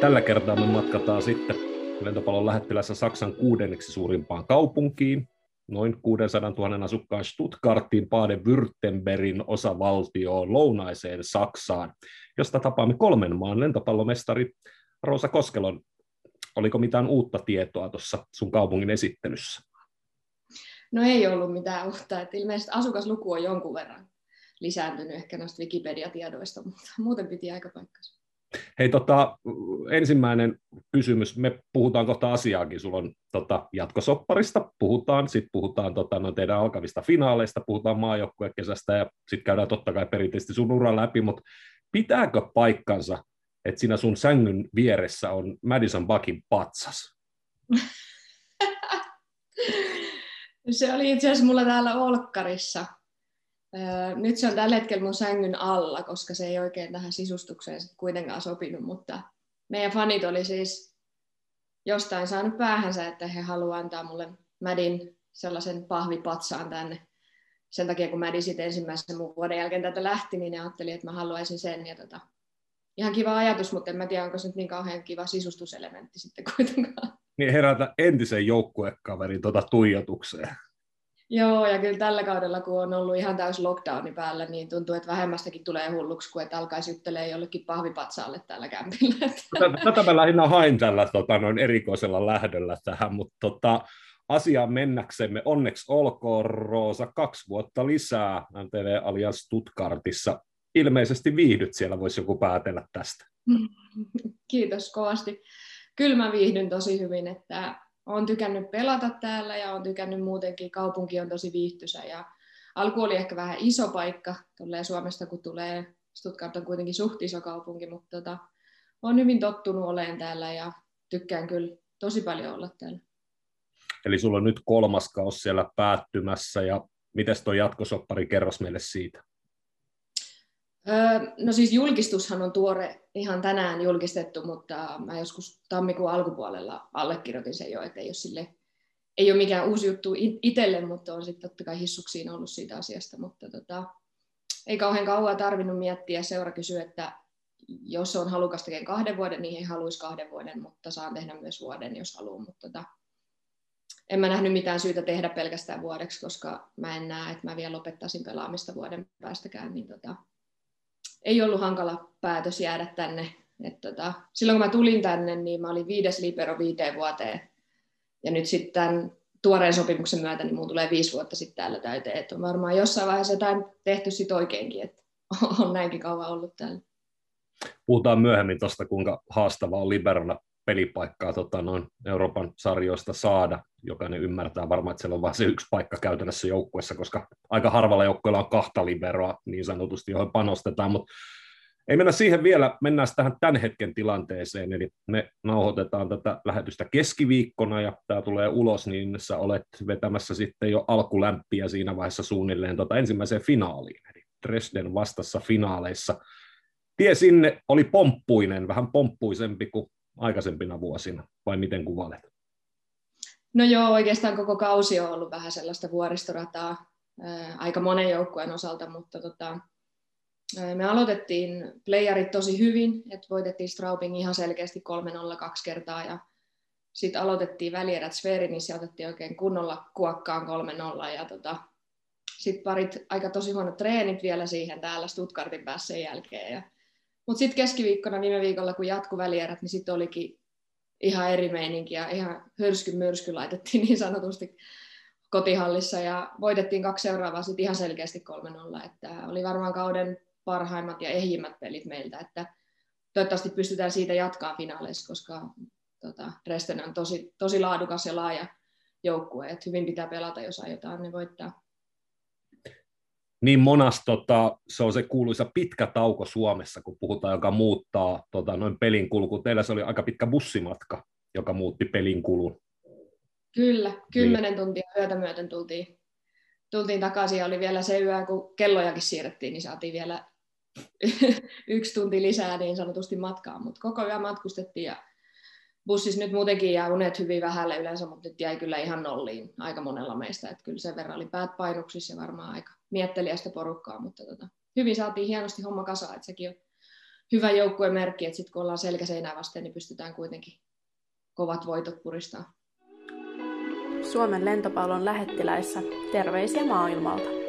Tällä 0.00 0.20
kertaa 0.20 0.56
me 0.56 0.66
matkataan 0.66 1.22
sitten 1.22 1.56
lentopallon 2.00 2.46
lähettilässä 2.46 2.94
Saksan 2.94 3.34
kuudenneksi 3.34 3.92
suurimpaan 3.92 4.46
kaupunkiin, 4.46 5.28
noin 5.68 6.00
600 6.02 6.50
000 6.50 6.84
asukkaan 6.84 7.24
Stuttgartiin 7.24 8.08
Baden-Württembergin 8.08 9.44
osavaltioon 9.46 10.52
lounaiseen 10.52 11.18
Saksaan, 11.24 11.92
josta 12.38 12.60
tapaamme 12.60 12.94
kolmen 12.98 13.36
maan 13.36 13.60
lentopallomestari 13.60 14.52
Roosa 15.02 15.28
Koskelon. 15.28 15.80
Oliko 16.56 16.78
mitään 16.78 17.06
uutta 17.06 17.38
tietoa 17.38 17.88
tuossa 17.88 18.26
sun 18.32 18.50
kaupungin 18.50 18.90
esittelyssä? 18.90 19.60
No 20.92 21.02
ei 21.02 21.26
ollut 21.26 21.52
mitään 21.52 21.86
uutta, 21.86 22.20
että 22.20 22.36
ilmeisesti 22.36 22.70
asukasluku 22.74 23.32
on 23.32 23.42
jonkun 23.42 23.74
verran 23.74 24.06
lisääntynyt 24.60 25.14
ehkä 25.14 25.38
noista 25.38 25.62
Wikipedia-tiedoista, 25.62 26.62
mutta 26.64 26.90
muuten 26.98 27.26
piti 27.26 27.50
aika 27.50 27.70
paikkansa. 27.74 28.23
Hei, 28.78 28.88
tota, 28.88 29.38
ensimmäinen 29.90 30.58
kysymys. 30.92 31.36
Me 31.36 31.58
puhutaan 31.72 32.06
kohta 32.06 32.32
asiaakin. 32.32 32.80
Sulla 32.80 32.96
on 32.96 33.12
tota, 33.32 33.68
jatkosopparista, 33.72 34.70
puhutaan, 34.78 35.28
sitten 35.28 35.48
puhutaan 35.52 35.94
tota, 35.94 36.18
no, 36.18 36.32
teidän 36.32 36.58
alkavista 36.58 37.02
finaaleista, 37.02 37.60
puhutaan 37.66 38.00
maajoukkuekesästä 38.00 38.96
ja 38.96 39.10
sitten 39.30 39.44
käydään 39.44 39.68
totta 39.68 39.92
kai 39.92 40.06
perinteisesti 40.06 40.54
sun 40.54 40.72
uran 40.72 40.96
läpi, 40.96 41.20
mutta 41.20 41.42
pitääkö 41.92 42.42
paikkansa, 42.54 43.24
että 43.64 43.80
siinä 43.80 43.96
sun 43.96 44.16
sängyn 44.16 44.68
vieressä 44.74 45.30
on 45.30 45.56
Madison 45.62 46.06
Buckin 46.06 46.42
patsas? 46.48 47.14
se 50.70 50.94
oli 50.94 51.10
itse 51.12 51.26
asiassa 51.26 51.44
mulla 51.44 51.64
täällä 51.64 51.94
Olkkarissa 51.94 52.86
nyt 54.16 54.36
se 54.36 54.48
on 54.48 54.54
tällä 54.54 54.74
hetkellä 54.74 55.02
mun 55.02 55.14
sängyn 55.14 55.54
alla, 55.54 56.02
koska 56.02 56.34
se 56.34 56.46
ei 56.46 56.58
oikein 56.58 56.92
tähän 56.92 57.12
sisustukseen 57.12 57.80
sit 57.80 57.94
kuitenkaan 57.96 58.40
sopinut, 58.40 58.82
mutta 58.82 59.22
meidän 59.68 59.92
fanit 59.92 60.24
oli 60.24 60.44
siis 60.44 60.94
jostain 61.86 62.28
saanut 62.28 62.56
päähänsä, 62.56 63.06
että 63.06 63.26
he 63.26 63.40
haluavat 63.40 63.84
antaa 63.84 64.04
mulle 64.04 64.28
Mädin 64.60 65.16
sellaisen 65.32 65.84
pahvipatsaan 65.84 66.70
tänne. 66.70 67.06
Sen 67.70 67.86
takia, 67.86 68.08
kun 68.08 68.18
Mädi 68.18 68.42
sitten 68.42 68.64
ensimmäisen 68.64 69.16
mun 69.16 69.36
vuoden 69.36 69.58
jälkeen 69.58 69.82
tätä 69.82 70.02
lähti, 70.02 70.36
niin 70.36 70.52
ne 70.52 70.60
ajatteli, 70.60 70.92
että 70.92 71.06
mä 71.06 71.12
haluaisin 71.12 71.58
sen. 71.58 71.86
Ja 71.86 71.96
tota, 71.96 72.20
ihan 72.96 73.12
kiva 73.12 73.36
ajatus, 73.36 73.72
mutta 73.72 73.90
en 73.90 73.96
mä 73.96 74.06
tiedä, 74.06 74.24
onko 74.24 74.38
se 74.38 74.48
nyt 74.48 74.56
niin 74.56 74.68
kauhean 74.68 75.02
kiva 75.02 75.26
sisustuselementti 75.26 76.18
sitten 76.18 76.44
kuitenkaan. 76.56 77.18
Niin 77.38 77.52
herätä 77.52 77.94
entisen 77.98 78.46
joukkuekaverin 78.46 79.40
tota 79.40 79.62
tuijotukseen. 79.70 80.56
Joo, 81.34 81.66
ja 81.66 81.78
kyllä 81.78 81.98
tällä 81.98 82.24
kaudella, 82.24 82.60
kun 82.60 82.82
on 82.82 82.94
ollut 82.94 83.16
ihan 83.16 83.36
täys 83.36 83.58
lockdowni 83.58 84.12
päällä, 84.12 84.44
niin 84.44 84.68
tuntuu, 84.68 84.94
että 84.94 85.08
vähemmästäkin 85.08 85.64
tulee 85.64 85.90
hulluksi, 85.90 86.30
kun 86.30 86.42
että 86.42 86.58
alkaisi 86.58 86.90
juttelee 86.90 87.28
jollekin 87.28 87.64
pahvipatsaalle 87.66 88.40
tällä 88.46 88.68
kämpillä. 88.68 89.26
Tätä 89.84 90.02
mä 90.02 90.16
lähinnä 90.16 90.48
hain 90.48 90.78
tällä 90.78 91.08
tota, 91.12 91.38
noin 91.38 91.58
erikoisella 91.58 92.26
lähdöllä 92.26 92.76
tähän, 92.84 93.14
mutta 93.14 93.34
tota, 93.40 93.80
asiaan 94.28 94.72
mennäksemme 94.72 95.42
onneksi 95.44 95.84
olkoon 95.88 96.44
Roosa 96.44 97.06
kaksi 97.06 97.48
vuotta 97.48 97.86
lisää 97.86 98.46
MTV 98.52 99.00
Allianz 99.04 99.36
Stuttgartissa. 99.36 100.40
Ilmeisesti 100.74 101.36
viihdyt 101.36 101.74
siellä, 101.74 102.00
voisi 102.00 102.20
joku 102.20 102.38
päätellä 102.38 102.86
tästä. 102.92 103.26
Kiitos 104.50 104.92
kovasti. 104.92 105.42
Kyllä 105.96 106.16
mä 106.16 106.32
viihdyn 106.32 106.68
tosi 106.68 107.00
hyvin, 107.00 107.26
että 107.26 107.83
olen 108.06 108.26
tykännyt 108.26 108.70
pelata 108.70 109.10
täällä 109.20 109.56
ja 109.56 109.72
olen 109.72 109.82
tykännyt 109.82 110.20
muutenkin. 110.20 110.70
Kaupunki 110.70 111.20
on 111.20 111.28
tosi 111.28 111.52
viihtyisä 111.52 112.04
ja 112.04 112.24
alku 112.74 113.02
oli 113.02 113.16
ehkä 113.16 113.36
vähän 113.36 113.56
iso 113.58 113.88
paikka 113.88 114.34
tulee 114.56 114.84
Suomesta, 114.84 115.26
kun 115.26 115.42
tulee. 115.42 115.94
Stuttgart 116.14 116.56
on 116.56 116.64
kuitenkin 116.64 116.94
suht 116.94 117.22
iso 117.22 117.40
kaupunki, 117.40 117.86
mutta 117.86 118.16
tota, 118.16 118.38
olen 119.02 119.16
hyvin 119.16 119.40
tottunut 119.40 119.84
olemaan 119.84 120.18
täällä 120.18 120.52
ja 120.52 120.72
tykkään 121.10 121.46
kyllä 121.46 121.76
tosi 121.98 122.20
paljon 122.20 122.54
olla 122.54 122.70
täällä. 122.78 122.98
Eli 124.04 124.18
sulla 124.18 124.36
on 124.36 124.44
nyt 124.44 124.60
kolmas 124.64 125.12
kaus 125.12 125.42
siellä 125.42 125.70
päättymässä 125.76 126.62
ja 126.62 126.84
miten 127.14 127.36
tuo 127.44 127.52
jatkosoppari, 127.52 128.26
kerros 128.26 128.60
meille 128.60 128.78
siitä? 128.78 129.22
No 131.38 131.52
siis 131.52 131.72
julkistushan 131.72 132.42
on 132.42 132.52
tuore, 132.52 133.00
ihan 133.14 133.42
tänään 133.42 133.80
julkistettu, 133.80 134.46
mutta 134.46 135.00
mä 135.04 135.18
joskus 135.18 135.62
tammikuun 135.68 136.10
alkupuolella 136.10 136.88
allekirjoitin 136.92 137.54
sen 137.54 137.70
jo, 137.70 137.82
että 137.82 138.00
ei 138.00 138.06
ole, 138.06 138.14
sille, 138.14 138.54
ei 139.18 139.32
ole 139.32 139.38
mikään 139.38 139.68
uusi 139.68 139.86
juttu 139.86 140.14
itselle, 140.42 140.86
mutta 140.86 141.14
on 141.14 141.24
sitten 141.24 141.50
totta 141.50 141.64
kai 141.64 141.80
hissuksiin 141.80 142.30
ollut 142.30 142.50
siitä 142.50 142.76
asiasta, 142.76 143.18
mutta 143.18 143.50
tota, 143.50 143.84
ei 144.66 144.78
kauhean 144.78 145.06
kauan 145.06 145.36
tarvinnut 145.36 145.78
miettiä. 145.78 146.22
Seura 146.22 146.52
kysyy, 146.52 146.80
että 146.80 147.12
jos 147.68 148.16
on 148.16 148.30
halukas 148.30 148.62
tekemään 148.62 148.84
kahden 148.84 149.16
vuoden, 149.16 149.42
niin 149.42 149.56
ei 149.56 149.62
haluaisi 149.62 149.98
kahden 149.98 150.30
vuoden, 150.30 150.62
mutta 150.62 150.90
saan 150.90 151.14
tehdä 151.14 151.34
myös 151.40 151.60
vuoden, 151.60 151.96
jos 151.96 152.14
haluaa. 152.14 152.38
Mutta 152.38 152.68
tota, 152.68 152.84
en 154.10 154.20
mä 154.20 154.28
nähnyt 154.28 154.52
mitään 154.52 154.80
syytä 154.80 155.02
tehdä 155.02 155.28
pelkästään 155.28 155.82
vuodeksi, 155.82 156.20
koska 156.20 156.70
mä 156.76 156.96
en 156.96 157.08
näe, 157.08 157.32
että 157.32 157.46
mä 157.46 157.56
vielä 157.56 157.76
lopettaisin 157.76 158.24
pelaamista 158.24 158.74
vuoden 158.74 159.08
päästäkään, 159.20 159.74
niin 159.74 159.88
tota, 159.88 160.16
ei 161.24 161.42
ollut 161.42 161.60
hankala 161.60 162.10
päätös 162.20 162.60
jäädä 162.60 162.86
tänne. 162.86 163.34
Et 163.64 163.80
tota, 163.80 164.12
silloin 164.32 164.58
kun 164.58 164.66
mä 164.66 164.72
tulin 164.72 165.02
tänne, 165.02 165.36
niin 165.36 165.60
mä 165.60 165.70
olin 165.70 165.86
viides 165.86 166.18
libero 166.18 166.58
viiteen 166.58 166.94
vuoteen. 166.94 167.40
Ja 168.24 168.30
nyt 168.30 168.46
sitten 168.46 169.12
tuoreen 169.42 169.72
sopimuksen 169.72 170.20
myötä, 170.20 170.44
niin 170.44 170.54
mun 170.54 170.68
tulee 170.68 170.90
viisi 170.90 171.12
vuotta 171.12 171.36
sitten 171.36 171.54
täällä 171.54 171.80
täyteen. 171.80 172.18
Et 172.18 172.32
on 172.32 172.42
varmaan 172.42 172.76
jossain 172.76 173.06
vaiheessa 173.06 173.32
jotain 173.32 173.64
tehty 173.84 174.10
sit 174.10 174.32
oikeinkin, 174.32 174.82
että 174.82 175.02
on 175.60 175.72
näinkin 175.72 176.00
kauan 176.00 176.28
ollut 176.28 176.56
täällä. 176.56 176.80
Puhutaan 177.86 178.20
myöhemmin 178.20 178.58
tuosta, 178.58 178.86
kuinka 178.86 179.22
haastavaa 179.30 179.80
on 179.80 179.88
liberona 179.88 180.38
pelipaikkaa 180.64 181.32
tota, 181.32 181.62
noin 181.62 181.86
Euroopan 182.06 182.52
sarjoista 182.56 183.12
saada. 183.12 183.64
Jokainen 183.86 184.22
ymmärtää 184.22 184.68
varmaan, 184.68 184.92
että 184.92 185.02
siellä 185.02 185.14
on 185.14 185.22
vain 185.22 185.34
se 185.34 185.44
yksi 185.44 185.66
paikka 185.70 185.96
käytännössä 186.00 186.48
joukkueessa, 186.48 186.94
koska 186.94 187.26
aika 187.50 187.70
harvalla 187.70 188.04
joukkueella 188.04 188.44
on 188.44 188.50
kahta 188.50 188.86
liberoa 188.86 189.38
niin 189.46 189.64
sanotusti, 189.64 190.12
johon 190.12 190.32
panostetaan, 190.32 190.90
mutta 190.90 191.12
ei 191.88 191.96
mennä 191.96 192.12
siihen 192.12 192.42
vielä, 192.42 192.76
mennään 192.82 193.08
tähän 193.16 193.36
tämän 193.40 193.56
hetken 193.56 193.94
tilanteeseen, 193.94 194.72
eli 194.72 194.88
me 195.06 195.30
nauhoitetaan 195.42 196.08
tätä 196.08 196.40
lähetystä 196.44 196.84
keskiviikkona 196.92 197.80
ja 197.80 197.96
tämä 198.06 198.22
tulee 198.22 198.48
ulos, 198.48 198.86
niin 198.86 199.14
sä 199.18 199.38
olet 199.38 199.62
vetämässä 199.86 200.34
sitten 200.34 200.70
jo 200.70 200.84
alkulämpiä 200.88 201.68
siinä 201.68 201.96
vaiheessa 201.96 202.22
suunnilleen 202.22 202.76
tota 202.76 202.96
ensimmäiseen 202.96 203.42
finaaliin, 203.42 204.00
eli 204.14 204.22
Dresden 204.46 204.94
vastassa 204.94 205.40
finaaleissa. 205.40 206.18
Tie 206.96 207.14
sinne 207.14 207.60
oli 207.68 207.84
pomppuinen, 207.84 208.68
vähän 208.68 208.92
pomppuisempi 208.92 209.66
kuin 209.66 209.86
aikaisempina 210.18 210.80
vuosina, 210.80 211.24
vai 211.46 211.56
miten 211.56 211.84
kuvailet? 211.84 212.33
No 213.54 213.64
joo, 213.64 213.90
oikeastaan 213.90 214.36
koko 214.36 214.56
kausi 214.56 215.00
on 215.00 215.12
ollut 215.12 215.30
vähän 215.30 215.52
sellaista 215.52 215.90
vuoristorataa 215.90 216.90
aika 217.58 217.80
monen 217.80 218.10
joukkueen 218.10 218.52
osalta, 218.52 218.90
mutta 218.90 219.20
tota, 219.20 219.58
me 220.74 220.84
aloitettiin 220.84 221.72
playerit 221.84 222.30
tosi 222.30 222.58
hyvin, 222.58 223.02
että 223.10 223.26
voitettiin 223.30 223.68
Straubing 223.68 224.18
ihan 224.18 224.34
selkeästi 224.34 224.82
3-0 225.34 225.36
kaksi 225.36 225.64
kertaa 225.64 226.04
ja 226.04 226.18
sitten 226.92 227.22
aloitettiin 227.22 227.72
välierät 227.72 228.12
Sverinissä 228.12 228.72
ja 228.72 228.76
otettiin 228.76 229.08
oikein 229.08 229.36
kunnolla 229.36 229.84
kuokkaan 229.94 230.46
3-0 231.06 231.08
ja 231.14 231.24
tota, 231.24 231.56
sitten 232.38 232.62
parit 232.62 232.96
aika 233.10 233.30
tosi 233.30 233.52
huonot 233.52 233.76
treenit 233.76 234.22
vielä 234.22 234.46
siihen 234.46 234.80
täällä 234.80 235.08
Stuttgartin 235.08 235.64
päässä 235.64 235.86
sen 235.86 236.02
jälkeen 236.02 236.64
mutta 237.26 237.38
sitten 237.38 237.56
keskiviikkona 237.56 238.20
viime 238.20 238.40
viikolla, 238.40 238.74
kun 238.74 238.86
jatku 238.86 239.16
välierät, 239.16 239.62
niin 239.62 239.70
sitten 239.70 239.94
olikin 239.94 240.40
ihan 241.00 241.30
eri 241.30 241.48
meininki 241.48 241.94
ja 241.94 242.08
ihan 242.08 242.50
hörsky 242.60 242.92
myrsky 242.92 243.32
laitettiin 243.32 243.84
niin 243.84 243.98
sanotusti 243.98 244.56
kotihallissa 245.30 246.00
ja 246.00 246.30
voitettiin 246.40 246.82
kaksi 246.82 247.08
seuraavaa 247.08 247.42
sitten 247.42 247.62
ihan 247.62 247.76
selkeästi 247.76 248.24
3-0, 248.78 248.84
että 248.84 249.26
oli 249.28 249.42
varmaan 249.42 249.72
kauden 249.72 250.18
parhaimmat 250.44 251.02
ja 251.02 251.08
ehjimmät 251.08 251.60
pelit 251.60 251.84
meiltä, 251.84 252.18
että 252.18 252.46
toivottavasti 253.12 253.48
pystytään 253.50 253.90
siitä 253.90 254.14
jatkaa 254.14 254.56
finaaleissa, 254.56 255.08
koska 255.08 255.42
tota, 256.00 256.32
Dresden 256.44 256.84
on 256.84 256.94
tosi, 256.94 257.34
tosi 257.38 257.60
laadukas 257.60 258.06
ja 258.06 258.16
laaja 258.16 258.46
joukkue, 259.02 259.48
että 259.48 259.64
hyvin 259.66 259.86
pitää 259.86 260.06
pelata, 260.06 260.40
jos 260.40 260.60
aiotaan 260.60 261.02
ne 261.02 261.12
voittaa 261.12 261.63
niin 263.44 263.60
monas, 263.60 264.02
tota, 264.04 264.58
se 264.68 264.84
on 264.84 264.92
se 264.92 265.02
kuuluisa 265.02 265.50
pitkä 265.54 265.86
tauko 265.86 266.24
Suomessa, 266.24 266.82
kun 266.82 266.96
puhutaan, 267.00 267.34
joka 267.34 267.50
muuttaa 267.50 268.26
tota, 268.30 268.56
noin 268.56 268.78
pelin 268.78 269.10
kulku. 269.10 269.38
Teillä 269.38 269.62
se 269.62 269.72
oli 269.72 269.82
aika 269.82 270.02
pitkä 270.02 270.26
bussimatka, 270.26 271.04
joka 271.34 271.52
muutti 271.52 271.84
pelin 271.84 272.22
kulun. 272.22 272.60
Kyllä, 273.54 273.92
kymmenen 274.12 274.52
niin. 274.52 274.56
tuntia 274.56 274.90
yötä 274.98 275.14
myöten 275.14 275.48
tultiin, 275.48 275.98
tultiin 276.70 277.00
takaisin 277.00 277.38
ja 277.38 277.46
oli 277.46 277.60
vielä 277.60 277.82
se 277.82 278.00
yö, 278.00 278.26
kun 278.26 278.54
kellojakin 278.56 279.02
siirrettiin, 279.02 279.52
niin 279.52 279.62
saatiin 279.62 279.92
vielä 279.92 280.24
yksi 281.68 281.94
tunti 281.94 282.22
lisää 282.22 282.58
niin 282.58 282.76
sanotusti 282.76 283.16
matkaa, 283.16 283.58
mutta 283.58 283.80
koko 283.80 284.06
yö 284.06 284.18
matkustettiin 284.18 284.84
ja 284.84 284.96
bussissa 285.86 286.20
nyt 286.20 286.32
muutenkin 286.32 286.72
jää 286.72 286.92
unet 286.92 287.18
hyvin 287.18 287.42
vähälle 287.42 287.78
yleensä, 287.78 288.06
mutta 288.06 288.28
nyt 288.28 288.40
jäi 288.40 288.56
kyllä 288.56 288.76
ihan 288.76 289.02
nolliin 289.02 289.54
aika 289.58 289.80
monella 289.80 290.14
meistä, 290.14 290.48
että 290.48 290.64
kyllä 290.64 290.78
sen 290.78 290.96
verran 290.96 291.16
oli 291.16 291.26
päät 291.26 291.56
painuksissa 291.56 292.14
ja 292.14 292.20
varmaan 292.20 292.54
aika 292.54 292.72
miettelijästä 292.90 293.50
porukkaa, 293.50 294.00
mutta 294.00 294.24
tota, 294.26 294.48
hyvin 294.76 294.96
saatiin 294.96 295.26
hienosti 295.26 295.62
homma 295.62 295.84
kasaan, 295.84 296.14
että 296.14 296.26
sekin 296.26 296.48
on 296.48 296.54
hyvä 297.32 297.50
joukkueen 297.50 297.92
merkki, 297.92 298.26
että 298.26 298.36
sitten 298.36 298.52
kun 298.52 298.62
ollaan 298.62 298.78
selkäseinää 298.78 299.36
vasten, 299.36 299.62
niin 299.62 299.74
pystytään 299.74 300.14
kuitenkin 300.14 300.60
kovat 301.34 301.66
voitot 301.66 302.02
puristaa. 302.02 302.52
Suomen 304.12 304.44
lentopallon 304.44 305.04
lähettiläissä 305.04 305.82
terveisiä 306.12 306.64
maailmalta. 306.64 307.43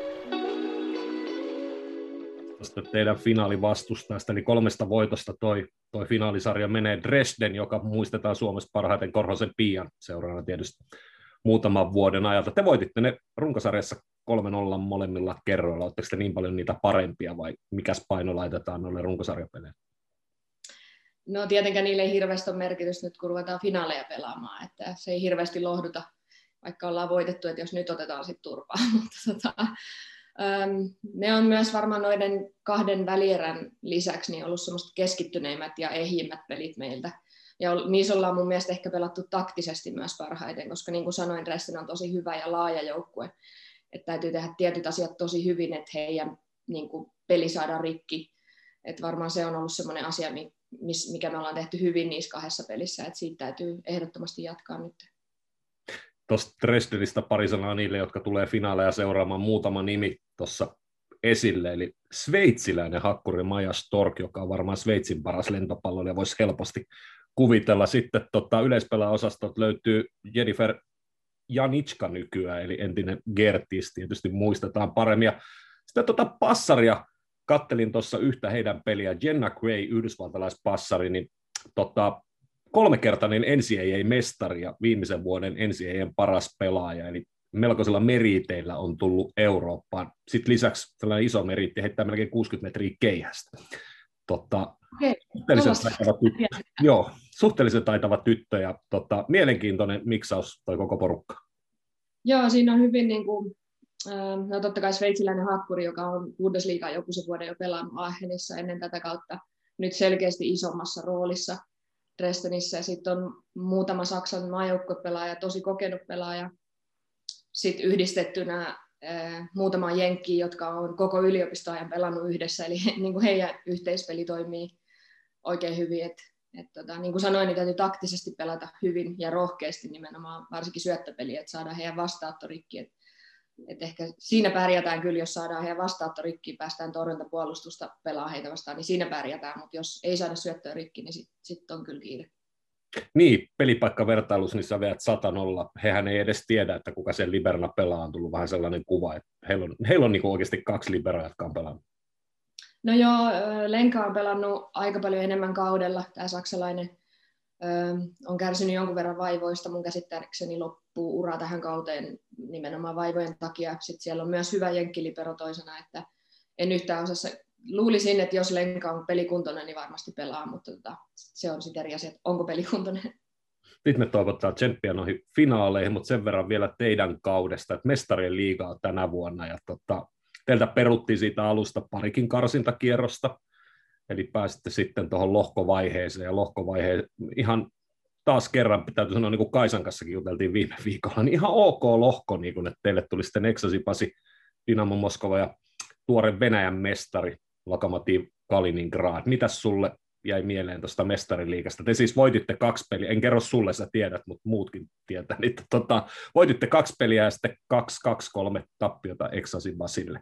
Tästä 2.65 2.91
teidän 2.91 3.17
finaalivastustajasta, 3.17 4.31
eli 4.33 4.41
kolmesta 4.41 4.89
voitosta 4.89 5.33
toi, 5.39 5.67
toi 5.91 6.05
finaalisarja 6.05 6.67
menee 6.67 7.03
Dresden, 7.03 7.55
joka 7.55 7.83
muistetaan 7.83 8.35
Suomessa 8.35 8.69
parhaiten 8.73 9.11
Korhosen 9.11 9.51
Pian 9.57 9.89
seuraavana 9.99 10.45
tietysti 10.45 10.83
muutaman 11.43 11.93
vuoden 11.93 12.25
ajalta. 12.25 12.51
Te 12.51 12.65
voititte 12.65 13.01
ne 13.01 13.17
runkosarjassa 13.37 13.95
3-0 14.31 14.77
molemmilla 14.77 15.35
kerroilla. 15.45 15.85
Oletteko 15.85 16.07
te 16.09 16.15
niin 16.15 16.33
paljon 16.33 16.55
niitä 16.55 16.75
parempia 16.81 17.37
vai 17.37 17.53
mikäs 17.71 18.05
paino 18.07 18.35
laitetaan 18.35 18.81
noille 18.81 19.01
runkosarjapeleille? 19.01 19.77
No 21.27 21.47
tietenkään 21.47 21.85
niille 21.85 22.01
ei 22.01 22.11
hirveästi 22.11 22.49
ole 22.49 22.57
merkitystä 22.57 23.07
nyt, 23.07 23.17
kun 23.17 23.29
ruvetaan 23.29 23.59
finaaleja 23.61 24.03
pelaamaan, 24.09 24.65
että 24.65 24.93
se 24.97 25.11
ei 25.11 25.21
hirveästi 25.21 25.61
lohduta, 25.61 26.03
vaikka 26.63 26.87
ollaan 26.87 27.09
voitettu, 27.09 27.47
että 27.47 27.61
jos 27.61 27.73
nyt 27.73 27.89
otetaan 27.89 28.25
sitten 28.25 28.43
turpaa. 28.43 28.77
Mutta 28.93 29.17
tota, 29.33 29.67
ne 31.13 31.33
on 31.33 31.45
myös 31.45 31.73
varmaan 31.73 32.01
noiden 32.01 32.49
kahden 32.63 33.05
välierän 33.05 33.71
lisäksi 33.81 34.31
niin 34.31 34.45
ollut 34.45 34.61
semmoista 34.61 34.91
keskittyneimmät 34.95 35.79
ja 35.79 35.89
ehjimmät 35.89 36.39
pelit 36.47 36.77
meiltä. 36.77 37.11
Ja 37.59 37.75
niissä 37.75 38.13
ollaan 38.13 38.35
mun 38.35 38.47
mielestä 38.47 38.71
ehkä 38.71 38.91
pelattu 38.91 39.23
taktisesti 39.29 39.91
myös 39.91 40.11
parhaiten, 40.17 40.69
koska 40.69 40.91
niin 40.91 41.03
kuin 41.03 41.13
sanoin, 41.13 41.45
Dresden 41.45 41.79
on 41.79 41.87
tosi 41.87 42.13
hyvä 42.13 42.35
ja 42.35 42.51
laaja 42.51 42.81
joukkue. 42.81 43.31
Että 43.93 44.05
täytyy 44.05 44.31
tehdä 44.31 44.53
tietyt 44.57 44.87
asiat 44.87 45.17
tosi 45.17 45.45
hyvin, 45.45 45.73
että 45.73 45.91
heidän 45.93 46.37
niin 46.67 46.89
kuin, 46.89 47.11
peli 47.27 47.49
saadaan 47.49 47.81
rikki. 47.81 48.31
Että 48.85 49.01
varmaan 49.03 49.31
se 49.31 49.45
on 49.45 49.55
ollut 49.55 49.73
semmoinen 49.73 50.05
asia, 50.05 50.29
mikä 51.11 51.29
me 51.29 51.37
ollaan 51.37 51.55
tehty 51.55 51.81
hyvin 51.81 52.09
niissä 52.09 52.31
kahdessa 52.31 52.63
pelissä, 52.67 53.03
että 53.03 53.19
siitä 53.19 53.45
täytyy 53.45 53.81
ehdottomasti 53.85 54.43
jatkaa 54.43 54.77
nyt. 54.77 54.95
Tuosta 56.27 56.67
Dresdenistä 56.67 57.21
pari 57.21 57.47
sanaa 57.47 57.75
niille, 57.75 57.97
jotka 57.97 58.19
tulee 58.19 58.45
finaaleja 58.45 58.91
seuraamaan 58.91 59.41
muutama 59.41 59.83
nimi 59.83 60.17
tuossa 60.37 60.75
esille, 61.23 61.73
eli 61.73 61.93
sveitsiläinen 62.11 63.01
hakkuri 63.01 63.43
Maja 63.43 63.73
Stork, 63.73 64.19
joka 64.19 64.41
on 64.41 64.49
varmaan 64.49 64.77
Sveitsin 64.77 65.23
paras 65.23 65.49
lentopallo, 65.49 66.07
ja 66.07 66.15
voisi 66.15 66.35
helposti 66.39 66.85
kuvitella. 67.35 67.85
Sitten 67.85 68.27
tota, 68.31 68.61
yleispelaaosastot 68.61 69.57
löytyy 69.57 70.05
Jennifer 70.35 70.75
Janitska 71.49 72.07
nykyään, 72.07 72.61
eli 72.61 72.81
entinen 72.81 73.19
Gertis, 73.35 73.93
tietysti 73.93 74.29
muistetaan 74.29 74.93
paremmin. 74.93 75.25
Ja 75.25 75.41
sitten 75.87 76.05
tota 76.05 76.25
passaria 76.39 77.05
kattelin 77.45 77.91
tuossa 77.91 78.17
yhtä 78.17 78.49
heidän 78.49 78.81
peliä, 78.85 79.15
Jenna 79.23 79.49
Gray, 79.49 79.83
yhdysvaltalaispassari, 79.83 81.09
niin 81.09 81.27
tota, 81.75 82.21
kolmekertainen 82.75 83.41
NCAA-mestari 83.41 84.61
ja 84.61 84.75
viimeisen 84.81 85.23
vuoden 85.23 85.53
NCAA 85.53 86.11
paras 86.15 86.55
pelaaja, 86.59 87.07
eli 87.07 87.23
melkoisella 87.51 87.99
meriteillä 87.99 88.77
on 88.77 88.97
tullut 88.97 89.31
Eurooppaan. 89.37 90.11
Sitten 90.31 90.53
lisäksi 90.53 90.97
tällainen 90.99 91.25
iso 91.25 91.43
meriitti 91.43 91.81
heittää 91.81 92.05
melkein 92.05 92.29
60 92.29 92.67
metriä 92.67 92.95
keihästä. 92.99 93.57
Okay. 94.31 95.13
suhteellisen, 95.33 95.75
taitava 95.83 96.17
tyttö, 96.17 96.63
joo, 96.81 97.09
suhteellisen 97.37 97.83
taitava 97.83 98.17
tyttö 98.17 98.57
ja 98.59 98.79
tota, 98.89 99.25
mielenkiintoinen 99.27 100.01
miksaus 100.05 100.61
toi 100.65 100.77
koko 100.77 100.97
porukka. 100.97 101.35
Joo, 102.25 102.49
siinä 102.49 102.73
on 102.73 102.79
hyvin 102.79 103.07
niin 103.07 103.25
kuin, 103.25 103.55
no 104.47 104.59
totta 104.61 104.81
kai 104.81 104.93
sveitsiläinen 104.93 105.45
hakkuri, 105.45 105.85
joka 105.85 106.07
on 106.07 106.33
Bundesliigaa 106.37 106.89
joku 106.89 107.11
se 107.11 107.27
vuoden 107.27 107.47
jo 107.47 107.55
pelannut 107.59 107.93
Aachenissa 107.97 108.57
ennen 108.57 108.79
tätä 108.79 108.99
kautta, 108.99 109.39
nyt 109.77 109.93
selkeästi 109.93 110.49
isommassa 110.49 111.01
roolissa 111.05 111.57
Dresdenissä. 112.17 112.81
Sitten 112.81 113.13
on 113.13 113.43
muutama 113.55 114.05
Saksan 114.05 114.49
maajoukkuepelaaja, 114.49 115.35
tosi 115.35 115.61
kokenut 115.61 116.01
pelaaja. 116.07 116.49
Sitten 117.53 117.85
yhdistettynä 117.85 118.77
muutama 119.55 119.91
jenkki, 119.91 120.37
jotka 120.37 120.69
on 120.69 120.97
koko 120.97 121.21
yliopistoajan 121.21 121.89
pelannut 121.89 122.29
yhdessä, 122.29 122.65
eli 122.65 122.77
niin 123.01 123.13
kuin 123.13 123.23
heidän 123.25 123.59
yhteispeli 123.65 124.25
toimii 124.25 124.69
oikein 125.43 125.77
hyvin. 125.77 126.05
Et, 126.05 126.17
et 126.59 126.67
tota, 126.73 126.97
niin 126.97 127.11
kuin 127.11 127.21
sanoin, 127.21 127.47
niin 127.47 127.55
täytyy 127.55 127.73
taktisesti 127.73 128.31
pelata 128.37 128.67
hyvin 128.81 129.15
ja 129.17 129.29
rohkeasti 129.29 129.87
nimenomaan, 129.87 130.47
varsinkin 130.51 130.81
syöttöpeliä, 130.81 131.39
että 131.39 131.51
saadaan 131.51 131.75
heidän 131.75 131.95
vastaattorikki. 131.95 132.79
Et, 132.79 132.89
et 133.67 133.81
ehkä 133.81 134.03
siinä 134.19 134.49
pärjätään 134.49 135.01
kyllä, 135.01 135.19
jos 135.19 135.33
saadaan 135.33 135.61
heidän 135.61 135.77
vastaattorikki, 135.77 136.53
päästään 136.53 136.91
torjuntapuolustusta 136.91 137.89
pelaa 138.03 138.27
heitä 138.27 138.51
vastaan, 138.51 138.77
niin 138.77 138.85
siinä 138.85 139.05
pärjätään, 139.05 139.59
mutta 139.59 139.77
jos 139.77 139.99
ei 140.03 140.17
saada 140.17 140.35
syöttöä 140.35 140.73
rikki, 140.73 141.01
niin 141.01 141.13
sitten 141.13 141.37
sit 141.41 141.71
on 141.71 141.83
kyllä 141.83 142.01
kiire. 142.01 142.29
Niin, 143.13 143.49
pelipaikkavertailussa 143.57 144.57
niin 144.57 144.63
sä 144.63 144.79
veät 144.79 145.01
100 145.01 145.31
nolla. 145.31 145.71
Hehän 145.83 146.07
ei 146.07 146.19
edes 146.19 146.43
tiedä, 146.47 146.75
että 146.75 146.91
kuka 146.91 147.13
sen 147.13 147.31
liberna 147.31 147.67
pelaa. 147.67 148.03
On 148.03 148.11
tullut 148.11 148.31
vähän 148.31 148.47
sellainen 148.47 148.85
kuva, 148.85 149.15
että 149.15 149.29
heillä 149.49 149.65
on, 149.65 149.75
heillä 149.87 150.05
on 150.05 150.11
niin 150.11 150.25
oikeasti 150.25 150.61
kaksi 150.61 150.91
liberaa, 150.91 151.23
jotka 151.23 151.45
on 151.45 151.53
pelannut. 151.53 151.83
No 152.83 152.93
joo, 152.93 153.31
Lenka 153.67 154.05
on 154.05 154.13
pelannut 154.13 154.69
aika 154.73 154.99
paljon 154.99 155.23
enemmän 155.23 155.53
kaudella. 155.53 156.03
Tämä 156.13 156.27
saksalainen 156.27 156.97
on 158.27 158.37
kärsinyt 158.37 158.75
jonkun 158.75 158.95
verran 158.95 159.17
vaivoista. 159.17 159.69
Mun 159.69 159.83
käsittääkseni 159.83 160.59
loppuu 160.95 161.19
ura 161.19 161.37
tähän 161.37 161.61
kauteen 161.61 162.17
nimenomaan 162.49 162.95
vaivojen 162.95 163.37
takia. 163.39 163.77
Sitten 163.79 164.01
siellä 164.01 164.23
on 164.23 164.29
myös 164.29 164.53
hyvä 164.53 164.69
jenkkilipero 164.69 165.35
toisena, 165.35 165.77
että 165.77 166.03
en 166.57 166.71
yhtään 166.71 167.03
osassa 167.03 167.29
luulisin, 167.71 168.19
että 168.19 168.35
jos 168.35 168.51
Lenka 168.51 168.91
on 168.91 169.05
pelikuntoinen, 169.07 169.65
niin 169.65 169.75
varmasti 169.75 170.11
pelaa, 170.11 170.45
mutta 170.45 170.71
tota, 170.71 170.97
se 171.15 171.51
on 171.51 171.61
sitten 171.61 171.79
eri 171.79 171.95
asia, 171.95 172.09
että 172.09 172.21
onko 172.23 172.43
pelikuntoinen. 172.43 173.13
Sitten 173.63 173.99
me 173.99 174.05
toivotaan 174.05 174.55
tsemppiä 174.55 174.93
noihin 174.93 175.19
finaaleihin, 175.35 175.91
mutta 175.91 176.07
sen 176.07 176.25
verran 176.25 176.49
vielä 176.49 176.73
teidän 176.77 177.21
kaudesta, 177.21 177.73
että 177.73 177.87
mestarien 177.87 178.35
liiga 178.35 178.67
on 178.67 178.79
tänä 178.81 179.11
vuonna, 179.11 179.47
ja 179.47 179.57
tota, 179.65 180.07
teiltä 180.45 180.67
peruttiin 180.67 181.19
siitä 181.19 181.43
alusta 181.43 181.81
parikin 181.91 182.29
karsintakierrosta, 182.29 183.39
eli 184.09 184.23
pääsitte 184.23 184.69
sitten 184.69 185.09
tuohon 185.09 185.33
lohkovaiheeseen, 185.33 186.25
ja 186.25 186.35
lohkovaihe 186.35 187.03
ihan 187.37 187.71
taas 188.25 188.49
kerran, 188.49 188.83
täytyy 188.95 189.13
sanoa, 189.13 189.29
niin 189.29 189.37
kuin 189.37 189.51
Kaisan 189.51 189.83
kanssakin 189.83 190.13
juteltiin 190.13 190.53
viime 190.53 190.75
viikolla, 190.85 191.23
niin 191.23 191.33
ihan 191.33 191.51
ok 191.51 191.83
lohko, 191.83 192.37
niin 192.37 192.53
kuin, 192.53 192.67
että 192.67 192.79
teille 192.83 193.05
tuli 193.09 193.23
sitten 193.23 193.45
Exosi 193.45 193.79
Pasi, 193.79 194.13
Dynamo 194.67 194.95
Moskova 194.95 195.39
ja 195.39 195.55
tuore 196.05 196.39
Venäjän 196.39 196.75
mestari 196.75 197.35
Lokomotiv 197.65 198.25
Kaliningrad. 198.49 199.23
Mitäs 199.25 199.61
sulle 199.61 199.91
jäi 200.25 200.41
mieleen 200.41 200.81
tuosta 200.81 201.03
mestariliikasta? 201.03 201.83
Te 201.83 201.93
siis 201.93 202.15
voititte 202.15 202.55
kaksi 202.55 202.85
peliä, 202.89 203.09
en 203.09 203.21
kerro 203.21 203.39
sulle, 203.39 203.73
sä 203.73 203.87
tiedät, 203.91 204.21
mutta 204.27 204.49
muutkin 204.49 204.87
tietää. 205.07 205.37
Niin, 205.39 205.55
tota, 205.69 206.07
voititte 206.35 206.67
kaksi 206.67 206.93
peliä 206.99 207.23
ja 207.23 207.31
sitten 207.31 207.57
kaksi, 207.67 207.99
kaksi 208.03 208.31
kolme 208.33 208.63
tappiota 208.77 209.29
Exasin 209.29 209.77
Basille. 209.77 210.19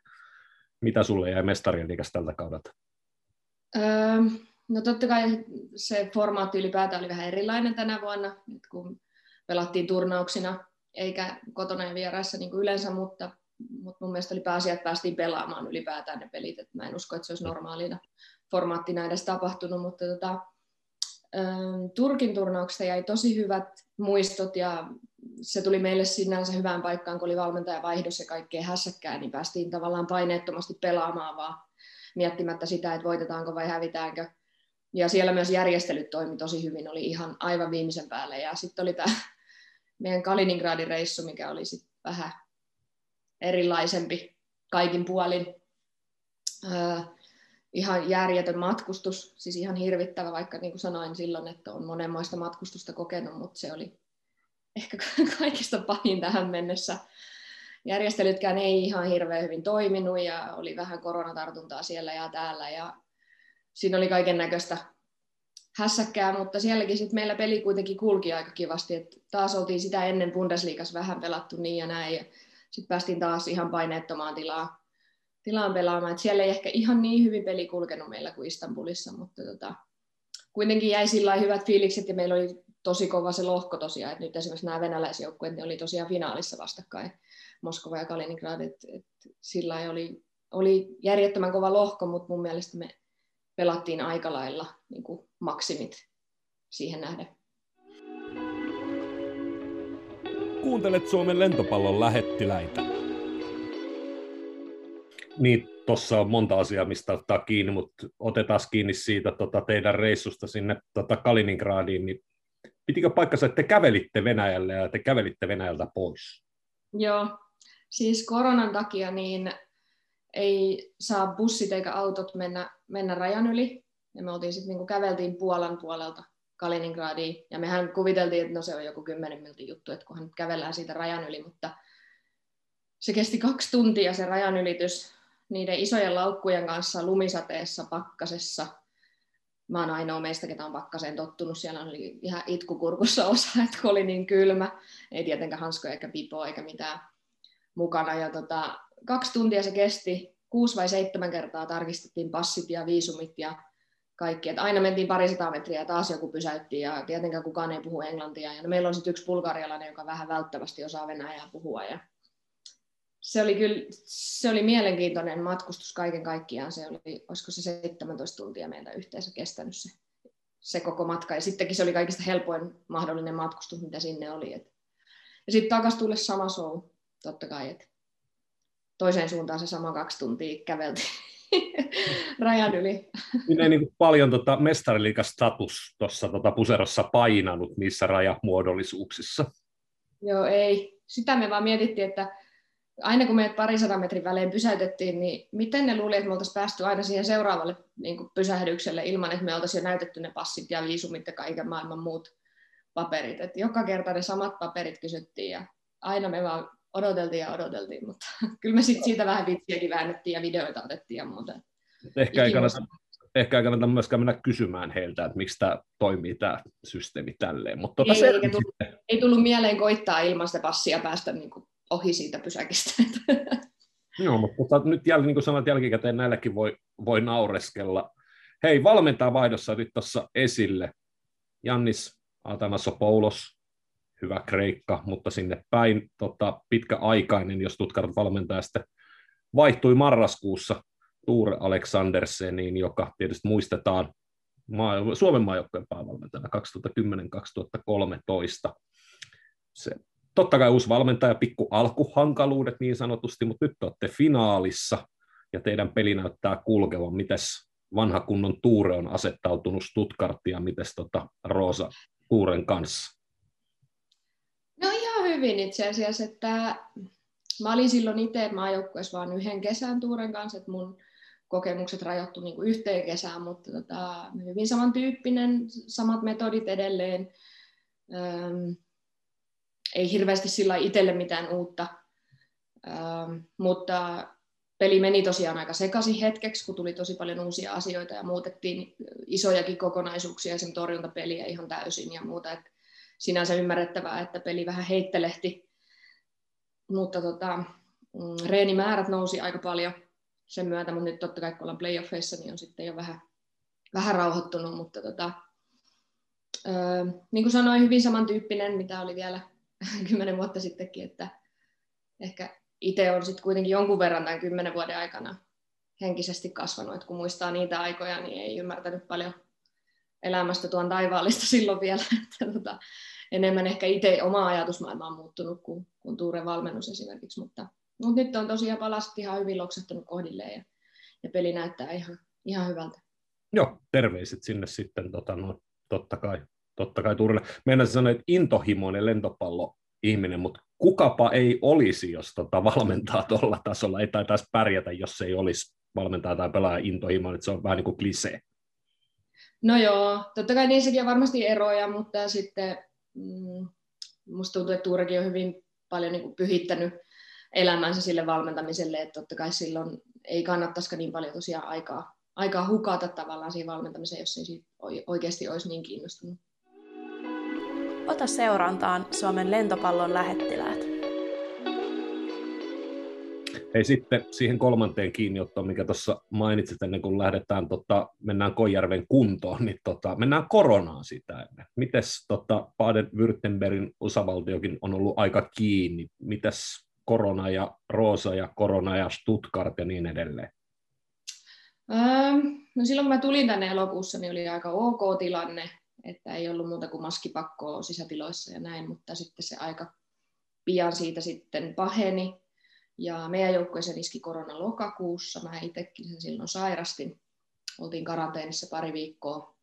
Mitä 0.81 1.03
sulle 1.03 1.31
jäi 1.31 1.43
mestariliikasta 1.43 2.19
tältä 2.19 2.33
kaudelta? 2.37 2.71
Öö, 3.75 3.83
no 4.69 4.81
totta 4.81 5.07
kai 5.07 5.45
se 5.75 6.11
formaatti 6.13 6.59
ylipäätään 6.59 7.01
oli 7.01 7.09
vähän 7.09 7.27
erilainen 7.27 7.75
tänä 7.75 8.01
vuonna, 8.01 8.43
kun 8.71 9.01
pelattiin 9.47 9.87
turnauksina 9.87 10.65
eikä 10.93 11.39
kotona 11.53 11.83
ja 11.83 11.93
vieraissa 11.93 12.37
niin 12.37 12.51
kuin 12.51 12.61
yleensä, 12.61 12.91
mutta 12.91 13.31
mutta 13.69 13.97
mun 14.01 14.11
mielestä 14.11 14.35
oli 14.35 14.41
pääasia, 14.41 14.73
että 14.73 14.83
päästiin 14.83 15.15
pelaamaan 15.15 15.67
ylipäätään 15.67 16.19
ne 16.19 16.29
pelit, 16.31 16.59
että 16.59 16.77
mä 16.77 16.87
en 16.87 16.95
usko, 16.95 17.15
että 17.15 17.25
se 17.25 17.33
olisi 17.33 17.43
normaalina 17.43 17.99
formaattina 18.51 19.05
edes 19.05 19.25
tapahtunut, 19.25 19.81
mutta 19.81 20.05
tota, 20.05 20.39
Turkin 21.95 22.33
turnauksesta 22.33 22.83
jäi 22.83 23.03
tosi 23.03 23.37
hyvät 23.37 23.69
muistot 23.97 24.55
ja 24.55 24.87
se 25.41 25.61
tuli 25.61 25.79
meille 25.79 26.05
sinänsä 26.05 26.53
hyvään 26.53 26.81
paikkaan, 26.81 27.19
kun 27.19 27.27
oli 27.29 27.37
valmentaja 27.37 27.81
vaihdos 27.81 28.19
ja 28.19 28.25
kaikkea 28.25 28.63
hässäkkää, 28.63 29.17
niin 29.17 29.31
päästiin 29.31 29.69
tavallaan 29.69 30.07
paineettomasti 30.07 30.73
pelaamaan 30.81 31.37
vaan 31.37 31.61
miettimättä 32.15 32.65
sitä, 32.65 32.93
että 32.93 33.07
voitetaanko 33.07 33.55
vai 33.55 33.67
hävitäänkö. 33.67 34.25
Ja 34.93 35.09
siellä 35.09 35.33
myös 35.33 35.49
järjestelyt 35.49 36.09
toimi 36.09 36.37
tosi 36.37 36.63
hyvin, 36.63 36.89
oli 36.89 37.05
ihan 37.05 37.37
aivan 37.39 37.71
viimeisen 37.71 38.09
päälle. 38.09 38.39
Ja 38.39 38.55
sitten 38.55 38.83
oli 38.83 38.93
tämä 38.93 39.15
meidän 39.99 40.23
Kaliningradin 40.23 40.87
reissu, 40.87 41.23
mikä 41.23 41.49
oli 41.49 41.65
sitten 41.65 41.89
vähän 42.03 42.33
erilaisempi 43.41 44.35
kaikin 44.71 45.05
puolin. 45.05 45.55
Öö, 46.71 46.99
ihan 47.73 48.09
järjetön 48.09 48.57
matkustus, 48.57 49.33
siis 49.37 49.55
ihan 49.55 49.75
hirvittävä, 49.75 50.31
vaikka 50.31 50.57
niin 50.57 50.71
kuin 50.71 50.79
sanoin 50.79 51.15
silloin, 51.15 51.47
että 51.47 51.73
on 51.73 51.85
monenmoista 51.85 52.37
matkustusta 52.37 52.93
kokenut, 52.93 53.37
mutta 53.37 53.59
se 53.59 53.73
oli 53.73 53.99
ehkä 54.75 54.97
kaikista 55.39 55.77
pahin 55.77 56.21
tähän 56.21 56.49
mennessä. 56.49 56.97
Järjestelytkään 57.85 58.57
ei 58.57 58.83
ihan 58.83 59.05
hirveän 59.05 59.43
hyvin 59.43 59.63
toiminut 59.63 60.19
ja 60.19 60.53
oli 60.55 60.75
vähän 60.75 61.01
koronatartuntaa 61.01 61.83
siellä 61.83 62.13
ja 62.13 62.29
täällä 62.29 62.69
ja 62.69 62.93
siinä 63.73 63.97
oli 63.97 64.07
kaiken 64.07 64.37
näköistä 64.37 64.77
hässäkkää, 65.77 66.37
mutta 66.37 66.59
sielläkin 66.59 66.97
sit 66.97 67.13
meillä 67.13 67.35
peli 67.35 67.61
kuitenkin 67.61 67.97
kulki 67.97 68.33
aika 68.33 68.51
kivasti, 68.51 68.95
että 68.95 69.17
taas 69.31 69.55
oltiin 69.55 69.81
sitä 69.81 70.05
ennen 70.05 70.31
Bundesliigassa 70.31 70.99
vähän 70.99 71.21
pelattu 71.21 71.55
niin 71.55 71.77
ja 71.77 71.87
näin. 71.87 72.15
Ja 72.15 72.23
sitten 72.71 72.87
päästiin 72.87 73.19
taas 73.19 73.47
ihan 73.47 73.71
paineettomaan 73.71 74.35
tilaan. 74.35 74.69
tilaan 75.43 75.73
pelaamaan. 75.73 76.11
Et 76.11 76.19
siellä 76.19 76.43
ei 76.43 76.49
ehkä 76.49 76.69
ihan 76.73 77.01
niin 77.01 77.23
hyvin 77.23 77.43
peli 77.43 77.67
kulkenut 77.67 78.09
meillä 78.09 78.31
kuin 78.31 78.47
Istanbulissa, 78.47 79.13
mutta 79.17 79.43
tota, 79.43 79.75
kuitenkin 80.53 80.89
jäi 80.89 81.07
sillä 81.07 81.35
hyvät 81.35 81.65
fiilikset 81.65 82.07
ja 82.07 82.13
meillä 82.13 82.35
oli 82.35 82.63
tosi 82.83 83.07
kova 83.07 83.31
se 83.31 83.43
lohko 83.43 83.77
tosiaan, 83.77 84.11
että 84.11 84.23
nyt 84.23 84.35
esimerkiksi 84.35 84.65
nämä 84.65 84.81
venäläisjoukkueet 84.81 85.61
oli 85.63 85.77
tosiaan 85.77 86.09
finaalissa 86.09 86.57
vastakkain, 86.57 87.11
Moskova 87.61 87.97
ja 87.97 88.05
Kaliningrad, 88.05 88.61
että 88.61 88.87
et 88.93 89.05
sillä 89.41 89.75
oli, 89.89 90.23
oli 90.51 90.87
järjettömän 91.03 91.51
kova 91.51 91.73
lohko, 91.73 92.05
mutta 92.05 92.27
mun 92.29 92.41
mielestä 92.41 92.77
me 92.77 92.89
pelattiin 93.55 94.01
aika 94.01 94.33
lailla 94.33 94.65
niin 94.89 95.03
kuin 95.03 95.29
maksimit 95.39 95.95
siihen 96.69 97.01
nähden. 97.01 97.27
Kuuntelet 100.61 101.07
Suomen 101.07 101.39
lentopallon 101.39 101.99
lähettiläitä. 101.99 102.81
Niin, 105.37 105.69
tuossa 105.85 106.21
on 106.21 106.29
monta 106.29 106.59
asiaa, 106.59 106.85
mistä 106.85 107.13
ottaa 107.13 107.39
kiinni, 107.39 107.71
mutta 107.71 108.07
otetaan 108.19 108.59
kiinni 108.71 108.93
siitä 108.93 109.31
tota, 109.31 109.61
teidän 109.61 109.95
reissusta 109.95 110.47
sinne 110.47 110.77
tota, 110.93 111.17
Kaliningradiin, 111.17 112.05
niin 112.05 112.19
pitikö 112.85 113.09
paikkansa, 113.09 113.45
että 113.45 113.55
te 113.55 113.63
kävelitte 113.63 114.23
Venäjälle 114.23 114.73
ja 114.73 114.89
te 114.89 114.99
kävelitte 114.99 115.47
Venäjältä 115.47 115.87
pois? 115.93 116.43
Joo, 116.93 117.27
siis 117.89 118.25
koronan 118.25 118.73
takia 118.73 119.11
niin 119.11 119.51
ei 120.33 120.91
saa 120.99 121.35
bussit 121.35 121.71
eikä 121.71 121.93
autot 121.93 122.35
mennä, 122.35 122.71
mennä 122.93 123.15
rajan 123.15 123.47
yli. 123.47 123.85
Ja 124.15 124.23
me 124.23 124.31
oltiin 124.31 124.53
sitten 124.53 124.77
niin 124.77 124.87
käveltiin 124.87 125.37
Puolan 125.37 125.77
puolelta 125.77 126.23
Kaliningradiin. 126.57 127.45
Ja 127.51 127.59
mehän 127.59 127.93
kuviteltiin, 127.93 128.41
että 128.41 128.53
no 128.53 128.61
se 128.61 128.75
on 128.75 128.85
joku 128.85 129.03
10 129.03 129.41
minuutin 129.41 129.67
juttu, 129.67 129.91
että 129.91 130.05
kunhan 130.05 130.31
kävellään 130.37 130.73
siitä 130.73 130.93
rajan 130.93 131.27
yli, 131.27 131.43
mutta 131.43 131.69
se 132.99 133.13
kesti 133.13 133.37
kaksi 133.37 133.71
tuntia 133.71 134.13
se 134.13 134.25
rajan 134.25 134.57
ylitys 134.57 135.13
niiden 135.49 135.79
isojen 135.79 136.15
laukkujen 136.15 136.67
kanssa 136.67 137.03
lumisateessa, 137.03 137.85
pakkasessa. 137.89 138.67
Mä 139.67 139.79
oon 139.79 139.89
ainoa 139.89 140.19
meistä, 140.19 140.47
ketä 140.47 140.65
on 140.65 140.71
pakkaseen 140.71 141.15
tottunut. 141.15 141.57
Siellä 141.57 141.83
oli 141.83 142.19
ihan 142.21 142.43
itkukurkussa 142.47 143.27
osa, 143.33 143.49
että 143.63 143.77
oli 143.83 144.03
niin 144.03 144.27
kylmä. 144.27 144.79
Ei 145.11 145.23
tietenkään 145.23 145.59
hanskoja 145.59 145.93
eikä 145.93 146.09
pipoa 146.09 146.47
eikä 146.47 146.61
mitään 146.61 146.99
mukana. 147.75 148.13
Ja 148.13 148.29
tota, 148.29 148.79
kaksi 149.05 149.33
tuntia 149.33 149.63
se 149.63 149.71
kesti. 149.71 150.32
Kuusi 150.53 150.75
vai 150.75 150.89
seitsemän 150.89 151.31
kertaa 151.31 151.65
tarkistettiin 151.65 152.29
passit 152.29 152.69
ja 152.69 152.85
viisumit 152.85 153.33
ja 153.37 153.63
kaikki. 154.15 154.49
Et 154.49 154.59
aina 154.59 154.81
mentiin 154.81 155.07
parisataa 155.07 155.51
metriä 155.51 155.79
ja 155.79 155.85
taas 155.85 156.09
joku 156.09 156.31
pysäytti 156.31 156.79
ja 156.79 157.03
tietenkään 157.05 157.43
kukaan 157.43 157.71
ei 157.71 157.81
puhu 157.81 158.01
englantia. 158.01 158.53
Ja 158.53 158.67
meillä 158.69 158.87
on 158.87 158.93
sitten 158.93 159.11
yksi 159.11 159.25
bulgarialainen, 159.25 159.87
joka 159.87 160.05
vähän 160.05 160.27
välttävästi 160.27 160.83
osaa 160.83 161.07
venäjää 161.07 161.49
puhua. 161.51 161.83
Ja 161.83 161.99
se 163.19 163.41
oli 163.41 163.55
kyllä 163.55 163.85
se 164.05 164.49
oli 164.49 164.63
mielenkiintoinen 164.63 165.43
matkustus 165.43 165.93
kaiken 165.93 166.23
kaikkiaan. 166.23 166.71
Se 166.71 166.87
oli, 166.87 167.25
olisiko 167.27 167.51
se 167.51 167.61
17 167.61 168.43
tuntia 168.43 168.67
meiltä 168.67 168.91
yhteensä 168.91 169.31
kestänyt 169.35 169.75
se, 169.75 169.89
se 170.59 170.79
koko 170.79 171.05
matka. 171.05 171.35
Ja 171.35 171.41
sittenkin 171.41 171.75
se 171.75 171.83
oli 171.83 171.93
kaikista 171.93 172.23
helpoin 172.23 172.75
mahdollinen 172.87 173.35
matkustus, 173.35 173.81
mitä 173.81 173.99
sinne 173.99 174.31
oli. 174.31 174.53
Et. 174.53 174.73
Ja 175.47 175.53
sitten 175.53 175.69
takaisin 175.69 175.99
tulle 175.99 176.15
sama 176.15 176.49
show, 176.49 176.81
totta 177.23 177.47
kai. 177.47 177.69
Et 177.69 177.92
toiseen 178.97 179.29
suuntaan 179.29 179.59
se 179.59 179.67
sama 179.67 179.93
kaksi 179.93 180.19
tuntia 180.19 180.63
käveltiin 180.65 181.07
rajan 182.45 182.75
yli. 182.75 183.09
Niin 183.47 183.69
niin 183.69 183.87
paljon 183.97 184.31
tota 184.31 184.57
mestariliikastatus 184.59 185.95
tuossa 185.97 186.29
tota 186.29 186.51
puserossa 186.51 187.03
painanut 187.03 187.77
niissä 187.77 188.07
rajamuodollisuuksissa? 188.07 189.45
Joo, 190.21 190.45
ei. 190.45 190.99
Sitä 191.07 191.35
me 191.35 191.49
vaan 191.49 191.63
mietittiin, 191.63 192.09
että 192.09 192.35
aina 193.01 193.25
kun 193.25 193.35
meidät 193.35 193.55
parisadan 193.55 193.99
metrin 193.99 194.23
välein 194.23 194.51
pysäytettiin, 194.51 195.19
niin 195.19 195.47
miten 195.51 195.85
ne 195.85 195.97
luuli, 195.97 196.15
että 196.15 196.27
me 196.27 196.33
oltaisiin 196.33 196.53
päästy 196.53 196.85
aina 196.85 197.03
siihen 197.03 197.25
seuraavalle 197.25 197.75
niin 197.97 198.17
kuin 198.17 198.29
pysähdykselle 198.35 199.05
ilman, 199.05 199.31
että 199.31 199.45
me 199.45 199.55
oltaisiin 199.55 199.83
jo 199.83 199.89
näytetty 199.89 200.19
ne 200.19 200.31
passit 200.31 200.71
ja 200.71 200.83
viisumit 200.83 201.27
ja 201.27 201.33
kaiken 201.33 201.69
maailman 201.69 201.99
muut 201.99 202.35
paperit. 202.93 203.41
Et 203.41 203.57
joka 203.57 203.83
kerta 203.83 204.13
ne 204.13 204.21
samat 204.21 204.59
paperit 204.59 204.99
kysyttiin 204.99 205.51
ja 205.51 205.65
aina 206.01 206.29
me 206.29 206.43
vaan 206.43 206.69
odoteltiin 206.93 207.39
ja 207.39 207.53
odoteltiin, 207.53 208.07
mutta 208.07 208.25
kyllä 208.61 208.75
me 208.75 208.81
sit 208.81 209.03
siitä 209.03 209.25
vähän 209.25 209.45
vitsiäkin 209.45 209.89
väännettiin 209.89 210.33
ja 210.33 210.41
videoita 210.41 210.83
otettiin 210.83 211.17
ja 211.17 211.25
muuta. 211.25 211.53
Ehkä 212.17 212.45
ei, 212.45 212.53
kannata, 212.53 212.77
ehkä 213.35 213.57
ei 213.57 213.63
kannata 213.63 213.87
myöskään 213.87 214.19
mennä 214.19 214.39
kysymään 214.43 214.91
heiltä, 214.91 215.25
että 215.25 215.37
miksi 215.37 215.59
tämä 215.59 215.79
toimii 215.99 216.35
tämä 216.35 216.63
systeemi 216.83 217.35
tälleen. 217.39 217.79
Mutta 217.79 218.05
tota 218.05 218.25
ei, 218.25 218.33
ei, 218.43 218.49
tullut, 218.49 218.75
ei 219.09 219.21
tullut 219.21 219.43
mieleen 219.43 219.77
koittaa 219.77 220.21
ilman 220.21 220.47
sitä 220.47 220.61
passia 220.61 220.99
päästä 220.99 221.31
niin 221.31 221.49
kuin 221.49 221.65
ohi 221.89 222.13
siitä 222.13 222.39
pysäkistä. 222.39 223.03
Joo, 224.19 224.37
mutta 224.37 224.55
tota, 224.69 224.89
nyt 224.89 225.07
jäl, 225.07 225.21
niin 225.21 225.35
kuin 225.35 225.43
sanoit 225.43 225.67
jälkikäteen, 225.67 226.17
näilläkin 226.17 226.55
voi, 226.55 226.77
voi 227.05 227.21
naureskella. 227.21 228.09
Hei, 228.63 228.83
valmentaa 228.83 229.33
vaihdossa 229.33 229.75
nyt 229.75 229.89
tuossa 229.93 230.29
esille. 230.35 230.91
Jannis 231.63 232.19
Atanasopoulos, 232.43 233.57
hyvä 234.23 234.43
kreikka, 234.45 235.03
mutta 235.05 235.31
sinne 235.31 235.63
päin 235.69 236.11
tota, 236.17 236.61
pitkäaikainen, 236.69 237.61
jos 237.61 237.77
Tutkart 237.77 238.15
valmentaja 238.15 238.61
sitten 238.61 238.83
vaihtui 239.55 239.95
marraskuussa 239.95 240.83
Tuure 241.25 241.57
Aleksanderseniin, 241.59 242.77
joka 242.77 243.13
tietysti 243.17 243.47
muistetaan 243.47 244.13
Suomen 245.13 245.41
maajoukkojen 245.41 245.87
päävalmentajana 245.89 246.49
2010-2013. 248.69 248.73
Se 249.73 249.91
totta 250.35 250.59
kai 250.59 250.69
uusi 250.69 250.89
valmentaja, 250.89 251.35
pikku 251.35 251.67
alkuhankaluudet 251.71 252.75
niin 252.79 252.95
sanotusti, 252.95 253.45
mutta 253.45 253.65
nyt 253.65 253.83
olette 253.83 254.07
finaalissa 254.07 255.07
ja 255.53 255.59
teidän 255.59 255.93
peli 255.93 256.15
näyttää 256.15 256.61
kulkevan. 256.65 257.15
Mites 257.15 257.69
vanha 257.95 258.19
kunnon 258.19 258.61
Tuure 258.61 258.95
on 258.97 259.07
asettautunut 259.07 259.83
Stuttgartia, 259.83 260.59
mites 260.59 260.95
tota 260.95 261.27
Roosa 261.43 261.89
Tuuren 262.29 262.65
kanssa? 262.65 263.22
Hyvin 265.35 265.59
itse 265.59 265.89
asiassa, 265.89 266.23
että 266.23 266.75
mä 267.61 267.73
olin 267.73 267.89
silloin 267.89 268.19
itse 268.19 268.49
maajoukkueessa 268.51 269.17
vain 269.17 269.33
yhden 269.33 269.61
kesän 269.61 269.99
Tuuren 269.99 270.33
kanssa, 270.33 270.57
että 270.57 270.71
mun 270.71 270.97
kokemukset 271.47 272.01
rajoittu 272.01 272.41
niin 272.41 272.55
kuin 272.55 272.67
yhteen 272.67 273.05
kesään, 273.05 273.41
mutta 273.41 273.71
tota, 273.71 274.25
hyvin 274.45 274.67
samantyyppinen, 274.67 275.65
samat 275.69 276.21
metodit 276.21 276.67
edelleen. 276.67 277.33
Öm, 278.13 278.75
ei 279.95 280.11
hirveästi 280.11 280.49
sillä 280.49 280.75
itselle 280.75 281.13
mitään 281.13 281.49
uutta, 281.49 281.87
ähm, 282.87 283.37
mutta 283.57 284.27
peli 284.77 284.99
meni 284.99 285.23
tosiaan 285.23 285.57
aika 285.57 285.73
sekaisin 285.73 286.15
hetkeksi, 286.15 286.65
kun 286.65 286.75
tuli 286.75 286.93
tosi 286.93 287.15
paljon 287.15 287.39
uusia 287.39 287.73
asioita 287.73 288.13
ja 288.13 288.23
muutettiin 288.23 288.95
isojakin 289.27 289.77
kokonaisuuksia 289.77 290.57
sen 290.57 290.73
torjuntapeliä 290.73 291.45
ihan 291.45 291.67
täysin 291.67 292.13
ja 292.13 292.21
muuta. 292.21 292.51
Et 292.51 292.72
sinänsä 293.23 293.53
ymmärrettävää, 293.53 294.21
että 294.21 294.39
peli 294.39 294.65
vähän 294.65 294.83
heittelehti, 294.83 295.69
mutta 296.91 297.21
tota, 297.21 297.57
mm, 297.57 298.49
reenimäärät 298.49 299.07
nousi 299.07 299.39
aika 299.39 299.59
paljon 299.59 299.93
sen 300.47 300.67
myötä, 300.67 300.91
mutta 300.91 301.09
nyt 301.09 301.19
totta 301.19 301.41
kai 301.41 301.51
kun 301.51 301.61
ollaan 301.61 301.77
playoffeissa, 301.77 302.35
niin 302.35 302.51
on 302.51 302.57
sitten 302.57 302.85
jo 302.85 302.95
vähän, 302.95 303.21
vähän 303.93 304.15
rauhoittunut, 304.15 304.75
mutta 304.75 305.01
tota, 305.01 305.31
öö, 306.67 307.05
niin 307.31 307.43
kuin 307.43 307.51
sanoin, 307.51 307.81
hyvin 307.81 308.01
samantyyppinen, 308.01 308.77
mitä 308.77 309.01
oli 309.01 309.15
vielä 309.15 309.39
kymmenen 310.09 310.37
vuotta 310.37 310.59
sittenkin, 310.59 311.03
että 311.03 311.27
ehkä 312.19 312.49
itse 312.81 313.11
on 313.11 313.25
sitten 313.25 313.43
kuitenkin 313.43 313.71
jonkun 313.71 313.99
verran 313.99 314.23
tämän 314.23 314.39
kymmenen 314.39 314.73
vuoden 314.73 314.97
aikana 314.97 315.35
henkisesti 316.01 316.49
kasvanut, 316.49 316.95
että 316.95 317.07
kun 317.07 317.17
muistaa 317.17 317.51
niitä 317.51 317.79
aikoja, 317.79 318.21
niin 318.21 318.41
ei 318.41 318.57
ymmärtänyt 318.57 319.07
paljon 319.07 319.33
elämästä 320.23 320.67
tuon 320.67 320.89
taivaallista 320.89 321.45
silloin 321.55 321.79
vielä, 321.79 322.03
että 322.23 322.53
tota, 322.53 322.79
enemmän 323.33 323.67
ehkä 323.67 323.85
itse 323.85 324.23
oma 324.23 324.47
ajatusmaailma 324.47 325.07
on 325.07 325.15
muuttunut 325.15 325.61
kuin, 325.63 325.87
kuin 325.99 326.17
Tuuren 326.17 326.45
valmennus 326.45 326.89
esimerkiksi, 326.89 327.39
mutta, 327.39 327.67
mutta 328.03 328.23
nyt 328.23 328.35
on 328.35 328.47
tosiaan 328.47 328.79
palastit 328.79 329.17
ihan 329.17 329.39
hyvin 329.39 329.57
loksahtunut 329.57 330.05
kohdilleen 330.05 330.51
ja, 330.51 330.63
ja 331.23 331.29
peli 331.29 331.53
näyttää 331.53 331.91
ihan, 331.91 332.17
ihan 332.45 332.67
hyvältä. 332.67 332.99
Joo, 333.53 333.77
terveiset 333.91 334.43
sinne 334.43 334.67
sitten, 334.67 335.11
tota, 335.11 335.35
no, 335.35 335.59
totta 335.89 336.17
kai 336.17 336.41
totta 336.75 337.03
kai 337.03 337.15
Turille. 337.15 337.41
Meidän 337.65 337.87
sanoa, 337.87 338.11
että 338.11 338.23
intohimoinen 338.27 339.05
lentopallo 339.05 339.75
ihminen, 340.03 340.39
mutta 340.39 340.61
kukapa 340.77 341.31
ei 341.31 341.59
olisi, 341.61 342.11
jos 342.11 342.33
tota 342.35 342.63
valmentaa 342.63 343.23
tuolla 343.23 343.61
tasolla. 343.63 344.01
Ei 344.01 344.07
taitaisi 344.07 344.45
pärjätä, 344.51 344.91
jos 344.91 345.21
ei 345.21 345.33
olisi 345.33 345.75
valmentaa 345.95 346.35
tai 346.35 346.49
pelaaja 346.49 346.85
intohimoinen, 346.85 347.35
että 347.35 347.45
se 347.45 347.51
on 347.51 347.63
vähän 347.63 347.75
niin 347.75 347.85
kuin 347.85 347.97
klisee. 347.97 348.39
No 349.63 349.77
joo, 349.77 350.23
totta 350.35 350.53
kai 350.53 350.67
niissäkin 350.67 351.01
on 351.01 351.07
varmasti 351.07 351.47
eroja, 351.47 351.87
mutta 351.87 352.27
sitten 352.27 352.77
musta 354.25 354.53
tuntuu, 354.53 354.73
että 354.73 354.83
Tuurekin 354.83 355.19
on 355.19 355.25
hyvin 355.25 355.63
paljon 355.89 356.11
niin 356.11 356.21
kuin 356.21 356.35
pyhittänyt 356.35 356.93
elämänsä 357.53 358.01
sille 358.01 358.25
valmentamiselle, 358.25 358.97
että 358.97 359.19
totta 359.19 359.35
kai 359.35 359.51
silloin 359.51 360.01
ei 360.27 360.43
kannattaisikaan 360.43 360.97
niin 360.97 361.11
paljon 361.11 361.33
tosiaan 361.33 361.67
aikaa, 361.67 362.13
aikaa 362.35 362.67
hukata 362.67 363.07
tavallaan 363.07 363.51
siihen 363.51 363.67
valmentamiseen, 363.67 364.19
jos 364.19 364.37
ei 364.37 364.45
siitä 364.45 364.67
oikeasti 365.07 365.47
olisi 365.47 365.69
niin 365.69 365.83
kiinnostunut. 365.83 366.39
Ota 368.07 368.27
seurantaan 368.27 369.05
Suomen 369.11 369.51
lentopallon 369.51 370.13
lähettiläät. 370.13 370.72
Ei 373.73 373.83
sitten 373.83 374.25
siihen 374.31 374.59
kolmanteen 374.59 375.11
kiinniottoon, 375.11 375.67
mikä 375.67 375.85
tuossa 375.85 376.21
mainitsit 376.29 376.81
ennen 376.81 377.01
kuin 377.01 377.17
lähdetään, 377.17 377.67
tota, 377.67 378.09
mennään 378.19 378.53
Koijärven 378.53 379.07
kuntoon, 379.07 379.65
niin 379.65 379.79
tota, 379.83 380.15
mennään 380.15 380.49
koronaan 380.49 381.03
sitä 381.03 381.33
ennen. 381.33 381.65
Mites 381.75 382.25
tota, 382.27 382.67
Baden-Württembergin 382.83 383.91
osavaltiokin 383.99 384.77
on 384.81 384.93
ollut 384.93 385.13
aika 385.17 385.49
kiinni? 385.57 386.07
Mites 386.19 386.87
korona 387.05 387.49
ja 387.49 387.77
Roosa 387.89 388.35
ja 388.35 388.53
korona 388.55 388.97
ja 388.97 389.09
Stuttgart 389.09 389.73
ja 389.77 389.85
niin 389.85 390.05
edelleen? 390.05 390.49
Ähm, 391.91 392.39
no 392.75 392.85
silloin 392.85 393.05
kun 393.05 393.15
mä 393.15 393.21
tulin 393.21 393.47
tänne 393.47 393.67
elokuussa, 393.67 394.19
niin 394.19 394.31
oli 394.31 394.47
aika 394.47 394.71
ok 394.71 395.19
tilanne, 395.19 395.69
että 396.03 396.35
ei 396.35 396.49
ollut 396.49 396.69
muuta 396.69 396.87
kuin 396.87 397.01
maskipakkoa 397.01 397.81
sisätiloissa 397.81 398.53
ja 398.53 398.59
näin, 398.59 398.87
mutta 398.87 399.15
sitten 399.15 399.43
se 399.43 399.55
aika 399.55 399.93
pian 400.65 400.95
siitä 400.95 401.21
sitten 401.21 401.75
paheni. 401.75 402.42
Ja 402.97 403.29
meidän 403.29 403.53
joukkueeseen 403.53 403.99
iski 403.99 404.19
korona 404.19 404.59
lokakuussa. 404.59 405.39
Mä 405.43 405.59
itsekin 405.59 406.07
sen 406.07 406.21
silloin 406.21 406.47
sairastin. 406.47 407.21
Oltiin 407.79 408.05
karanteenissa 408.05 408.67
pari 408.69 408.93
viikkoa 408.93 409.55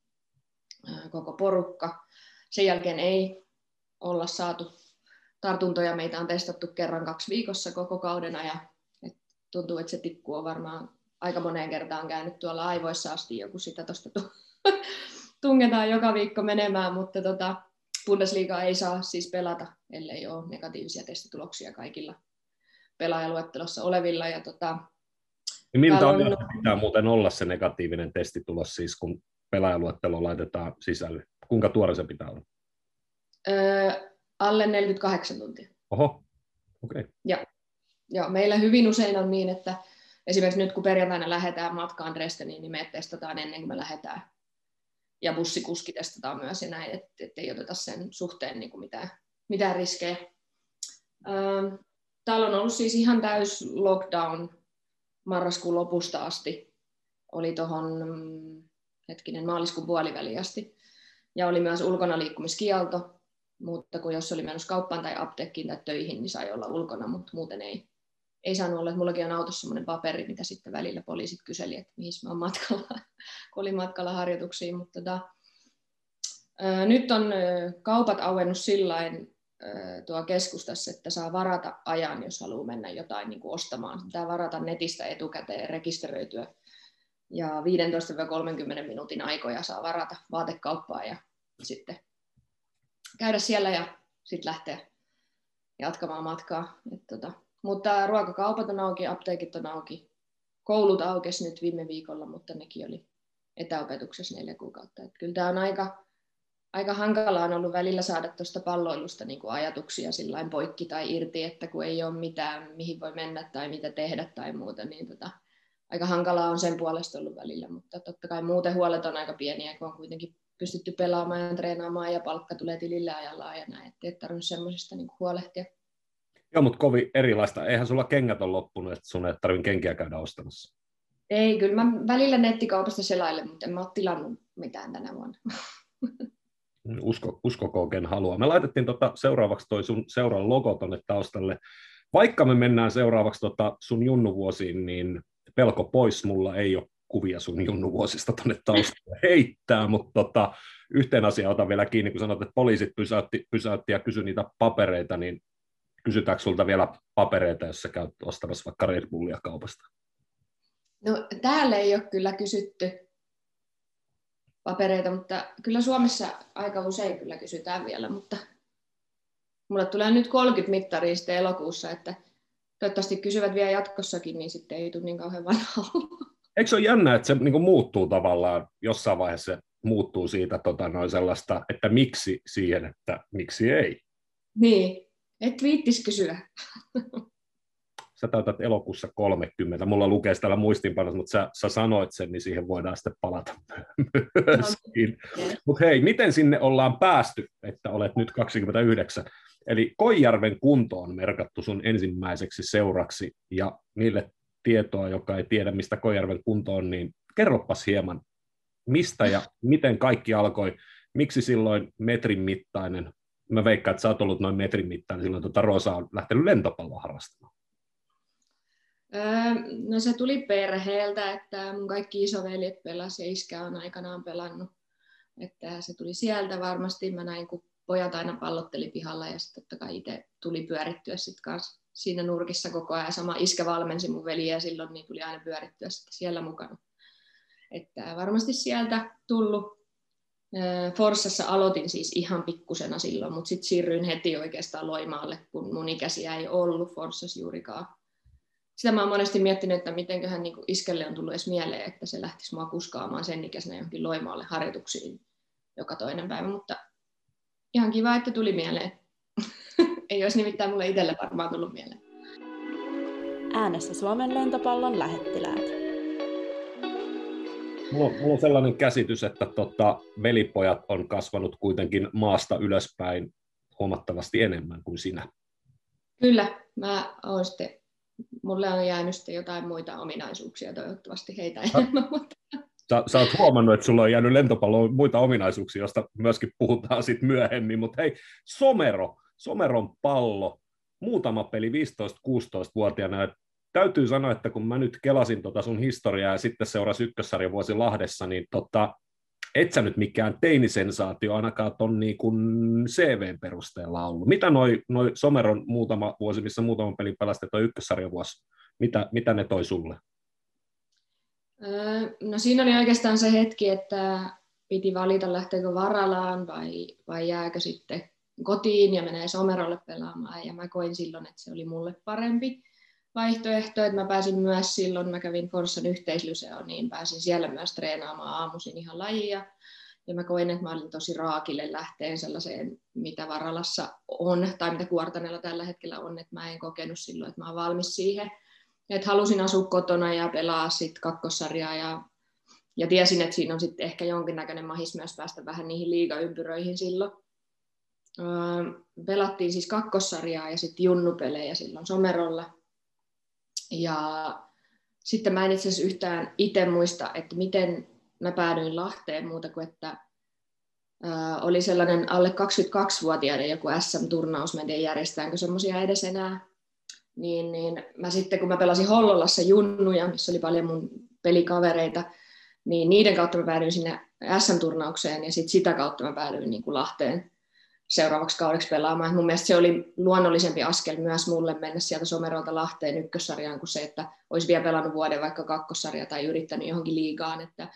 koko 1.10 1.32
porukka. 1.32 2.06
Sen 2.50 2.64
jälkeen 2.64 2.98
ei 2.98 3.46
olla 4.00 4.26
saatu 4.26 4.72
tartuntoja. 5.40 5.96
Meitä 5.96 6.20
on 6.20 6.26
testattu 6.26 6.66
kerran 6.66 7.04
kaksi 7.04 7.30
viikossa 7.30 7.72
koko 7.72 7.98
kaudena 7.98 8.44
ja 8.44 8.56
et 9.02 9.16
tuntuu, 9.50 9.78
että 9.78 9.90
se 9.90 9.98
tikku 9.98 10.34
on 10.34 10.44
varmaan 10.44 10.88
aika 11.20 11.40
moneen 11.40 11.70
kertaan 11.70 12.08
käynyt 12.08 12.38
tuolla 12.38 12.66
aivoissa 12.66 13.12
asti 13.12 13.38
joku 13.38 13.58
sitä 13.58 13.84
tuosta 13.84 14.10
tungetaan 15.40 15.90
joka 15.90 16.14
viikko 16.14 16.42
menemään, 16.42 16.94
mutta 16.94 17.22
tota, 17.22 17.56
Bundesliga 18.06 18.62
ei 18.62 18.74
saa 18.74 19.02
siis 19.02 19.30
pelata, 19.30 19.66
ellei 19.90 20.26
ole 20.26 20.48
negatiivisia 20.48 21.04
testituloksia 21.04 21.72
kaikilla 21.72 22.14
pelaajaluettelossa 23.00 23.84
olevilla. 23.84 24.28
Ja 24.28 24.40
tota, 24.40 24.78
ja 25.74 25.80
miltä 25.80 26.08
on... 26.08 26.36
pitää 26.56 26.76
muuten 26.76 27.06
olla 27.06 27.30
se 27.30 27.44
negatiivinen 27.44 28.12
testitulos, 28.12 28.74
siis 28.74 28.96
kun 28.96 29.22
pelaajaluettelo 29.50 30.22
laitetaan 30.22 30.74
sisälle? 30.80 31.24
Kuinka 31.48 31.68
tuore 31.68 31.94
se 31.94 32.04
pitää 32.04 32.30
olla? 32.30 32.42
Öö, 33.48 33.90
alle 34.38 34.66
48 34.66 35.38
tuntia. 35.38 35.68
Oho, 35.90 36.24
okei. 36.82 37.00
Okay. 37.00 37.12
Ja, 37.24 37.46
ja 38.10 38.28
meillä 38.28 38.56
hyvin 38.56 38.88
usein 38.88 39.16
on 39.16 39.30
niin, 39.30 39.48
että 39.48 39.74
esimerkiksi 40.26 40.58
nyt 40.58 40.72
kun 40.72 40.82
perjantaina 40.82 41.30
lähdetään 41.30 41.74
matkaan 41.74 42.14
Dresdeniin, 42.14 42.62
niin 42.62 42.72
me 42.72 42.88
testataan 42.92 43.38
ennen 43.38 43.60
kuin 43.60 43.68
me 43.68 43.76
lähdetään 43.76 44.22
ja 45.22 45.32
bussikuski 45.32 45.92
testataan 45.92 46.36
myös 46.36 46.62
ja 46.62 46.70
näin, 46.70 46.90
että 46.90 47.08
et 47.20 47.32
ei 47.36 47.50
oteta 47.50 47.74
sen 47.74 48.12
suhteen 48.12 48.60
niin 48.60 48.70
kuin 48.70 48.80
mitään, 48.80 49.10
mitään 49.48 49.76
riskejä. 49.76 50.16
Ähm, 51.28 51.74
täällä 52.30 52.46
on 52.46 52.54
ollut 52.54 52.72
siis 52.72 52.94
ihan 52.94 53.20
täys 53.20 53.72
lockdown 53.74 54.48
marraskuun 55.24 55.74
lopusta 55.74 56.24
asti. 56.24 56.74
Oli 57.32 57.52
tuohon 57.52 58.08
mm, 58.08 58.62
hetkinen 59.08 59.46
maaliskuun 59.46 59.86
puoliväli 59.86 60.38
asti. 60.38 60.76
Ja 61.36 61.48
oli 61.48 61.60
myös 61.60 61.80
ulkona 61.80 62.18
liikkumiskielto, 62.18 63.20
mutta 63.60 63.98
kun 63.98 64.12
jos 64.12 64.32
oli 64.32 64.42
menossa 64.42 64.68
kauppaan 64.68 65.02
tai 65.02 65.14
apteekkiin 65.16 65.66
tai 65.66 65.78
töihin, 65.84 66.20
niin 66.20 66.28
sai 66.30 66.52
olla 66.52 66.66
ulkona, 66.66 67.08
mutta 67.08 67.30
muuten 67.34 67.62
ei, 67.62 67.88
ei 68.44 68.54
saanut 68.54 68.78
olla. 68.78 68.96
Mullakin 68.96 69.26
on 69.26 69.32
autossa 69.32 69.60
sellainen 69.60 69.84
paperi, 69.84 70.26
mitä 70.26 70.44
sitten 70.44 70.72
välillä 70.72 71.02
poliisit 71.02 71.38
kyseli, 71.44 71.76
että 71.76 71.92
mihin 71.96 72.12
mä 72.24 72.30
oon 72.30 72.38
matkalla, 72.38 72.88
kun 73.54 73.60
olin 73.60 73.76
matkalla 73.76 74.12
harjoituksiin. 74.12 74.76
Mutta 74.76 75.00
tota, 75.00 75.20
ää, 76.58 76.86
nyt 76.86 77.10
on 77.10 77.32
kaupat 77.82 78.20
auennut 78.20 78.58
sillä 78.58 78.96
tuo 80.06 80.22
keskustassa, 80.22 80.90
että 80.90 81.10
saa 81.10 81.32
varata 81.32 81.78
ajan, 81.84 82.22
jos 82.22 82.40
haluaa 82.40 82.66
mennä 82.66 82.90
jotain 82.90 83.30
niin 83.30 83.40
kuin 83.40 83.54
ostamaan. 83.54 84.02
Pitää 84.06 84.28
varata 84.28 84.60
netistä 84.60 85.06
etukäteen 85.06 85.70
rekisteröityä. 85.70 86.46
Ja 87.30 87.48
15-30 88.84 88.86
minuutin 88.88 89.22
aikoja 89.22 89.62
saa 89.62 89.82
varata 89.82 90.16
vaatekauppaa 90.30 91.04
ja 91.04 91.16
sitten 91.62 92.00
käydä 93.18 93.38
siellä 93.38 93.70
ja 93.70 93.98
sitten 94.24 94.52
lähteä 94.52 94.86
jatkamaan 95.78 96.24
matkaa. 96.24 96.80
Et 96.92 97.02
tota, 97.06 97.32
mutta 97.62 98.06
ruokakaupat 98.06 98.70
on 98.70 98.80
auki, 98.80 99.06
apteekit 99.06 99.56
on 99.56 99.66
auki. 99.66 100.10
Koulut 100.64 101.00
aukesi 101.00 101.50
nyt 101.50 101.62
viime 101.62 101.88
viikolla, 101.88 102.26
mutta 102.26 102.54
nekin 102.54 102.86
oli 102.86 103.06
etäopetuksessa 103.56 104.36
neljä 104.36 104.54
kuukautta. 104.54 105.02
Et 105.02 105.12
kyllä 105.18 105.34
tämä 105.34 105.48
on 105.48 105.58
aika, 105.58 106.04
aika 106.72 106.94
hankalaa 106.94 107.44
on 107.44 107.52
ollut 107.52 107.72
välillä 107.72 108.02
saada 108.02 108.28
tuosta 108.28 108.60
palloilusta 108.60 109.24
niin 109.24 109.40
kuin 109.40 109.52
ajatuksia 109.52 110.12
sillain 110.12 110.50
poikki 110.50 110.84
tai 110.84 111.16
irti, 111.16 111.42
että 111.42 111.66
kun 111.66 111.84
ei 111.84 112.02
ole 112.02 112.18
mitään, 112.18 112.76
mihin 112.76 113.00
voi 113.00 113.14
mennä 113.14 113.50
tai 113.52 113.68
mitä 113.68 113.92
tehdä 113.92 114.32
tai 114.34 114.52
muuta, 114.52 114.84
niin 114.84 115.08
tota, 115.08 115.30
aika 115.90 116.06
hankalaa 116.06 116.50
on 116.50 116.58
sen 116.58 116.76
puolesta 116.76 117.18
ollut 117.18 117.36
välillä, 117.36 117.68
mutta 117.68 118.00
totta 118.00 118.28
kai 118.28 118.42
muuten 118.42 118.74
huolet 118.74 119.06
on 119.06 119.16
aika 119.16 119.32
pieniä, 119.32 119.78
kun 119.78 119.88
on 119.88 119.96
kuitenkin 119.96 120.36
pystytty 120.58 120.92
pelaamaan 120.92 121.40
ja 121.40 121.54
treenaamaan 121.54 122.12
ja 122.12 122.20
palkka 122.20 122.54
tulee 122.54 122.76
tilille 122.76 123.14
ajallaan 123.14 123.58
ja 123.58 123.64
näin, 123.68 123.88
ettei 123.88 124.12
tarvinnut 124.12 124.44
semmoisesta 124.44 124.96
niin 124.96 125.10
huolehtia. 125.20 125.64
Joo, 126.54 126.62
mutta 126.62 126.78
kovin 126.78 127.10
erilaista. 127.14 127.66
Eihän 127.66 127.86
sulla 127.86 128.04
kengät 128.04 128.42
ole 128.42 128.52
loppunut, 128.52 128.92
että 128.92 129.08
sun 129.08 129.26
ei 129.26 129.34
tarvitse 129.40 129.62
kenkiä 129.62 129.94
käydä 129.94 130.18
ostamassa. 130.18 130.76
Ei, 131.30 131.58
kyllä 131.58 131.84
mä 131.84 131.92
välillä 132.06 132.38
nettikaupasta 132.38 133.02
selailen, 133.02 133.48
mutta 133.48 133.66
en 133.66 133.72
mä 133.72 133.80
ole 133.80 133.88
tilannut 133.94 134.40
mitään 134.56 134.92
tänä 134.92 135.14
vuonna. 135.14 135.38
Usko, 137.00 137.40
uskoko 137.44 137.86
ken 137.86 138.06
haluaa. 138.06 138.38
Me 138.38 138.46
laitettiin 138.46 138.86
tota 138.86 139.12
seuraavaksi 139.14 139.66
toi 139.68 139.84
sun 139.84 140.04
seuran 140.08 140.48
logo 140.48 140.74
tonne 140.74 140.98
taustalle. 141.06 141.58
Vaikka 142.12 142.44
me 142.44 142.54
mennään 142.54 142.90
seuraavaksi 142.90 143.40
tota 143.40 143.76
sun 143.80 144.02
junnuvuosiin, 144.02 144.86
niin 144.86 145.20
pelko 145.54 145.84
pois, 145.84 146.24
mulla 146.24 146.56
ei 146.56 146.76
ole 146.76 146.86
kuvia 147.08 147.40
sun 147.40 147.64
junnuvuosista 147.64 148.32
tuonne 148.32 148.56
taustalle 148.64 149.18
heittää, 149.28 149.88
mutta 149.88 150.10
tota, 150.24 150.52
yhteen 150.94 151.24
asiaan 151.24 151.52
otan 151.52 151.68
vielä 151.68 151.86
kiinni, 151.86 152.10
kun 152.10 152.20
sanoit, 152.20 152.42
että 152.42 152.52
poliisit 152.54 152.90
pysäytti, 152.96 153.44
pysäytti 153.50 153.92
ja 153.92 153.98
kysyi 153.98 154.24
niitä 154.24 154.44
papereita, 154.58 155.16
niin 155.16 155.42
kysytäänkö 156.04 156.42
sulta 156.42 156.66
vielä 156.66 156.88
papereita, 157.14 157.66
jos 157.66 157.82
sä 157.82 157.88
käyt 157.88 158.10
ostamassa 158.24 158.70
vaikka 158.70 158.86
Red 158.86 159.06
Bullia 159.10 159.40
kaupasta? 159.42 159.84
No 161.04 161.28
täällä 161.42 161.76
ei 161.76 161.94
ole 161.94 162.08
kyllä 162.10 162.32
kysytty 162.32 163.09
papereita, 164.64 165.10
mutta 165.10 165.44
kyllä 165.62 165.80
Suomessa 165.80 166.26
aika 166.54 166.80
usein 166.80 167.18
kyllä 167.18 167.36
kysytään 167.36 167.84
vielä, 167.84 168.08
mutta 168.08 168.36
mulle 169.68 169.86
tulee 169.86 170.10
nyt 170.10 170.28
30 170.28 170.70
mittaria 170.70 171.16
sitten 171.16 171.36
elokuussa, 171.36 171.90
että 171.90 172.14
toivottavasti 172.78 173.16
kysyvät 173.16 173.54
vielä 173.54 173.70
jatkossakin, 173.70 174.38
niin 174.38 174.50
sitten 174.50 174.78
ei 174.78 174.90
tule 174.90 175.04
niin 175.04 175.18
kauhean 175.18 175.44
vanha 175.44 175.64
Eikö 176.56 176.68
se 176.68 176.76
ole 176.76 176.84
jännä, 176.84 177.14
että 177.14 177.26
se 177.26 177.34
niin 177.34 177.52
kuin 177.52 177.64
muuttuu 177.64 178.06
tavallaan, 178.06 178.68
jossain 178.82 179.18
vaiheessa 179.18 179.54
se 179.54 179.58
muuttuu 179.84 180.28
siitä 180.28 180.58
tota, 180.58 180.88
noin 180.88 181.10
sellaista, 181.10 181.64
että 181.68 181.88
miksi 181.88 182.40
siihen, 182.46 182.84
että 182.84 183.20
miksi 183.32 183.70
ei? 183.70 184.00
Niin, 184.58 185.06
et 185.40 185.62
viittis 185.62 186.04
kysyä. 186.04 186.48
Sä 188.20 188.28
täytät 188.28 188.60
elokuussa 188.60 189.08
30. 189.14 189.86
Mulla 189.86 190.08
lukee 190.08 190.34
täällä 190.34 190.56
muistinpanossa, 190.56 191.16
mutta 191.16 191.30
sä, 191.30 191.50
sä 191.60 191.68
sanoit 191.68 192.08
sen, 192.12 192.32
niin 192.32 192.40
siihen 192.40 192.68
voidaan 192.68 192.96
sitten 192.96 193.12
palata 193.20 193.54
myöskin. 194.46 195.16
No, 195.36 195.42
mutta 195.66 195.84
hei, 195.84 196.00
miten 196.00 196.32
sinne 196.32 196.60
ollaan 196.60 196.98
päästy, 196.98 197.46
että 197.62 197.90
olet 197.90 198.16
nyt 198.16 198.32
29? 198.32 199.24
Eli 199.66 199.94
Koijärven 199.96 200.60
kunto 200.60 201.00
on 201.00 201.14
merkattu 201.14 201.62
sun 201.62 201.80
ensimmäiseksi 201.84 202.62
seuraksi, 202.62 203.32
ja 203.50 203.78
niille 203.94 204.30
tietoa, 204.62 205.08
joka 205.08 205.36
ei 205.36 205.44
tiedä, 205.44 205.70
mistä 205.70 205.96
Koijärven 205.96 206.40
kunto 206.44 206.74
on, 206.74 206.90
niin 206.90 207.10
kerropas 207.36 207.86
hieman, 207.86 208.20
mistä 208.86 209.26
ja 209.26 209.42
miten 209.62 209.98
kaikki 209.98 210.34
alkoi, 210.34 210.76
miksi 211.14 211.42
silloin 211.42 211.92
metrin 211.98 212.40
mittainen 212.40 213.12
mä 213.50 213.64
veikkaan, 213.64 213.92
että 213.92 214.02
sä 214.02 214.08
oot 214.08 214.22
ollut 214.22 214.40
noin 214.40 214.54
metrin 214.54 214.88
mittainen 214.88 215.24
silloin 215.24 215.42
tuota 215.42 215.62
Rosa 215.62 215.96
on 215.96 216.08
lähtenyt 216.12 216.44
lentopalloa 216.44 217.00
harrastamaan. 217.00 217.59
Öö, 219.14 219.22
no 219.88 220.00
se 220.00 220.12
tuli 220.12 220.42
perheeltä, 220.42 221.32
että 221.32 221.72
mun 221.72 221.88
kaikki 221.88 222.22
isoveljet 222.22 222.82
pelasi 222.82 223.22
ja 223.22 223.30
iskä 223.30 223.62
on 223.64 223.76
aikanaan 223.76 224.24
pelannut. 224.24 224.70
Että 225.40 225.80
se 225.80 225.94
tuli 225.96 226.14
sieltä 226.14 226.60
varmasti. 226.60 227.10
Mä 227.10 227.24
näin, 227.24 227.46
kun 227.46 227.64
pojat 227.86 228.14
aina 228.14 228.36
pallotteli 228.40 228.88
pihalla 228.88 229.28
ja 229.28 229.38
sitten 229.38 229.62
totta 229.62 229.84
kai 229.84 229.96
itse 229.96 230.24
tuli 230.42 230.62
pyörittyä 230.62 231.16
sitten 231.16 231.60
siinä 231.92 232.22
nurkissa 232.22 232.70
koko 232.70 232.94
ajan. 232.94 233.12
Sama 233.12 233.36
iskä 233.38 233.64
valmensi 233.64 234.10
mun 234.10 234.24
veliä 234.24 234.60
silloin, 234.60 234.92
niin 234.92 235.06
tuli 235.06 235.22
aina 235.22 235.44
pyörittyä 235.44 235.90
sitten 235.90 236.12
siellä 236.12 236.40
mukana. 236.40 236.76
Että 237.70 238.16
varmasti 238.16 238.52
sieltä 238.52 239.16
tullut 239.26 239.80
Forssassa 240.96 241.44
aloitin 241.46 241.88
siis 241.88 242.12
ihan 242.14 242.42
pikkusena 242.42 242.98
silloin, 242.98 243.32
mutta 243.32 243.48
sitten 243.48 243.64
siirryin 243.64 244.04
heti 244.04 244.36
oikeastaan 244.36 244.86
Loimaalle, 244.86 245.38
kun 245.52 245.74
mun 245.74 245.88
ikäisiä 245.88 246.36
ei 246.36 246.48
ollut 246.48 246.94
Forssassa 246.94 247.40
juurikaan. 247.40 247.86
Sitä 248.80 248.92
mä 248.92 249.00
oon 249.00 249.08
monesti 249.08 249.38
miettinyt, 249.38 249.78
että 249.78 249.92
mitenköhän 249.92 250.42
niin 250.42 250.54
iskelle 250.68 251.06
on 251.06 251.14
tullut 251.14 251.32
edes 251.32 251.48
mieleen, 251.48 251.88
että 251.88 252.06
se 252.06 252.20
lähtisi 252.20 252.54
mua 252.54 252.66
kuskaamaan 252.66 253.24
sen 253.24 253.44
ikäisenä 253.44 253.76
johonkin 253.76 254.02
Loimaalle 254.02 254.44
harjoituksiin 254.48 255.20
joka 255.76 255.96
toinen 255.96 256.28
päivä, 256.28 256.48
mutta 256.48 256.76
ihan 257.74 257.90
kiva, 257.90 258.16
että 258.16 258.30
tuli 258.30 258.52
mieleen. 258.52 258.92
ei 260.10 260.22
olisi 260.22 260.38
nimittäin 260.38 260.70
mulle 260.70 260.88
itselle 260.88 261.16
varmaan 261.22 261.50
tullut 261.50 261.72
mieleen. 261.72 262.02
Äänessä 263.54 263.94
Suomen 263.94 264.34
lentopallon 264.34 264.98
lähettiläät. 264.98 265.64
Mulla 267.92 268.06
on, 268.06 268.12
mulla 268.20 268.34
on 268.34 268.40
sellainen 268.40 268.76
käsitys, 268.76 269.24
että 269.24 269.46
tota, 269.46 269.98
velipojat 270.22 270.84
on 270.88 271.08
kasvanut 271.08 271.56
kuitenkin 271.60 272.08
maasta 272.12 272.56
ylöspäin 272.56 273.34
huomattavasti 273.78 274.42
enemmän 274.42 274.84
kuin 274.84 274.98
sinä. 274.98 275.28
Kyllä, 276.20 276.60
mä 276.76 277.16
oon 277.26 277.44
sitten, 277.44 277.79
mulle 278.42 278.68
on 278.68 278.86
jäänyt 278.86 279.14
sitten 279.14 279.34
jotain 279.34 279.68
muita 279.68 279.98
ominaisuuksia, 279.98 280.74
toivottavasti 280.74 281.36
heitä 281.36 281.60
enemmän. 281.60 282.08
Mutta... 282.10 282.36
Sä, 282.90 283.02
sä 283.06 283.18
oot 283.18 283.38
huomannut, 283.38 283.74
että 283.74 283.86
sulla 283.86 284.02
on 284.02 284.12
jäänyt 284.12 284.32
lentopalloon 284.32 284.94
muita 284.94 285.18
ominaisuuksia, 285.18 285.82
joista 285.82 286.08
myöskin 286.18 286.52
puhutaan 286.58 287.02
sitten 287.02 287.26
myöhemmin, 287.28 287.78
mutta 287.78 288.02
hei, 288.02 288.16
Somero, 288.44 289.16
Someron 289.36 289.94
pallo, 290.02 290.60
muutama 291.00 291.44
peli 291.44 291.70
15-16-vuotiaana, 291.70 293.34
täytyy 293.72 294.06
sanoa, 294.06 294.32
että 294.32 294.50
kun 294.50 294.66
mä 294.66 294.78
nyt 294.78 294.98
kelasin 295.02 295.42
tota 295.42 295.62
sun 295.62 295.78
historiaa 295.78 296.32
ja 296.32 296.38
sitten 296.38 296.66
seurasi 296.66 297.04
ykkössarjan 297.04 297.52
vuosi 297.52 297.74
Lahdessa, 297.74 298.26
niin 298.26 298.46
tota, 298.50 298.94
et 299.54 299.72
sä 299.72 299.82
nyt 299.82 299.96
mikään 299.96 300.38
teinisensaatio 300.40 301.34
ainakaan 301.34 301.76
ton 301.78 302.00
niin 302.00 302.16
kuin 302.16 302.36
CVn 302.86 303.38
perusteella 303.40 304.06
ollut. 304.06 304.28
Mitä 304.28 304.50
noi, 304.50 304.82
noi 304.88 305.10
Someron 305.14 305.64
muutama 305.66 306.16
vuosi, 306.20 306.40
missä 306.40 306.62
muutama 306.62 306.94
peli 306.98 307.14
pelasti 307.18 307.46
toi 307.52 307.62
ykkössarjan 307.62 308.10
vuosi, 308.10 308.44
mitä, 308.78 309.08
mitä 309.12 309.34
ne 309.34 309.44
toi 309.44 309.64
sulle? 309.64 309.96
Öö, 311.62 312.00
no 312.22 312.38
siinä 312.38 312.62
oli 312.62 312.76
oikeastaan 312.76 313.18
se 313.18 313.32
hetki, 313.32 313.68
että 313.68 314.30
piti 314.68 314.94
valita 314.94 315.32
lähteekö 315.32 315.74
Varalaan 315.74 316.46
vai, 316.46 316.86
vai 317.08 317.28
jääkö 317.28 317.60
sitten 317.60 318.10
kotiin 318.42 318.94
ja 318.94 319.02
menee 319.02 319.28
Somerolle 319.28 319.78
pelaamaan. 319.86 320.46
Ja 320.46 320.52
mä 320.52 320.68
koin 320.68 320.94
silloin, 320.94 321.26
että 321.26 321.42
se 321.42 321.52
oli 321.52 321.64
mulle 321.64 321.94
parempi 322.04 322.62
vaihtoehto, 323.14 323.84
että 323.84 324.00
mä 324.00 324.06
pääsin 324.06 324.38
myös 324.38 324.74
silloin, 324.74 325.08
mä 325.08 325.20
kävin 325.20 325.48
Forssan 325.48 325.86
yhteislyseo, 325.86 326.64
niin 326.66 326.90
pääsin 326.90 327.20
siellä 327.20 327.48
myös 327.48 327.74
treenaamaan 327.74 328.34
aamuisin 328.34 328.78
ihan 328.78 328.98
lajia. 328.98 329.46
Ja 330.06 330.14
mä 330.14 330.24
koin, 330.24 330.50
että 330.50 330.62
mä 330.62 330.72
olin 330.72 330.90
tosi 330.90 331.14
raakille 331.14 331.72
lähteen 331.72 332.18
sellaiseen, 332.18 332.78
mitä 332.94 333.28
Varalassa 333.28 333.88
on, 334.08 334.48
tai 334.58 334.70
mitä 334.70 334.84
Kuortanella 334.84 335.38
tällä 335.38 335.64
hetkellä 335.64 336.00
on, 336.00 336.18
että 336.18 336.34
mä 336.34 336.50
en 336.50 336.58
kokenut 336.58 336.98
silloin, 336.98 337.28
että 337.28 337.40
mä 337.40 337.46
oon 337.46 337.56
valmis 337.56 337.96
siihen. 337.96 338.30
Että 338.90 339.06
halusin 339.06 339.40
asua 339.40 339.64
kotona 339.64 340.14
ja 340.14 340.28
pelaa 340.28 340.70
sitten 340.70 341.00
kakkossarjaa 341.00 341.76
ja, 341.76 342.02
ja 342.76 342.86
tiesin, 342.86 343.20
että 343.20 343.34
siinä 343.34 343.54
on 343.54 343.60
sitten 343.60 343.86
ehkä 343.86 344.04
jonkinnäköinen 344.04 344.64
mahis 344.64 344.94
myös 344.94 345.16
päästä 345.16 345.44
vähän 345.44 345.68
niihin 345.68 345.90
liigaympyröihin 345.90 346.78
silloin. 346.78 347.12
Öö, 348.18 348.26
pelattiin 349.06 349.52
siis 349.52 349.66
kakkossarjaa 349.66 350.50
ja 350.50 350.58
sitten 350.58 350.84
junnupelejä 350.84 351.54
silloin 351.54 351.86
Somerolla. 351.86 352.59
Ja 353.70 354.38
sitten 355.04 355.32
mä 355.32 355.44
en 355.44 355.52
itse 355.52 355.68
asiassa 355.68 355.86
yhtään 355.86 356.34
itse 356.38 356.66
muista, 356.66 357.10
että 357.14 357.36
miten 357.36 357.88
mä 358.20 358.32
päädyin 358.32 358.76
Lahteen 358.76 359.28
muuta 359.28 359.48
kuin, 359.48 359.68
että 359.68 359.96
oli 361.40 361.62
sellainen 361.62 362.12
alle 362.12 362.28
22-vuotiaiden 362.28 363.50
joku 363.50 363.68
SM-turnaus, 363.78 364.54
mä 364.54 364.60
en 364.60 364.66
tiedä 364.66 364.82
järjestetäänkö 364.82 365.36
semmoisia 365.36 365.82
edes 365.82 366.04
enää. 366.04 366.46
Niin, 367.16 367.52
niin 367.52 367.84
mä 367.96 368.10
sitten, 368.10 368.38
kun 368.38 368.48
mä 368.48 368.56
pelasin 368.56 368.88
Hollolassa 368.88 369.42
junnuja, 369.42 370.08
missä 370.08 370.32
oli 370.32 370.38
paljon 370.38 370.66
mun 370.66 370.90
pelikavereita, 371.22 372.04
niin 372.64 372.88
niiden 372.88 373.16
kautta 373.16 373.38
mä 373.38 373.46
päädyin 373.46 373.72
sinne 373.72 374.00
SM-turnaukseen 374.38 375.24
ja 375.24 375.32
sitten 375.32 375.48
sitä 375.48 375.72
kautta 375.72 376.04
mä 376.04 376.12
päädyin 376.12 376.50
niin 376.50 376.62
kuin 376.62 376.74
Lahteen 376.74 377.29
seuraavaksi 377.90 378.38
kaudeksi 378.38 378.68
pelaamaan. 378.68 379.14
Mun 379.14 379.26
mielestä 379.26 379.46
se 379.46 379.56
oli 379.56 379.92
luonnollisempi 379.96 380.62
askel 380.62 380.96
myös 380.96 381.28
mulle 381.28 381.58
mennä 381.58 381.80
sieltä 381.80 382.04
Somerolta 382.04 382.54
Lahteen 382.54 382.98
ykkössarjaan 382.98 383.58
kuin 383.58 383.68
se, 383.68 383.82
että 383.82 384.12
olisi 384.30 384.48
vielä 384.48 384.64
pelannut 384.64 384.94
vuoden 384.94 385.20
vaikka 385.20 385.44
kakkosarja 385.44 386.06
tai 386.06 386.24
yrittänyt 386.24 386.68
johonkin 386.68 386.94
liigaan, 386.94 387.40
että 387.40 387.68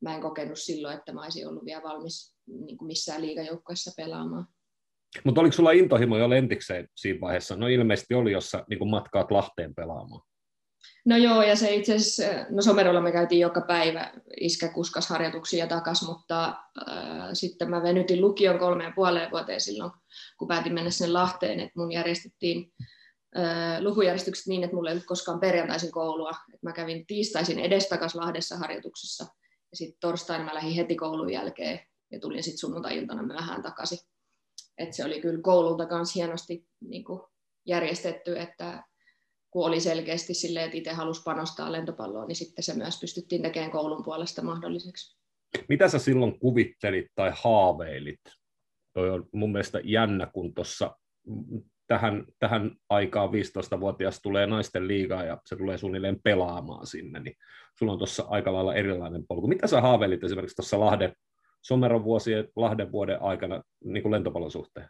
mä 0.00 0.14
en 0.14 0.20
kokenut 0.20 0.58
silloin, 0.58 0.98
että 0.98 1.12
mä 1.12 1.22
olisin 1.22 1.48
ollut 1.48 1.64
vielä 1.64 1.82
valmis 1.82 2.36
niin 2.46 2.78
kuin 2.78 2.86
missään 2.86 3.22
liigajoukkoissa 3.22 3.90
pelaamaan. 3.96 4.46
Mutta 5.24 5.40
oliko 5.40 5.52
sulla 5.52 5.72
intohimo 5.72 6.18
jo 6.18 6.30
lentikseen 6.30 6.88
siinä 6.94 7.20
vaiheessa? 7.20 7.56
No 7.56 7.66
ilmeisesti 7.66 8.14
oli, 8.14 8.32
jossa 8.32 8.64
niin 8.68 8.90
matkaat 8.90 9.30
Lahteen 9.30 9.74
pelaamaan. 9.74 10.22
No 11.04 11.16
joo, 11.16 11.42
ja 11.42 11.56
se 11.56 11.74
itse 11.74 11.94
asiassa, 11.94 12.46
no 12.50 12.62
Somerolla 12.62 13.00
me 13.00 13.12
käytiin 13.12 13.40
joka 13.40 13.60
päivä 13.60 14.12
iskä 14.40 14.68
kuskas 14.68 15.08
harjoituksia 15.08 15.66
takas, 15.66 16.06
mutta 16.06 16.48
äh, 16.48 17.28
sitten 17.32 17.70
mä 17.70 17.82
venytin 17.82 18.20
lukion 18.20 18.58
kolmeen 18.58 18.92
puoleen 18.94 19.30
vuoteen 19.30 19.60
silloin, 19.60 19.92
kun 20.38 20.48
päätin 20.48 20.74
mennä 20.74 20.90
sinne 20.90 21.12
Lahteen, 21.12 21.60
että 21.60 21.80
mun 21.80 21.92
järjestettiin 21.92 22.72
äh, 23.38 23.80
lukujärjestykset 23.80 24.46
niin, 24.46 24.64
että 24.64 24.76
mulla 24.76 24.90
ei 24.90 24.94
ollut 24.94 25.06
koskaan 25.06 25.40
perjantaisin 25.40 25.92
koulua. 25.92 26.30
Et 26.54 26.62
mä 26.62 26.72
kävin 26.72 27.06
tiistaisin 27.06 27.58
edestakas 27.58 28.14
Lahdessa 28.14 28.56
harjoituksissa, 28.56 29.24
ja 29.70 29.76
sitten 29.76 30.00
torstaina 30.00 30.44
mä 30.44 30.54
lähdin 30.54 30.74
heti 30.74 30.96
koulun 30.96 31.32
jälkeen, 31.32 31.80
ja 32.12 32.20
tulin 32.20 32.42
sitten 32.42 32.58
sunnuntai-iltana 32.58 33.22
myöhään 33.22 33.62
takaisin. 33.62 33.98
Et 34.78 34.92
se 34.92 35.04
oli 35.04 35.20
kyllä 35.20 35.42
koululta 35.42 35.86
kanssa 35.86 36.12
hienosti 36.14 36.66
niin 36.80 37.04
järjestetty, 37.66 38.38
että 38.38 38.84
kun 39.52 39.66
oli 39.66 39.80
selkeästi 39.80 40.34
silleen, 40.34 40.64
että 40.64 40.78
itse 40.78 40.92
halusi 40.92 41.22
panostaa 41.22 41.72
lentopalloon, 41.72 42.28
niin 42.28 42.36
sitten 42.36 42.64
se 42.64 42.74
myös 42.74 43.00
pystyttiin 43.00 43.42
tekemään 43.42 43.70
koulun 43.70 44.04
puolesta 44.04 44.42
mahdolliseksi. 44.42 45.16
Mitä 45.68 45.88
sä 45.88 45.98
silloin 45.98 46.38
kuvittelit 46.38 47.06
tai 47.14 47.32
haaveilit? 47.34 48.20
Toi 48.92 49.10
on 49.10 49.28
mun 49.32 49.52
mielestä 49.52 49.80
jännä, 49.84 50.26
kun 50.26 50.54
tuossa 50.54 50.96
tähän, 51.86 52.26
tähän 52.38 52.70
aikaan 52.88 53.28
15-vuotias 53.28 54.20
tulee 54.22 54.46
naisten 54.46 54.88
liigaa 54.88 55.24
ja 55.24 55.40
se 55.46 55.56
tulee 55.56 55.78
suunnilleen 55.78 56.20
pelaamaan 56.24 56.86
sinne, 56.86 57.20
niin 57.20 57.36
sulla 57.78 57.92
on 57.92 57.98
tuossa 57.98 58.24
aika 58.28 58.52
lailla 58.52 58.74
erilainen 58.74 59.26
polku. 59.26 59.46
Mitä 59.46 59.66
sä 59.66 59.80
haaveilit 59.80 60.24
esimerkiksi 60.24 60.56
tuossa 60.56 60.80
Lahden, 60.80 61.12
Someron 61.62 62.04
vuosien, 62.04 62.48
Lahden 62.56 62.92
vuoden 62.92 63.22
aikana 63.22 63.62
niin 63.84 64.02
kuin 64.02 64.12
lentopallon 64.12 64.50
suhteen? 64.50 64.88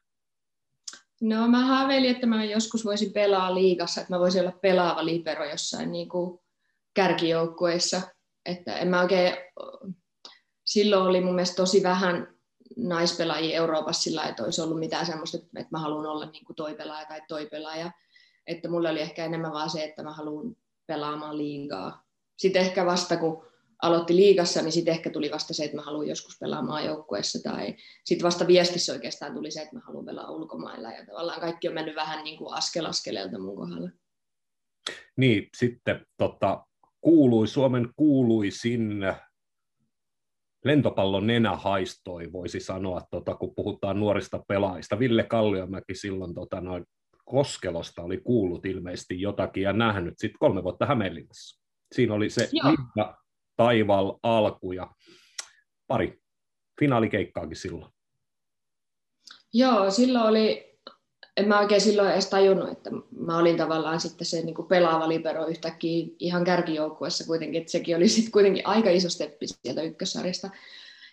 No 1.23 1.49
mä 1.49 1.67
haaveilin, 1.67 2.11
että 2.11 2.27
mä 2.27 2.45
joskus 2.45 2.85
voisin 2.85 3.13
pelaa 3.13 3.55
liigassa, 3.55 4.01
että 4.01 4.13
mä 4.13 4.21
voisin 4.21 4.41
olla 4.41 4.59
pelaava 4.63 5.05
libero 5.05 5.45
jossain 5.45 5.93
niin 5.93 6.09
kuin 6.09 6.41
kärkijoukkueissa. 6.95 8.01
Että 8.47 8.77
en 8.77 8.89
mä 8.89 9.01
oikein, 9.01 9.35
silloin 10.65 11.07
oli 11.07 11.21
mun 11.21 11.35
mielestä 11.35 11.57
tosi 11.57 11.83
vähän 11.83 12.35
naispelaajia 12.77 13.57
Euroopassa 13.57 14.03
sillä 14.03 14.25
että 14.25 14.45
olisi 14.45 14.61
ollut 14.61 14.79
mitään 14.79 15.07
semmoista, 15.07 15.37
että 15.39 15.69
mä 15.71 15.79
haluan 15.79 16.07
olla 16.07 16.27
niin 16.27 16.45
kuin 16.45 16.57
toi 16.57 16.75
pelaaja 16.75 17.07
tai 17.07 17.21
toi 17.29 17.47
pelaaja. 17.47 17.91
Että 18.47 18.69
mulla 18.69 18.91
oli 18.91 19.01
ehkä 19.01 19.25
enemmän 19.25 19.53
vaan 19.53 19.71
se, 19.71 19.85
että 19.85 20.03
mä 20.03 20.13
haluan 20.13 20.57
pelaamaan 20.87 21.39
liigaa. 21.39 22.05
Sitten 22.37 22.63
ehkä 22.63 22.87
vasta 22.87 23.17
kun 23.17 23.47
aloitti 23.83 24.17
liigassa, 24.17 24.63
niin 24.63 24.73
sitten 24.73 24.95
ehkä 24.95 25.11
tuli 25.11 25.31
vasta 25.31 25.55
se, 25.55 25.65
että 25.65 25.77
mä 25.77 25.83
haluan 25.83 26.09
joskus 26.09 26.39
pelaa 26.41 26.63
maajoukkueessa, 26.63 27.51
tai 27.51 27.77
sitten 28.05 28.27
vasta 28.27 28.47
viestissä 28.47 28.93
oikeastaan 28.93 29.35
tuli 29.35 29.51
se, 29.51 29.63
että 29.63 29.77
mä 29.77 29.83
haluan 29.87 30.05
pelaa 30.05 30.31
ulkomailla, 30.31 30.91
ja 30.91 31.07
tavallaan 31.07 31.41
kaikki 31.41 31.69
on 31.69 31.75
mennyt 31.75 31.97
vähän 31.97 32.25
niin 32.25 32.39
kuin 32.39 32.55
askel 32.55 32.85
askeleelta 32.85 33.39
mun 33.39 33.57
kohdalla. 33.57 33.91
Niin, 35.17 35.49
sitten 35.57 36.07
tota, 36.17 36.67
kuului, 37.01 37.49
Suomen 37.49 37.89
kuuluisin 37.97 39.05
lentopallon 40.65 41.27
nenä 41.27 41.57
haistoi, 41.57 42.33
voisi 42.33 42.61
sanoa, 42.61 43.03
tota, 43.11 43.35
kun 43.35 43.55
puhutaan 43.55 44.01
nuorista 44.01 44.45
pelaajista. 44.49 44.99
Ville 44.99 45.25
Kalliomäki 45.25 45.95
silloin 45.95 46.35
tota, 46.35 46.61
noin 46.61 46.85
Koskelosta 47.25 48.03
oli 48.03 48.19
kuullut 48.19 48.67
ilmeisesti 48.67 49.21
jotakin 49.21 49.63
ja 49.63 49.73
nähnyt 49.73 50.15
sitten 50.19 50.39
kolme 50.39 50.63
vuotta 50.63 50.87
Hämeenlinnassa. 50.87 51.63
Siinä 51.95 52.15
oli 52.15 52.31
se 52.31 52.51
Taival 53.63 54.19
alku 54.23 54.73
ja 54.73 54.91
pari 55.87 56.23
finaalikeikkaakin 56.81 57.57
silloin. 57.57 57.93
Joo, 59.53 59.91
silloin 59.91 60.27
oli, 60.27 60.79
en 61.37 61.49
mä 61.49 61.61
oikein 61.61 61.81
silloin 61.81 62.13
edes 62.13 62.31
tajunnut, 62.31 62.69
että 62.69 62.91
mä 63.11 63.39
olin 63.39 63.57
tavallaan 63.57 64.01
sitten 64.01 64.27
se 64.27 64.43
niin 64.43 64.55
pelaava 64.69 65.09
libero 65.09 65.47
yhtäkkiä 65.47 66.07
ihan 66.19 66.45
kärkijoukkuessa 66.45 67.27
kuitenkin, 67.27 67.61
että 67.61 67.73
sekin 67.73 67.97
oli 67.97 68.09
sitten 68.09 68.33
kuitenkin 68.33 68.67
aika 68.67 68.91
iso 68.91 69.09
steppi 69.09 69.47
sieltä 69.47 69.83
ykkössarjasta 69.83 70.51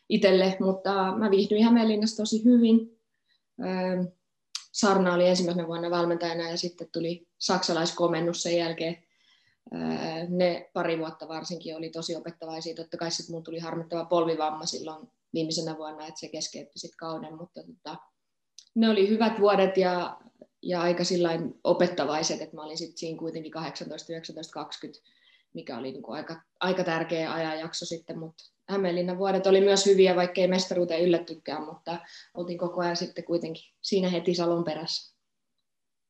itselle, 0.09 0.57
mutta 0.59 1.17
mä 1.17 1.31
viihdyin 1.31 1.63
Hämeenlinnassa 1.63 2.23
tosi 2.23 2.45
hyvin. 2.45 2.99
Sarna 4.71 5.13
oli 5.13 5.27
ensimmäisenä 5.27 5.67
vuonna 5.67 5.89
valmentajana 5.89 6.49
ja 6.49 6.57
sitten 6.57 6.88
tuli 6.93 7.27
saksalaiskomennus 7.38 8.43
sen 8.43 8.57
jälkeen 8.57 9.09
ne 10.29 10.69
pari 10.73 10.99
vuotta 10.99 11.27
varsinkin 11.27 11.75
oli 11.75 11.89
tosi 11.89 12.15
opettavaisia. 12.15 12.75
Totta 12.75 12.97
kai 12.97 13.12
sitten 13.12 13.36
mun 13.36 13.43
tuli 13.43 13.60
harmittava 13.60 14.05
polvivamma 14.05 14.65
silloin 14.65 15.08
viimeisenä 15.34 15.77
vuonna, 15.77 16.08
että 16.08 16.19
se 16.19 16.29
keskeytti 16.29 16.79
sitten 16.79 16.97
kauden, 16.97 17.38
mutta 17.38 17.62
tota, 17.63 17.97
ne 18.75 18.89
oli 18.89 19.10
hyvät 19.10 19.39
vuodet 19.39 19.77
ja, 19.77 20.17
ja 20.62 20.82
aika 20.82 21.03
sillain 21.03 21.60
opettavaiset, 21.63 22.41
että 22.41 22.55
mä 22.55 22.63
olin 22.63 22.77
sitten 22.77 22.97
siinä 22.97 23.19
kuitenkin 23.19 23.51
18, 23.51 24.13
19, 24.13 24.53
20, 24.53 25.10
mikä 25.53 25.77
oli 25.77 25.91
niin 25.91 26.03
kuin 26.03 26.17
aika, 26.17 26.41
aika 26.60 26.84
tärkeä 26.84 27.34
ajanjakso 27.34 27.86
sitten, 27.86 28.19
mutta 28.19 28.43
Hämeenlinnan 28.69 29.17
vuodet 29.17 29.47
oli 29.47 29.62
myös 29.62 29.86
hyviä, 29.86 30.15
vaikkei 30.15 30.47
mestaruuteen 30.47 31.01
yllättykään, 31.01 31.65
mutta 31.65 31.97
oltiin 32.34 32.58
koko 32.58 32.82
ajan 32.82 32.95
sitten 32.95 33.23
kuitenkin 33.23 33.63
siinä 33.82 34.10
heti 34.10 34.36
Salon 34.36 34.63
perässä. 34.63 35.18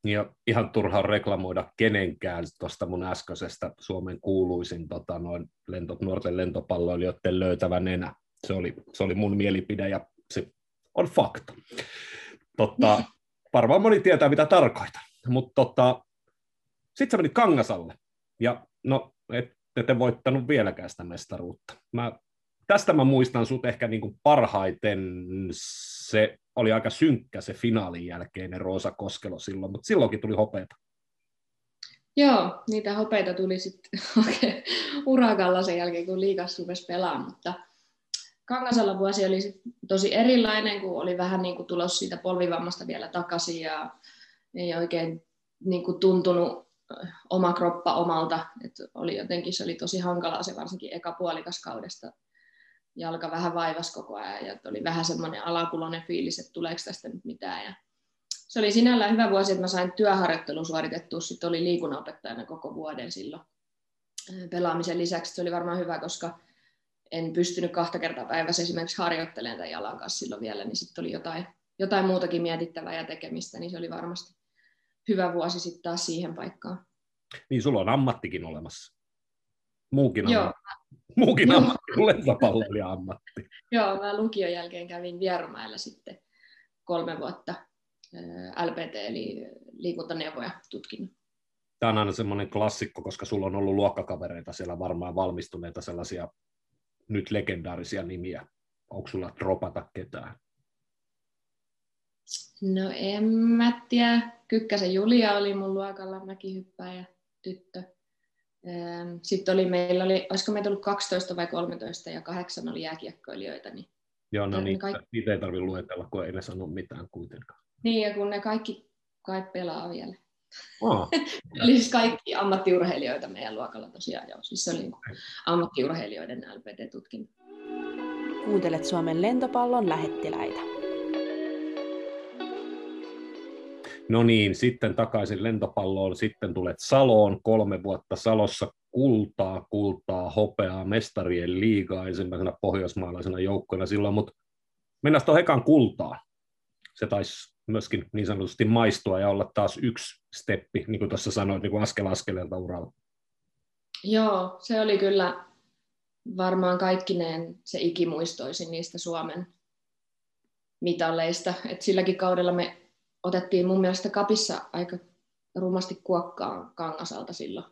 Ja 0.03 0.33
ihan 0.47 0.69
turha 0.69 1.01
reklamoida 1.01 1.71
kenenkään 1.77 2.43
tuosta 2.59 2.85
mun 2.85 3.03
äskeisestä 3.03 3.71
Suomen 3.79 4.21
kuuluisin 4.21 4.87
tota, 4.87 5.19
noin 5.19 5.45
lento, 5.67 5.97
nuorten 6.01 6.37
lentopalloilijoiden 6.37 7.39
löytävä 7.39 7.79
nenä. 7.79 8.13
Se 8.47 8.53
oli, 8.53 8.73
se 8.93 9.03
oli 9.03 9.15
mun 9.15 9.37
mielipide 9.37 9.89
ja 9.89 10.07
se 10.33 10.47
on 10.93 11.05
fakta. 11.05 11.53
Totta, 12.57 13.03
varmaan 13.53 13.81
moni 13.81 13.99
tietää, 13.99 14.29
mitä 14.29 14.45
tarkoitan. 14.45 15.01
Mutta 15.27 15.51
tota, 15.55 16.05
sitten 16.95 17.11
sä 17.11 17.17
menit 17.17 17.33
Kangasalle. 17.33 17.95
Ja 18.39 18.67
no, 18.83 19.13
ette 19.33 19.83
te 19.85 19.99
voittanut 19.99 20.47
vieläkään 20.47 20.89
sitä 20.89 21.03
mestaruutta. 21.03 21.73
Mä, 21.91 22.11
tästä 22.69 22.93
mä 22.93 23.03
muistan 23.03 23.45
sut 23.45 23.65
ehkä 23.65 23.87
niin 23.87 24.01
kuin 24.01 24.19
parhaiten. 24.23 24.99
Se 25.51 26.37
oli 26.55 26.71
aika 26.71 26.89
synkkä 26.89 27.41
se 27.41 27.53
finaalin 27.53 28.05
jälkeinen 28.05 28.61
Roosa 28.61 28.91
Koskelo 28.91 29.39
silloin, 29.39 29.71
mutta 29.71 29.87
silloinkin 29.87 30.19
tuli 30.19 30.35
hopeita. 30.35 30.75
Joo, 32.17 32.63
niitä 32.69 32.93
hopeita 32.93 33.33
tuli 33.33 33.59
sitten 33.59 34.01
okay, 34.19 34.61
urakalla 35.05 35.63
sen 35.63 35.77
jälkeen, 35.77 36.05
kun 36.05 36.21
liikas 36.21 36.59
rupesi 36.59 36.85
pelaamaan, 36.85 37.25
mutta 37.25 37.53
Kangasalla 38.45 38.99
vuosi 38.99 39.25
oli 39.25 39.41
sit 39.41 39.61
tosi 39.87 40.13
erilainen, 40.13 40.81
kun 40.81 41.01
oli 41.01 41.17
vähän 41.17 41.41
niin 41.41 41.55
kuin 41.55 41.67
tulos 41.67 41.99
siitä 41.99 42.17
polvivammasta 42.17 42.87
vielä 42.87 43.07
takaisin 43.07 43.61
ja 43.61 43.89
ei 44.55 44.75
oikein 44.75 45.23
niin 45.65 45.83
kuin 45.83 45.99
tuntunut 45.99 46.67
oma 47.29 47.53
kroppa 47.53 47.95
omalta. 47.95 48.45
Et 48.65 48.71
oli 48.93 49.17
jotenkin, 49.17 49.53
se 49.53 49.63
oli 49.63 49.75
tosi 49.75 49.99
hankalaa 49.99 50.43
se 50.43 50.55
varsinkin 50.55 50.93
eka 50.93 51.11
puolikas 51.11 51.61
kaudesta. 51.61 52.11
Jalka 52.99 53.31
vähän 53.31 53.53
vaivas 53.53 53.93
koko 53.93 54.15
ajan 54.15 54.45
ja 54.45 54.57
oli 54.65 54.83
vähän 54.83 55.05
semmoinen 55.05 55.45
alakulonen 55.45 56.03
fiilis, 56.07 56.39
että 56.39 56.53
tuleeko 56.53 56.81
tästä 56.85 57.09
nyt 57.09 57.25
mitään. 57.25 57.65
Ja 57.65 57.73
se 58.29 58.59
oli 58.59 58.71
sinällään 58.71 59.11
hyvä 59.11 59.29
vuosi, 59.29 59.51
että 59.51 59.61
mä 59.61 59.67
sain 59.67 59.91
työharjoittelun 59.91 60.65
suoritettua. 60.65 61.19
Sitten 61.19 61.49
oli 61.49 61.63
liikunnanopettajana 61.63 62.45
koko 62.45 62.75
vuoden 62.75 63.11
silloin 63.11 63.41
pelaamisen 64.49 64.97
lisäksi. 64.97 65.35
Se 65.35 65.41
oli 65.41 65.51
varmaan 65.51 65.79
hyvä, 65.79 65.99
koska 65.99 66.39
en 67.11 67.33
pystynyt 67.33 67.71
kahta 67.71 67.99
kertaa 67.99 68.25
päivässä 68.25 68.61
esimerkiksi 68.61 68.97
harjoittelemaan 68.97 69.57
tämän 69.57 69.71
jalan 69.71 69.97
kanssa 69.97 70.19
silloin 70.19 70.41
vielä, 70.41 70.63
niin 70.63 70.75
sitten 70.75 71.01
oli 71.01 71.11
jotain, 71.11 71.47
jotain 71.79 72.05
muutakin 72.05 72.41
mietittävää 72.41 72.95
ja 72.95 73.03
tekemistä, 73.03 73.59
niin 73.59 73.71
se 73.71 73.77
oli 73.77 73.89
varmasti 73.89 74.39
hyvä 75.07 75.33
vuosi 75.33 75.59
sitten 75.59 75.81
taas 75.81 76.05
siihen 76.05 76.35
paikkaan. 76.35 76.85
Niin, 77.49 77.61
sulla 77.61 77.79
on 77.79 77.89
ammattikin 77.89 78.45
olemassa. 78.45 78.98
Muukin, 79.91 80.29
Joo. 80.29 80.41
Ammatti. 80.41 80.95
Muukin 81.15 81.49
Joo. 81.49 81.57
ammatti, 81.57 82.81
ammatti. 82.85 83.49
Joo, 83.71 83.95
mä 83.97 84.17
lukion 84.17 84.51
jälkeen 84.51 84.87
kävin 84.87 85.19
Vierumäellä 85.19 85.77
sitten 85.77 86.19
kolme 86.83 87.19
vuotta 87.19 87.55
LPT, 88.65 88.95
eli 88.95 89.45
liikuntaneuvoja 89.71 90.51
tutkinut. 90.71 91.11
Tämä 91.79 91.91
on 91.91 91.97
aina 91.97 92.11
semmoinen 92.11 92.49
klassikko, 92.49 93.01
koska 93.01 93.25
sulla 93.25 93.45
on 93.45 93.55
ollut 93.55 93.75
luokkakavereita 93.75 94.53
siellä 94.53 94.79
varmaan 94.79 95.15
valmistuneita 95.15 95.81
sellaisia 95.81 96.27
nyt 97.07 97.31
legendaarisia 97.31 98.03
nimiä. 98.03 98.47
Onko 98.89 99.07
sulla 99.07 99.31
dropata 99.39 99.89
ketään? 99.93 100.35
No 102.61 102.91
en 102.95 103.23
mä 103.33 103.81
tiedä. 103.89 104.31
Kykkäsen 104.47 104.93
Julia 104.93 105.37
oli 105.37 105.53
mun 105.53 105.73
luokalla, 105.73 106.25
mäkihyppäjä, 106.25 107.05
tyttö. 107.41 107.83
Sitten 109.21 109.53
oli, 109.53 109.65
meillä 109.65 110.03
oli, 110.03 110.27
olisiko 110.29 110.51
meitä 110.51 110.69
ollut 110.69 110.83
12 110.83 111.35
vai 111.35 111.47
13 111.47 112.09
ja 112.09 112.21
kahdeksan 112.21 112.69
oli 112.69 112.81
jääkiekkoilijoita. 112.81 113.69
Niin 113.69 113.89
Joo, 114.31 114.45
no 114.45 114.61
niin, 114.61 114.79
kaikki... 114.79 115.05
niitä 115.13 115.33
ei 115.33 115.39
tarvitse 115.39 115.65
luetella, 115.65 116.07
kun 116.11 116.25
ei 116.25 116.31
ne 116.31 116.41
sano 116.41 116.67
mitään 116.67 117.07
kuitenkaan. 117.11 117.59
Niin, 117.83 118.01
ja 118.01 118.13
kun 118.13 118.29
ne 118.29 118.41
kaikki 118.41 118.89
kai 119.25 119.43
pelaa 119.53 119.89
vielä. 119.89 120.15
Oh. 120.81 121.09
eli 121.63 121.77
siis 121.77 121.91
kaikki 121.91 122.35
ammattiurheilijoita 122.35 123.27
meidän 123.27 123.55
luokalla 123.55 123.89
tosiaan, 123.89 124.29
joo. 124.29 124.39
Siis 124.41 124.65
se 124.65 124.71
oli 124.71 124.79
niin 124.79 124.91
ammattiurheilijoiden 125.45 126.45
LPT-tutkinto. 126.55 127.33
Kuuntelet 128.45 128.85
Suomen 128.85 129.21
lentopallon 129.21 129.89
lähettiläitä. 129.89 130.78
No 134.09 134.23
niin, 134.23 134.55
sitten 134.55 134.95
takaisin 134.95 135.43
lentopalloon, 135.43 136.15
sitten 136.15 136.53
tulet 136.53 136.75
Saloon, 136.79 137.39
kolme 137.43 137.83
vuotta 137.83 138.15
Salossa 138.15 138.73
kultaa, 138.91 139.67
kultaa, 139.69 140.29
hopeaa, 140.29 140.85
mestarien 140.85 141.59
liigaa 141.59 142.07
ensimmäisenä 142.07 142.53
pohjoismaalaisena 142.61 143.39
joukkoina 143.39 143.85
silloin, 143.85 144.13
mutta 144.13 144.33
mennään 145.03 145.25
tuohon 145.25 145.41
ekan 145.41 145.63
kultaan. 145.63 146.19
Se 146.93 147.07
taisi 147.07 147.55
myöskin 147.67 148.05
niin 148.13 148.25
sanotusti 148.25 148.65
maistua 148.65 149.19
ja 149.19 149.29
olla 149.29 149.51
taas 149.53 149.77
yksi 149.81 150.23
steppi, 150.35 150.85
niin 150.87 150.99
kuin 150.99 151.09
tuossa 151.09 151.31
sanoit, 151.31 151.63
niin 151.63 151.71
kuin 151.71 151.83
askel 151.83 152.07
askeleelta 152.07 152.57
uralla. 152.57 152.91
Joo, 154.03 154.57
se 154.61 154.81
oli 154.81 154.97
kyllä 154.97 155.45
varmaan 156.37 156.77
kaikkineen 156.77 157.55
se 157.63 157.79
ikimuistoisin 157.81 158.71
niistä 158.71 158.97
Suomen 158.97 159.47
mitalleista. 160.81 161.53
Et 161.69 161.81
silläkin 161.81 162.17
kaudella 162.17 162.51
me 162.51 162.78
otettiin 163.23 163.67
mun 163.67 163.81
mielestä 163.81 164.09
kapissa 164.09 164.61
aika 164.73 164.97
rumasti 165.55 165.99
kuokkaa 166.03 166.71
Kangasalta 166.75 167.33
silloin. 167.33 167.65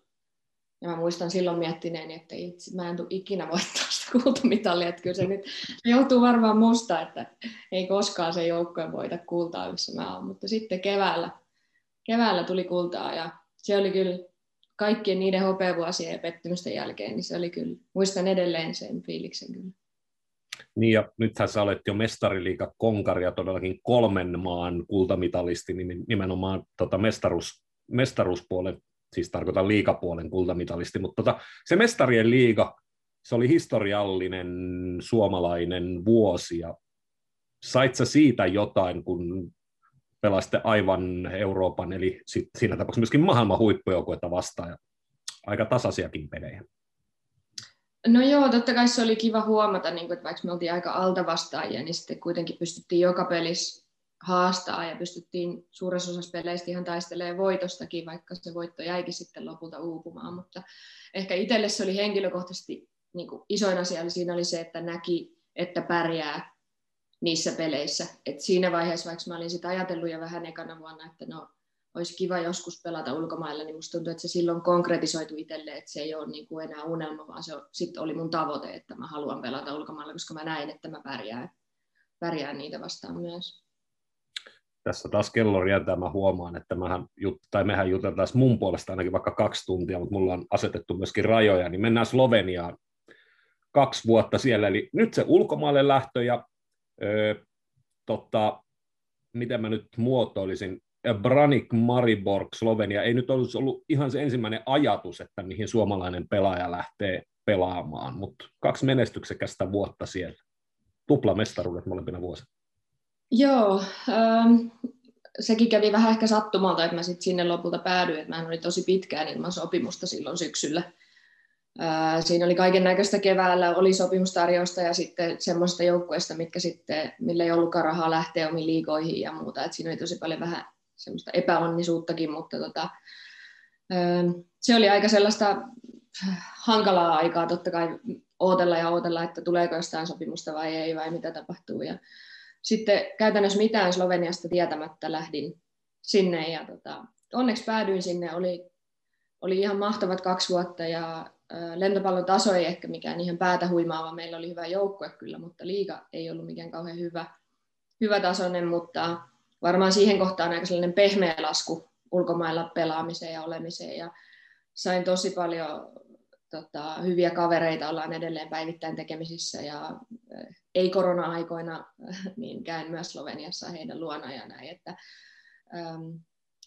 Ja 0.82 0.90
mä 0.90 0.96
muistan 0.96 1.32
silloin 1.32 1.60
miettineeni, 1.60 2.14
että 2.14 2.36
itse, 2.36 2.76
mä 2.76 2.90
en 2.90 2.98
tule 2.98 3.08
ikinä 3.10 3.48
voittaa 3.52 3.86
sitä 3.90 4.12
kultamitalia, 4.12 4.88
että 4.88 5.02
kyllä 5.02 5.14
se 5.14 5.26
nyt 5.28 5.46
joutuu 5.86 6.22
varmaan 6.22 6.58
musta, 6.58 7.02
että 7.02 7.26
ei 7.72 7.88
koskaan 7.88 8.34
se 8.34 8.48
joukkue 8.48 8.92
voita 8.92 9.18
kultaa, 9.18 9.72
missä 9.72 9.92
mä 9.96 10.16
oon. 10.16 10.26
Mutta 10.26 10.48
sitten 10.48 10.82
keväällä, 10.82 11.30
keväällä 12.04 12.44
tuli 12.44 12.64
kultaa 12.64 13.14
ja 13.14 13.30
se 13.58 13.78
oli 13.78 13.92
kyllä 13.92 14.20
kaikkien 14.76 15.20
niiden 15.20 15.44
hopeavuosien 15.44 16.14
ja 16.14 16.20
pettymysten 16.20 16.74
jälkeen, 16.74 17.12
niin 17.12 17.24
se 17.24 17.38
oli 17.38 17.50
kyllä, 17.50 17.78
muistan 17.94 18.28
edelleen 18.28 18.76
sen 18.76 19.02
fiiliksen 19.02 19.54
kyllä. 19.54 19.72
Niin 20.76 20.94
ja 20.94 21.12
nythän 21.18 21.48
sä 21.48 21.62
olet 21.62 21.82
jo 21.88 21.94
mestariliiga 21.94 22.74
konkari 22.78 23.24
ja 23.24 23.32
todellakin 23.32 23.80
kolmen 23.84 24.40
maan 24.40 24.86
kultamitalisti, 24.88 25.74
nimenomaan 26.08 26.64
tota 26.78 26.98
mestaruus, 26.98 27.64
mestaruuspuolen, 27.92 28.78
siis 29.16 29.32
tarkoitan 29.32 29.68
liikapuolen 29.68 30.30
kultamitalisti, 30.30 31.00
mutta 31.00 31.24
tota, 31.24 31.40
se 31.66 31.76
mestarien 31.76 32.30
liiga, 32.30 32.76
se 33.24 33.36
oli 33.36 33.48
historiallinen 33.48 34.48
suomalainen 35.00 36.06
vuosi 36.06 36.60
ja 36.60 36.76
sait 37.66 37.96
sä 37.96 38.06
siitä 38.06 38.46
jotain, 38.46 39.04
kun 39.04 39.52
pelasitte 40.22 40.62
aivan 40.64 41.26
Euroopan, 41.26 41.94
eli 41.94 42.22
sit 42.26 42.50
siinä 42.58 42.78
tapauksessa 42.78 43.02
myöskin 43.02 43.22
maailman 43.22 43.60
huippujoukkuetta 43.60 44.32
vastaan 44.32 44.70
ja 44.70 44.78
aika 45.48 45.66
tasaisiakin 45.66 46.30
pelejä. 46.30 46.64
No 48.08 48.22
joo, 48.22 48.50
totta 48.50 48.74
kai 48.74 48.88
se 48.88 49.02
oli 49.02 49.16
kiva 49.16 49.42
huomata, 49.42 49.92
niin 49.92 50.12
että 50.12 50.24
vaikka 50.24 50.42
me 50.44 50.52
oltiin 50.52 50.74
aika 50.74 50.92
altavastaajia, 50.92 51.84
niin 51.84 51.94
sitten 51.94 52.20
kuitenkin 52.20 52.58
pystyttiin 52.58 53.02
joka 53.02 53.26
pelissä 53.26 53.88
haastaa 54.24 54.86
ja 54.86 54.96
pystyttiin 54.96 55.68
suuressa 55.72 56.12
osassa 56.12 56.32
peleistä 56.32 56.72
ihan 56.72 56.84
taistelemaan 56.84 57.38
voitostakin, 57.38 58.06
vaikka 58.06 58.36
se 58.36 58.54
voitto 58.54 58.82
jäikin 58.84 59.14
sitten 59.14 59.46
lopulta 59.46 59.80
uupumaan. 59.80 60.34
Mutta 60.34 60.64
ehkä 61.14 61.36
itselle 61.36 61.70
se 61.70 61.84
oli 61.84 61.96
henkilökohtaisesti 61.96 62.90
niin 63.14 63.28
kuin 63.28 63.42
isoin 63.50 63.78
asia, 63.78 64.10
siinä 64.10 64.34
oli 64.34 64.44
se, 64.44 64.62
että 64.62 64.82
näki, 64.82 65.38
että 65.56 65.82
pärjää 65.82 66.56
niissä 67.22 67.52
peleissä. 67.52 68.06
Et 68.26 68.42
siinä 68.42 68.72
vaiheessa, 68.72 69.10
vaikka 69.10 69.24
mä 69.28 69.38
olin 69.38 69.50
sitä 69.50 69.68
ajatellut 69.68 70.10
jo 70.10 70.20
vähän 70.20 70.46
ekana 70.46 70.80
vuonna, 70.80 71.06
että 71.06 71.26
no 71.26 71.48
olisi 71.98 72.16
kiva 72.16 72.38
joskus 72.38 72.82
pelata 72.84 73.14
ulkomailla, 73.14 73.64
niin 73.64 73.76
musta 73.76 73.98
tuntuu, 73.98 74.12
että 74.12 74.22
se 74.22 74.28
silloin 74.28 74.62
konkretisoitu 74.62 75.34
itselle, 75.38 75.72
että 75.72 75.92
se 75.92 76.00
ei 76.00 76.16
ole 76.16 76.28
niin 76.28 76.48
kuin 76.48 76.72
enää 76.72 76.84
unelma, 76.84 77.28
vaan 77.28 77.44
se 77.44 77.54
sitten 77.72 78.04
oli 78.04 78.14
mun 78.14 78.30
tavoite, 78.30 78.74
että 78.74 78.96
mä 78.96 79.08
haluan 79.08 79.42
pelata 79.42 79.76
ulkomailla, 79.76 80.14
koska 80.14 80.34
mä 80.34 80.44
näin, 80.44 80.70
että 80.70 80.90
mä 80.90 81.02
pärjään, 81.04 81.50
pärjään 82.20 82.58
niitä 82.58 82.82
vastaan 82.82 83.22
myös. 83.22 83.68
Tässä 84.84 85.10
taas 85.10 85.32
kello 85.32 85.62
rientää, 85.62 85.96
mä 85.96 86.12
huomaan, 86.12 86.56
että 86.56 86.76
mähän, 86.76 87.06
tai 87.52 87.64
mehän 87.64 87.90
juteltaan 87.90 88.28
mun 88.34 88.60
puolesta 88.60 88.94
ainakin 88.94 89.12
vaikka 89.12 89.32
kaksi 89.32 89.66
tuntia, 89.66 90.00
mutta 90.00 90.14
mulla 90.14 90.34
on 90.34 90.46
asetettu 90.52 90.98
myöskin 90.98 91.26
rajoja, 91.26 91.70
niin 91.70 91.82
mennään 91.82 92.06
Sloveniaan 92.06 92.78
kaksi 93.72 94.08
vuotta 94.08 94.38
siellä, 94.38 94.68
eli 94.68 94.90
nyt 94.94 95.14
se 95.14 95.26
ulkomaille 95.28 95.88
lähtö 95.88 96.24
ja 96.24 96.46
öö, 97.04 97.36
tota, 98.06 98.64
miten 99.34 99.62
mä 99.62 99.70
nyt 99.70 99.88
muotoilisin, 99.98 100.82
Branik 101.14 101.74
Mariborg 101.74 102.48
Slovenia 102.56 103.04
ei 103.04 103.14
nyt 103.14 103.30
olisi 103.30 103.58
ollut 103.58 103.84
ihan 103.90 104.12
se 104.12 104.24
ensimmäinen 104.24 104.62
ajatus, 104.66 105.22
että 105.22 105.44
mihin 105.44 105.68
suomalainen 105.68 106.28
pelaaja 106.28 106.72
lähtee 106.72 107.24
pelaamaan, 107.46 108.18
mutta 108.18 108.46
kaksi 108.60 108.86
menestyksekästä 108.86 109.72
vuotta 109.72 110.06
siellä. 110.06 110.38
Tuplamestaruudet 111.08 111.86
molempina 111.86 112.22
vuosina. 112.22 112.48
Joo, 113.32 113.82
ähm, 114.10 114.68
sekin 115.40 115.70
kävi 115.70 115.92
vähän 115.92 116.12
ehkä 116.12 116.28
sattumalta, 116.28 116.84
että 116.84 116.96
mä 116.96 117.04
sitten 117.04 117.22
sinne 117.22 117.44
lopulta 117.44 117.80
päädyin, 117.80 118.20
että 118.20 118.36
mä 118.36 118.48
olin 118.48 118.62
tosi 118.62 118.84
pitkään 118.86 119.28
ilman 119.28 119.52
sopimusta 119.52 120.08
silloin 120.08 120.38
syksyllä. 120.38 120.84
Äh, 121.82 122.26
siinä 122.26 122.46
oli 122.46 122.56
kaiken 122.56 122.84
näköistä 122.84 123.20
keväällä, 123.20 123.76
oli 123.76 123.94
sopimustarjousta 123.94 124.82
ja 124.82 124.94
sitten 124.94 125.36
semmoista 125.40 125.84
joukkueista, 125.84 126.36
mitkä 126.36 126.60
sitten, 126.60 127.14
millä 127.20 127.44
ei 127.44 127.52
ollutkaan 127.52 127.86
rahaa 127.86 128.12
lähteä 128.12 128.50
omiin 128.50 128.68
liikoihin 128.68 129.20
ja 129.20 129.32
muuta. 129.32 129.64
Et 129.64 129.74
siinä 129.74 129.92
oli 129.92 129.98
tosi 129.98 130.18
paljon 130.18 130.40
vähän 130.40 130.66
semmoista 130.98 131.32
epäonnisuuttakin, 131.34 132.32
mutta 132.32 132.58
tota, 132.58 132.90
se 134.62 134.76
oli 134.76 134.90
aika 134.90 135.08
sellaista 135.08 135.58
hankalaa 136.66 137.16
aikaa 137.16 137.48
totta 137.48 137.72
kai 137.72 138.00
ootella 138.40 138.78
ja 138.78 138.90
ootella, 138.90 139.24
että 139.24 139.42
tuleeko 139.42 139.76
jostain 139.76 140.08
sopimusta 140.08 140.54
vai 140.54 140.76
ei, 140.76 140.96
vai 140.96 141.12
mitä 141.12 141.32
tapahtuu. 141.32 141.82
Ja 141.82 141.98
sitten 142.62 143.06
käytännössä 143.18 143.58
mitään 143.58 143.94
Sloveniasta 143.94 144.50
tietämättä 144.50 145.12
lähdin 145.12 145.62
sinne 146.02 146.52
ja 146.52 146.66
tota, 146.66 147.06
onneksi 147.34 147.64
päädyin 147.64 148.04
sinne, 148.04 148.36
oli, 148.36 148.70
oli 149.42 149.60
ihan 149.60 149.78
mahtavat 149.78 150.22
kaksi 150.22 150.54
vuotta 150.54 150.84
ja 150.84 151.30
lentopallon 151.76 152.26
taso 152.26 152.54
ei 152.54 152.66
ehkä 152.66 152.88
mikään 152.88 153.20
ihan 153.20 153.38
päätä 153.38 153.68
huimaava, 153.68 154.14
meillä 154.14 154.38
oli 154.38 154.50
hyvä 154.50 154.66
joukkue 154.66 155.10
kyllä, 155.10 155.38
mutta 155.38 155.68
liiga 155.68 156.06
ei 156.14 156.32
ollut 156.32 156.46
mikään 156.46 156.72
kauhean 156.72 157.00
hyvä, 157.00 157.26
hyvä 158.02 158.20
tasoinen, 158.20 158.68
mutta 158.68 159.18
varmaan 159.62 159.92
siihen 159.92 160.20
kohtaan 160.20 160.52
aika 160.52 160.66
sellainen 160.66 160.94
pehmeä 160.94 161.36
lasku 161.40 161.92
ulkomailla 162.12 162.72
pelaamiseen 162.76 163.34
ja 163.34 163.44
olemiseen 163.44 163.98
ja 163.98 164.12
sain 164.74 165.04
tosi 165.04 165.30
paljon 165.30 165.92
tota, 166.50 167.02
hyviä 167.02 167.30
kavereita, 167.30 167.90
ollaan 167.90 168.14
edelleen 168.14 168.50
päivittäin 168.50 168.96
tekemisissä 168.96 169.62
ja 169.62 170.00
ei 170.76 170.90
korona-aikoina, 170.90 171.86
niin 172.38 172.64
käyn 172.64 172.92
myös 172.92 173.12
Sloveniassa 173.12 173.70
heidän 173.70 174.00
luona 174.00 174.34
ja 174.34 174.48
näin, 174.48 174.70
että 174.70 174.96
ähm, 175.76 176.02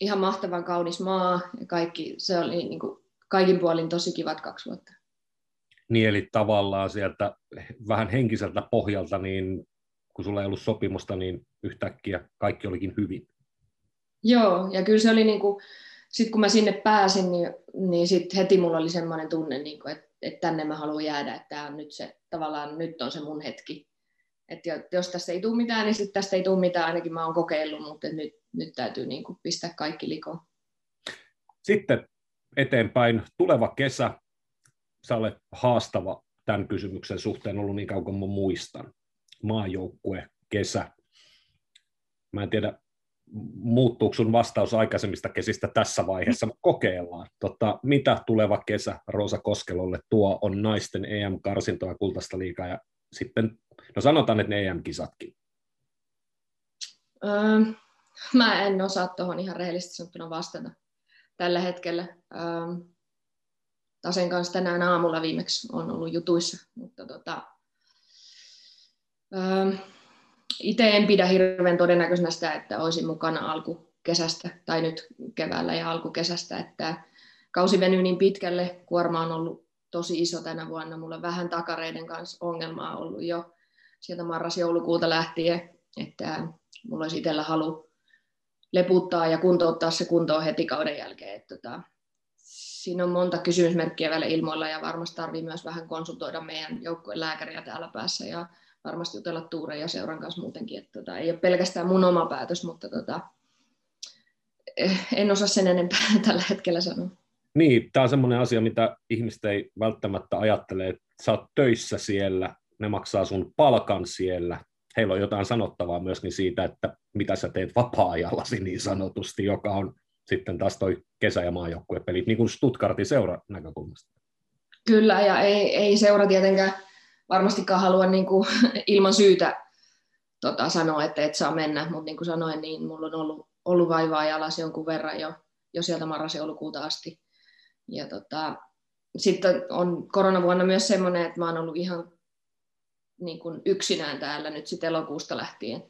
ihan 0.00 0.18
mahtavan 0.18 0.64
kaunis 0.64 1.00
maa 1.00 1.40
ja 1.60 1.66
kaikki, 1.66 2.14
se 2.18 2.38
oli 2.38 2.56
niin 2.56 2.80
kuin, 2.80 3.04
kaikin 3.28 3.58
puolin 3.58 3.88
tosi 3.88 4.12
kivat 4.12 4.40
kaksi 4.40 4.70
vuotta. 4.70 4.92
Niin, 5.88 6.08
eli 6.08 6.28
tavallaan 6.32 6.90
sieltä 6.90 7.34
vähän 7.88 8.08
henkiseltä 8.08 8.62
pohjalta, 8.70 9.18
niin 9.18 9.68
kun 10.20 10.24
sulla 10.24 10.40
ei 10.40 10.46
ollut 10.46 10.60
sopimusta, 10.60 11.16
niin 11.16 11.46
yhtäkkiä 11.62 12.28
kaikki 12.38 12.66
olikin 12.66 12.94
hyvin. 12.96 13.28
Joo, 14.22 14.68
ja 14.72 14.82
kyllä 14.82 14.98
se 14.98 15.10
oli 15.10 15.24
niin 15.24 15.40
kuin, 15.40 15.62
sitten 16.08 16.32
kun 16.32 16.40
mä 16.40 16.48
sinne 16.48 16.72
pääsin, 16.72 17.32
niin, 17.32 17.54
niin 17.74 18.08
sit 18.08 18.36
heti 18.36 18.58
mulla 18.58 18.78
oli 18.78 18.88
semmoinen 18.90 19.28
tunne, 19.28 19.58
niin 19.58 19.80
kuin, 19.80 19.92
että, 19.92 20.08
että 20.22 20.40
tänne 20.40 20.64
mä 20.64 20.76
haluan 20.76 21.04
jäädä, 21.04 21.34
että 21.34 21.48
tämä 21.48 21.66
on 21.66 21.76
nyt 21.76 21.92
se, 21.92 22.16
tavallaan 22.30 22.78
nyt 22.78 23.02
on 23.02 23.10
se 23.10 23.20
mun 23.20 23.40
hetki. 23.40 23.88
Että 24.48 24.70
jos 24.92 25.08
tästä 25.08 25.32
ei 25.32 25.40
tule 25.40 25.56
mitään, 25.56 25.86
niin 25.86 25.94
sitten 25.94 26.22
tästä 26.22 26.36
ei 26.36 26.42
tule 26.42 26.60
mitään, 26.60 26.86
ainakin 26.86 27.12
mä 27.12 27.24
oon 27.24 27.34
kokeillut, 27.34 27.82
mutta 27.82 28.08
nyt, 28.08 28.32
nyt 28.52 28.72
täytyy 28.74 29.06
niin 29.06 29.24
kuin 29.24 29.38
pistää 29.42 29.74
kaikki 29.76 30.08
likoon. 30.08 30.38
Sitten 31.62 32.08
eteenpäin 32.56 33.22
tuleva 33.38 33.72
kesä, 33.76 34.20
sä 35.06 35.16
olet 35.16 35.34
haastava 35.52 36.22
tämän 36.44 36.68
kysymyksen 36.68 37.18
suhteen 37.18 37.58
ollut 37.58 37.76
niin 37.76 37.88
kauan 37.88 38.04
kuin 38.04 38.30
muistan. 38.30 38.92
Maajoukkue, 39.42 40.26
kesä. 40.48 40.90
Mä 42.32 42.42
en 42.42 42.50
tiedä, 42.50 42.78
muuttuuko 43.54 44.14
sun 44.14 44.32
vastaus 44.32 44.74
aikaisemmista 44.74 45.28
kesistä 45.28 45.68
tässä 45.74 46.06
vaiheessa, 46.06 46.46
mutta 46.46 46.60
kokeillaan. 46.62 47.26
Tota, 47.40 47.78
mitä 47.82 48.22
tuleva 48.26 48.62
kesä 48.66 49.00
Roosa 49.06 49.38
Koskelolle 49.38 50.00
tuo 50.08 50.38
on 50.42 50.62
naisten 50.62 51.04
EM-karsintoa 51.04 51.94
kultaista 51.94 52.38
liikaa 52.38 52.66
ja 52.66 52.78
sitten, 53.12 53.58
no 53.96 54.02
sanotaan, 54.02 54.40
että 54.40 54.50
ne 54.50 54.66
EM-kisatkin. 54.66 55.36
Öö, 57.24 57.60
mä 58.34 58.62
en 58.62 58.82
osaa 58.82 59.08
tuohon 59.08 59.40
ihan 59.40 59.56
rehellisesti 59.56 59.94
sanottuna 59.94 60.30
vastata 60.30 60.70
tällä 61.36 61.60
hetkellä. 61.60 62.08
Öö, 62.34 62.40
Tasen 64.02 64.30
kanssa 64.30 64.52
tänään 64.52 64.82
aamulla 64.82 65.22
viimeksi 65.22 65.68
on 65.72 65.90
ollut 65.90 66.12
jutuissa, 66.12 66.68
mutta 66.74 67.06
tota, 67.06 67.42
itse 70.60 70.90
en 70.90 71.06
pidä 71.06 71.26
hirveän 71.26 71.78
todennäköisenä 71.78 72.30
sitä, 72.30 72.52
että 72.52 72.82
olisin 72.82 73.06
mukana 73.06 73.52
alkukesästä 73.52 74.48
tai 74.64 74.82
nyt 74.82 75.06
keväällä 75.34 75.74
ja 75.74 75.90
alkukesästä, 75.90 76.58
että 76.58 77.04
kausi 77.50 77.80
venyy 77.80 78.02
niin 78.02 78.18
pitkälle, 78.18 78.80
kuorma 78.86 79.20
on 79.20 79.32
ollut 79.32 79.66
tosi 79.90 80.22
iso 80.22 80.42
tänä 80.42 80.68
vuonna, 80.68 80.96
mulla 80.96 81.22
vähän 81.22 81.48
takareiden 81.48 82.06
kanssa 82.06 82.46
ongelmaa 82.46 82.96
ollut 82.96 83.22
jo 83.22 83.54
sieltä 84.00 84.24
marras-joulukuuta 84.24 85.08
lähtien, 85.08 85.70
että 85.96 86.46
mulla 86.88 87.04
olisi 87.04 87.18
itsellä 87.18 87.42
halu 87.42 87.90
leputtaa 88.72 89.26
ja 89.26 89.38
kuntouttaa 89.38 89.90
se 89.90 90.04
kuntoon 90.04 90.42
heti 90.42 90.66
kauden 90.66 90.98
jälkeen. 90.98 91.36
Että 91.36 91.56
tota, 91.56 91.82
siinä 92.36 93.04
on 93.04 93.10
monta 93.10 93.38
kysymysmerkkiä 93.38 94.10
vielä 94.10 94.26
ilmoilla 94.26 94.68
ja 94.68 94.80
varmasti 94.80 95.16
tarvii 95.16 95.42
myös 95.42 95.64
vähän 95.64 95.88
konsultoida 95.88 96.40
meidän 96.40 96.82
joukkueen 96.82 97.20
lääkäriä 97.20 97.62
täällä 97.62 97.90
päässä 97.92 98.26
ja 98.26 98.46
varmasti 98.84 99.18
jutella 99.18 99.40
Tuuren 99.40 99.80
ja 99.80 99.88
seuran 99.88 100.20
kanssa 100.20 100.42
muutenkin. 100.42 100.78
Että 100.78 100.90
tota, 100.92 101.18
ei 101.18 101.30
ole 101.30 101.38
pelkästään 101.38 101.86
mun 101.86 102.04
oma 102.04 102.26
päätös, 102.26 102.64
mutta 102.64 102.88
tota, 102.88 103.20
eh, 104.76 105.06
en 105.16 105.30
osaa 105.30 105.48
sen 105.48 105.66
enempää 105.66 105.98
tällä 106.26 106.42
hetkellä 106.50 106.80
sanoa. 106.80 107.08
Niin, 107.54 107.90
tämä 107.92 108.02
on 108.02 108.08
semmoinen 108.08 108.38
asia, 108.38 108.60
mitä 108.60 108.96
ihmiset 109.10 109.44
ei 109.44 109.70
välttämättä 109.78 110.38
ajattele, 110.38 110.88
että 110.88 111.02
sä 111.22 111.32
oot 111.32 111.44
töissä 111.54 111.98
siellä, 111.98 112.54
ne 112.78 112.88
maksaa 112.88 113.24
sun 113.24 113.52
palkan 113.56 114.06
siellä, 114.06 114.60
heillä 114.96 115.14
on 115.14 115.20
jotain 115.20 115.46
sanottavaa 115.46 116.00
myöskin 116.00 116.32
siitä, 116.32 116.64
että 116.64 116.96
mitä 117.14 117.36
sä 117.36 117.48
teet 117.48 117.76
vapaa-ajallasi 117.76 118.60
niin 118.60 118.80
sanotusti, 118.80 119.44
joka 119.44 119.70
on 119.70 119.94
sitten 120.26 120.58
taas 120.58 120.78
toi 120.78 120.96
kesä- 121.18 121.44
ja 121.44 121.50
maajoukkuepelit, 121.50 122.26
niin 122.26 122.36
kuin 122.36 122.48
Stuttgartin 122.48 123.06
seura 123.06 123.38
näkökulmasta. 123.48 124.10
Kyllä, 124.86 125.20
ja 125.20 125.40
ei, 125.40 125.76
ei 125.76 125.96
seura 125.96 126.26
tietenkään 126.26 126.72
varmastikaan 127.30 127.80
halua 127.80 128.06
niin 128.06 128.26
kuin, 128.26 128.48
ilman 128.86 129.14
syytä 129.14 129.64
tota, 130.40 130.68
sanoa, 130.68 131.04
että 131.04 131.22
et 131.22 131.34
saa 131.34 131.54
mennä, 131.54 131.84
mutta 131.84 132.04
niin 132.04 132.16
kuin 132.16 132.26
sanoin, 132.26 132.60
niin 132.60 132.86
mulla 132.86 133.06
on 133.06 133.14
ollut, 133.14 133.48
ollut 133.64 133.88
vaivaa 133.88 134.24
jalas 134.24 134.58
jonkun 134.58 134.86
verran 134.86 135.20
jo, 135.20 135.32
jo 135.74 135.82
sieltä 135.82 136.06
marras-joulukuuta 136.06 136.80
asti. 136.80 137.20
Ja 137.88 138.08
tota, 138.08 138.56
sitten 139.16 139.66
on 139.70 140.08
koronavuonna 140.08 140.64
myös 140.64 140.88
semmoinen, 140.88 141.26
että 141.26 141.40
mä 141.40 141.46
oon 141.46 141.58
ollut 141.58 141.76
ihan 141.76 142.12
niin 143.20 143.38
kuin 143.38 143.62
yksinään 143.66 144.18
täällä 144.18 144.50
nyt 144.50 144.66
sitten 144.66 144.88
elokuusta 144.88 145.36
lähtien. 145.36 145.82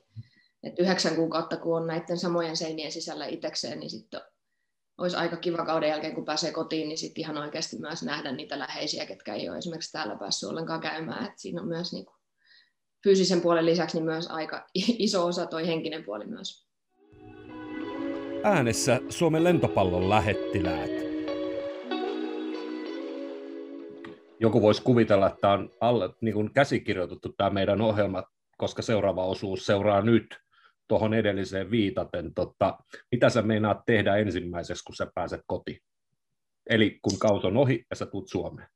Et 0.62 0.79
yhdeksän 0.79 1.16
kuukautta, 1.16 1.57
kun 1.57 1.76
on 1.76 1.87
näiden 1.87 2.18
samojen 2.18 2.57
seinien 2.57 2.92
sisällä 2.92 3.26
itsekseen, 3.26 3.81
niin 3.81 3.90
sitten 3.90 4.20
olisi 5.00 5.16
aika 5.16 5.36
kiva 5.36 5.64
kauden 5.64 5.88
jälkeen, 5.88 6.14
kun 6.14 6.24
pääsee 6.24 6.52
kotiin, 6.52 6.88
niin 6.88 6.98
sitten 6.98 7.20
ihan 7.20 7.38
oikeasti 7.38 7.78
myös 7.78 8.02
nähdä 8.02 8.32
niitä 8.32 8.58
läheisiä, 8.58 9.06
ketkä 9.06 9.34
ei 9.34 9.48
ole 9.48 9.58
esimerkiksi 9.58 9.92
täällä 9.92 10.16
päässyt 10.16 10.50
ollenkaan 10.50 10.80
käymään. 10.80 11.26
Et 11.26 11.38
siinä 11.38 11.60
on 11.60 11.68
myös 11.68 11.92
niin 11.92 12.06
kuin 12.06 12.16
fyysisen 13.04 13.40
puolen 13.40 13.66
lisäksi 13.66 13.96
niin 13.96 14.04
myös 14.04 14.26
aika 14.26 14.66
iso 14.98 15.26
osa 15.26 15.46
toi 15.46 15.66
henkinen 15.66 16.04
puoli 16.04 16.26
myös. 16.26 16.66
Äänessä 18.44 19.00
Suomen 19.08 19.44
lentopallon 19.44 20.10
lähettiläät. 20.10 20.90
Joku 24.40 24.62
voisi 24.62 24.82
kuvitella, 24.82 25.26
että 25.26 25.40
tämä 25.40 25.52
on 25.52 25.70
alle, 25.80 26.10
niin 26.20 26.34
kuin 26.34 26.52
käsikirjoitettu 26.52 27.28
tämä 27.28 27.50
meidän 27.50 27.80
ohjelma, 27.80 28.22
koska 28.58 28.82
seuraava 28.82 29.24
osuus 29.24 29.66
seuraa 29.66 30.02
nyt 30.02 30.40
tuohon 30.90 31.14
edelliseen 31.14 31.70
viitaten, 31.70 32.35
tota, 32.35 32.79
mitä 33.12 33.29
sä 33.29 33.42
meinaat 33.42 33.85
tehdä 33.87 34.16
ensimmäiseksi, 34.16 34.85
kun 34.85 34.94
sä 34.94 35.11
pääset 35.14 35.40
kotiin? 35.46 35.81
Eli 36.70 36.98
kun 37.03 37.18
kaus 37.18 37.44
on 37.44 37.57
ohi 37.57 37.87
ja 37.90 37.96
sä 37.96 38.07
tulet 38.07 38.29
Suomeen. 38.29 38.68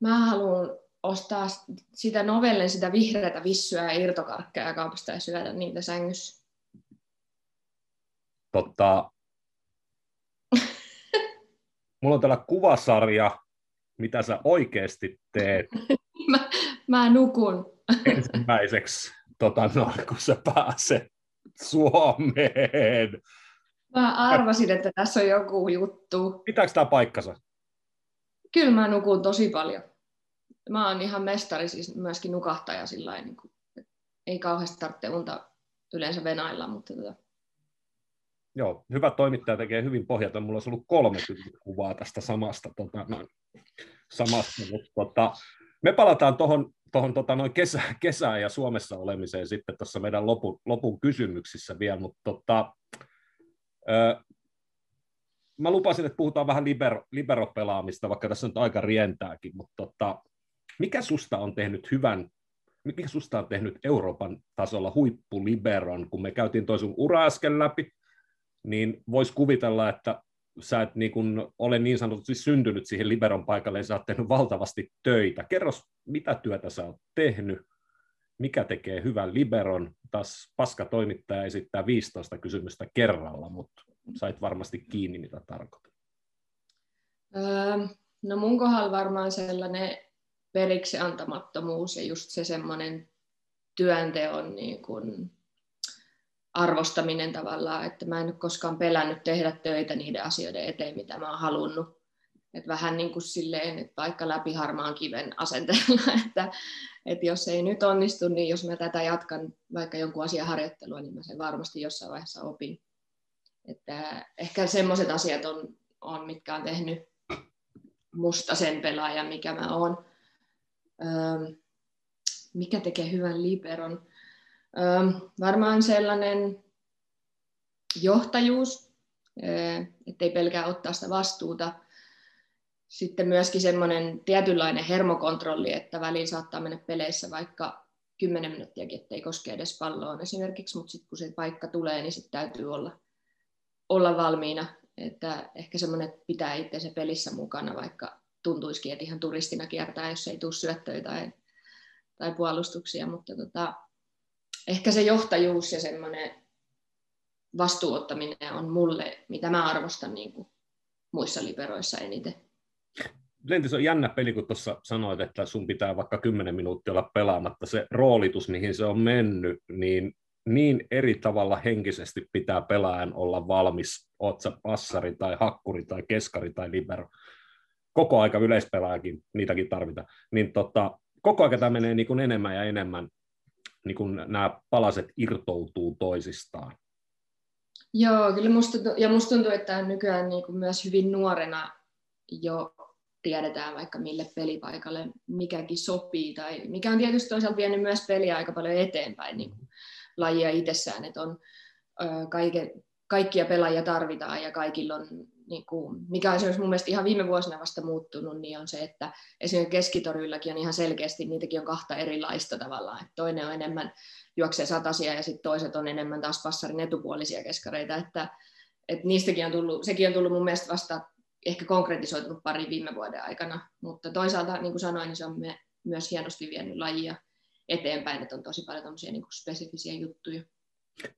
Mä 0.00 0.18
haluan 0.18 0.78
ostaa 1.02 1.46
sitä 1.94 2.22
novellen, 2.22 2.70
sitä 2.70 2.92
vihreätä 2.92 3.44
vissyä 3.44 3.82
ja 3.82 3.92
irtokarkkeja 3.92 4.74
kaupasta 4.74 5.12
ja 5.12 5.20
syödä 5.20 5.52
niitä 5.52 5.82
sängyssä. 5.82 6.44
Totta, 8.52 9.10
mulla 12.02 12.14
on 12.14 12.20
täällä 12.20 12.44
kuvasarja, 12.48 13.38
mitä 13.98 14.22
sä 14.22 14.40
oikeasti 14.44 15.20
teet. 15.32 15.66
mä, 16.30 16.50
mä 16.88 17.10
nukun. 17.10 17.72
Ensimmäiseksi 18.06 19.18
tota, 19.38 19.70
no, 19.74 19.92
kun 20.08 20.16
sä 20.20 20.36
pääset 20.54 21.12
Suomeen. 21.62 23.22
Mä 23.94 24.14
arvasin, 24.16 24.70
että 24.70 24.90
tässä 24.94 25.20
on 25.20 25.28
joku 25.28 25.68
juttu. 25.68 26.42
Pitääkö 26.44 26.72
tämä 26.72 26.86
paikkansa? 26.86 27.34
Kyllä 28.52 28.70
mä 28.70 28.88
nukun 28.88 29.22
tosi 29.22 29.48
paljon. 29.48 29.82
Mä 30.70 30.88
oon 30.88 31.00
ihan 31.00 31.22
mestari, 31.22 31.68
siis 31.68 31.96
myöskin 31.96 32.32
nukahtaja 32.32 32.86
sillä 32.86 33.22
niin 33.22 33.36
kuin, 33.36 33.52
ei 34.26 34.38
kauheasti 34.38 34.76
tarvitse 34.78 35.08
unta 35.08 35.50
yleensä 35.94 36.24
venailla, 36.24 36.68
mutta 36.68 36.94
tota. 36.94 37.14
Joo, 38.54 38.84
hyvä 38.92 39.10
toimittaja 39.10 39.56
tekee 39.56 39.82
hyvin 39.82 40.06
pohjata. 40.06 40.40
Mulla 40.40 40.56
olisi 40.56 40.70
ollut 40.70 40.84
kolme 40.86 41.18
kuvaa 41.60 41.94
tästä 41.94 42.20
samasta, 42.20 42.70
tota, 42.76 43.06
samasta 44.12 44.62
mutta 44.70 44.90
tota, 44.94 45.32
me 45.82 45.92
palataan 45.92 46.36
tuohon 46.36 46.74
tuohon 46.92 47.14
tota, 47.14 47.36
noin 47.36 47.52
kesä, 47.52 47.82
kesään 48.00 48.40
ja 48.40 48.48
Suomessa 48.48 48.96
olemiseen 48.96 49.48
sitten 49.48 49.76
tuossa 49.78 50.00
meidän 50.00 50.26
lopun, 50.26 50.60
lopun 50.66 51.00
kysymyksissä 51.00 51.78
vielä, 51.78 52.00
mutta 52.00 52.20
tota, 52.24 52.72
ö, 53.90 54.20
mä 55.58 55.70
lupasin, 55.70 56.06
että 56.06 56.16
puhutaan 56.16 56.46
vähän 56.46 56.64
liber, 56.64 57.00
liberopelaamista, 57.12 58.08
vaikka 58.08 58.28
tässä 58.28 58.46
on 58.46 58.52
aika 58.54 58.80
rientääkin, 58.80 59.52
mutta 59.56 59.74
tota, 59.76 60.22
mikä 60.78 61.02
susta 61.02 61.38
on 61.38 61.54
tehnyt 61.54 61.90
hyvän, 61.90 62.28
mikä 62.84 63.08
susta 63.08 63.38
on 63.38 63.48
tehnyt 63.48 63.78
Euroopan 63.84 64.38
tasolla 64.56 64.92
huippuliberon, 64.94 66.10
kun 66.10 66.22
me 66.22 66.30
käytiin 66.30 66.66
toisen 66.66 66.94
ura 66.96 67.24
äsken 67.24 67.58
läpi, 67.58 67.90
niin 68.64 69.02
voisi 69.10 69.32
kuvitella, 69.32 69.88
että 69.88 70.22
sä 70.60 70.82
et 70.82 70.94
niin 70.94 71.10
kun 71.10 71.52
ole 71.58 71.78
niin 71.78 71.98
sanotusti 71.98 72.34
syntynyt 72.34 72.86
siihen 72.86 73.08
liberon 73.08 73.46
paikalle, 73.46 73.78
ja 73.78 73.84
sä 73.84 73.94
oot 73.94 74.06
tehnyt 74.06 74.28
valtavasti 74.28 74.92
töitä. 75.02 75.44
Kerros, 75.44 75.82
mitä 76.06 76.34
työtä 76.34 76.70
sä 76.70 76.86
oot 76.86 76.96
tehnyt, 77.14 77.58
mikä 78.38 78.64
tekee 78.64 79.02
hyvän 79.02 79.34
liberon. 79.34 79.94
Taas 80.10 80.52
paska 80.56 80.84
toimittaja 80.84 81.44
esittää 81.44 81.86
15 81.86 82.38
kysymystä 82.38 82.86
kerralla, 82.94 83.48
mutta 83.48 83.82
sait 84.14 84.40
varmasti 84.40 84.78
kiinni, 84.78 85.18
mitä 85.18 85.40
tarkoitan. 85.46 85.92
Öö, 87.36 87.88
no 88.22 88.36
mun 88.36 88.58
kohdalla 88.58 88.90
varmaan 88.90 89.32
sellainen 89.32 89.98
periksi 90.52 90.98
antamattomuus 90.98 91.96
ja 91.96 92.02
just 92.02 92.30
se 92.30 92.44
semmoinen 92.44 93.08
työnteon 93.76 94.56
niin 94.56 94.82
kuin 94.82 95.30
arvostaminen 96.58 97.32
tavallaan, 97.32 97.84
että 97.84 98.06
mä 98.06 98.20
en 98.20 98.26
ole 98.26 98.32
koskaan 98.32 98.78
pelännyt 98.78 99.24
tehdä 99.24 99.52
töitä 99.52 99.96
niiden 99.96 100.24
asioiden 100.24 100.64
eteen, 100.64 100.96
mitä 100.96 101.18
mä 101.18 101.30
oon 101.30 101.38
halunnut. 101.38 101.98
Et 102.54 102.68
vähän 102.68 102.96
niin 102.96 103.12
kuin 103.12 103.22
silleen, 103.22 103.78
että 103.78 103.92
vaikka 103.96 104.28
läpi 104.28 104.52
harmaan 104.52 104.94
kiven 104.94 105.34
asenteella, 105.36 106.12
että, 106.26 106.52
että 107.06 107.26
jos 107.26 107.48
ei 107.48 107.62
nyt 107.62 107.82
onnistu, 107.82 108.28
niin 108.28 108.48
jos 108.48 108.64
mä 108.64 108.76
tätä 108.76 109.02
jatkan 109.02 109.52
vaikka 109.74 109.98
jonkun 109.98 110.24
asian 110.24 110.46
harjoittelua, 110.46 111.00
niin 111.00 111.14
mä 111.14 111.22
sen 111.22 111.38
varmasti 111.38 111.80
jossain 111.80 112.10
vaiheessa 112.10 112.42
opin. 112.42 112.80
Että 113.68 114.26
ehkä 114.38 114.66
semmoiset 114.66 115.10
asiat 115.10 115.44
on, 115.44 115.68
on, 116.00 116.26
mitkä 116.26 116.54
on 116.54 116.62
tehnyt 116.62 116.98
musta 118.14 118.54
sen 118.54 118.80
pelaajan, 118.80 119.26
mikä 119.26 119.54
mä 119.54 119.76
oon. 119.76 120.04
Öö, 121.04 121.54
mikä 122.54 122.80
tekee 122.80 123.12
hyvän 123.12 123.42
liberon? 123.42 124.07
Varmaan 125.40 125.82
sellainen 125.82 126.64
johtajuus, 128.02 128.92
ettei 130.06 130.30
pelkää 130.30 130.66
ottaa 130.66 130.92
sitä 130.92 131.08
vastuuta. 131.08 131.72
Sitten 132.88 133.28
myöskin 133.28 133.60
semmoinen 133.60 134.20
tietynlainen 134.24 134.84
hermokontrolli, 134.84 135.72
että 135.72 136.00
väliin 136.00 136.28
saattaa 136.28 136.60
mennä 136.60 136.78
peleissä 136.86 137.30
vaikka 137.30 137.86
10 138.18 138.50
minuuttiakin, 138.50 139.00
ettei 139.00 139.20
koske 139.20 139.52
edes 139.52 139.78
palloon 139.78 140.20
esimerkiksi, 140.20 140.76
mutta 140.76 140.90
sitten 140.90 141.08
kun 141.08 141.18
se 141.18 141.32
paikka 141.36 141.68
tulee, 141.68 142.02
niin 142.02 142.12
sitten 142.12 142.30
täytyy 142.30 142.74
olla, 142.74 143.00
olla 143.88 144.16
valmiina. 144.16 144.66
Että 144.96 145.50
ehkä 145.54 145.78
semmoinen, 145.78 146.08
että 146.08 146.24
pitää 146.26 146.54
itse 146.54 146.92
pelissä 146.94 147.34
mukana, 147.34 147.74
vaikka 147.74 148.20
tuntuisikin, 148.42 148.92
että 148.92 149.04
ihan 149.04 149.20
turistina 149.20 149.66
kiertää, 149.66 150.10
jos 150.10 150.28
ei 150.28 150.38
tule 150.38 150.52
syöttöjä 150.52 151.02
tai, 151.02 151.32
tai 152.18 152.34
puolustuksia, 152.34 153.06
mutta 153.06 153.36
tota, 153.36 153.74
ehkä 154.68 154.90
se 154.90 155.02
johtajuus 155.02 155.72
ja 155.72 155.80
semmoinen 155.80 156.30
vastuuttaminen 157.58 158.52
on 158.52 158.68
mulle, 158.70 159.18
mitä 159.28 159.50
mä 159.50 159.70
arvostan 159.70 160.14
niin 160.14 160.32
kuin 160.32 160.48
muissa 161.12 161.44
liberoissa 161.44 161.98
eniten. 161.98 162.34
Lentis 163.44 163.74
on 163.74 163.84
jännä 163.84 164.08
peli, 164.08 164.32
kun 164.32 164.46
tuossa 164.46 164.80
sanoit, 164.82 165.20
että 165.20 165.46
sun 165.46 165.66
pitää 165.66 165.96
vaikka 165.96 166.18
10 166.18 166.54
minuuttia 166.54 166.92
olla 166.92 167.10
pelaamatta. 167.14 167.66
Se 167.66 167.86
roolitus, 167.90 168.48
mihin 168.48 168.74
se 168.74 168.84
on 168.84 168.98
mennyt, 168.98 169.62
niin 169.72 170.14
niin 170.48 170.86
eri 170.90 171.14
tavalla 171.14 171.56
henkisesti 171.56 172.26
pitää 172.32 172.60
pelaajan 172.60 173.14
olla 173.14 173.48
valmis, 173.48 174.08
oot 174.18 174.40
sä 174.40 174.52
passari 174.62 175.16
tai 175.16 175.36
hakkuri 175.40 175.84
tai 175.84 176.02
keskari 176.08 176.52
tai 176.52 176.70
libero. 176.70 177.08
Koko 177.92 178.20
aika 178.20 178.38
yleispelaajakin, 178.38 179.22
niitäkin 179.34 179.68
tarvitaan. 179.68 180.06
Niin 180.32 180.52
tota, 180.52 180.98
koko 181.22 181.42
aika 181.44 181.58
tämä 181.58 181.70
menee 181.70 181.94
niin 181.94 182.06
kuin 182.06 182.20
enemmän 182.20 182.54
ja 182.54 182.64
enemmän, 182.64 183.08
niin 183.88 183.96
kuin 183.96 184.16
nämä 184.16 184.60
palaset 184.70 185.06
irtoutuu 185.16 185.96
toisistaan. 185.98 186.76
Joo, 187.94 188.32
kyllä 188.32 188.50
musta, 188.50 188.78
ja 188.96 189.08
musta 189.08 189.34
tuntuu, 189.34 189.52
että 189.52 189.82
nykyään 189.82 190.28
niin 190.28 190.44
kuin 190.44 190.58
myös 190.58 190.84
hyvin 190.84 191.12
nuorena 191.12 191.72
jo 192.42 192.74
tiedetään 193.22 193.74
vaikka 193.74 193.98
mille 193.98 194.26
pelipaikalle 194.34 195.06
mikäkin 195.26 195.78
sopii, 195.78 196.34
tai 196.34 196.62
mikä 196.68 196.90
on 196.90 196.98
tietysti 196.98 197.28
toisaalta 197.28 197.56
vienyt 197.56 197.82
myös 197.82 198.04
peliä 198.08 198.36
aika 198.36 198.52
paljon 198.52 198.76
eteenpäin 198.76 199.36
niin 199.36 199.50
kuin 199.50 199.68
lajia 200.16 200.50
itsessään, 200.50 201.04
että 201.04 201.22
on 201.22 201.38
kaiken, 202.30 202.70
kaikkia 203.06 203.44
pelaajia 203.44 203.82
tarvitaan 203.82 204.42
ja 204.42 204.52
kaikilla 204.52 204.94
on 204.94 205.06
niin 205.48 205.66
kuin, 205.66 206.00
mikä 206.08 206.30
on 206.30 206.36
esimerkiksi 206.36 206.60
mun 206.60 206.68
mielestä 206.68 206.90
ihan 206.90 207.04
viime 207.04 207.26
vuosina 207.26 207.58
vasta 207.60 207.84
muuttunut, 207.84 208.40
niin 208.40 208.58
on 208.58 208.68
se, 208.68 208.82
että 208.82 209.12
esimerkiksi 209.40 209.70
keskitorylläkin 209.70 210.52
on 210.52 210.58
ihan 210.58 210.72
selkeästi, 210.72 211.24
niitäkin 211.24 211.60
on 211.60 211.66
kahta 211.66 211.96
erilaista 211.96 212.58
tavallaan. 212.58 213.02
Että 213.02 213.12
toinen 213.16 213.46
on 213.46 213.52
enemmän 213.52 213.92
juoksee 214.36 214.66
satasia 214.66 215.14
ja 215.14 215.22
sitten 215.22 215.42
toiset 215.42 215.76
on 215.76 215.88
enemmän 215.88 216.20
taas 216.20 216.42
passarin 216.42 216.80
etupuolisia 216.80 217.42
keskareita, 217.42 217.96
että, 217.96 218.28
että 218.88 219.06
niistäkin 219.06 219.46
on 219.46 219.52
tullut, 219.52 219.84
sekin 219.84 220.06
on 220.06 220.14
tullut 220.14 220.32
mun 220.32 220.44
mielestä 220.44 220.72
vasta 220.72 221.00
ehkä 221.46 221.64
konkretisoitunut 221.64 222.42
pari 222.42 222.66
viime 222.70 222.94
vuoden 222.94 223.22
aikana, 223.22 223.68
mutta 223.80 224.12
toisaalta, 224.12 224.52
niin 224.52 224.72
kuin 224.72 224.80
sanoin, 224.80 225.06
niin 225.06 225.16
se 225.16 225.26
on 225.26 225.40
me, 225.40 225.58
myös 225.84 226.10
hienosti 226.10 226.50
vienyt 226.50 226.76
lajia 226.76 227.14
eteenpäin, 227.68 228.22
että 228.22 228.36
on 228.36 228.42
tosi 228.42 228.62
paljon 228.66 228.94
niin 229.02 229.24
spesifisiä 229.34 229.92
juttuja. 229.92 230.42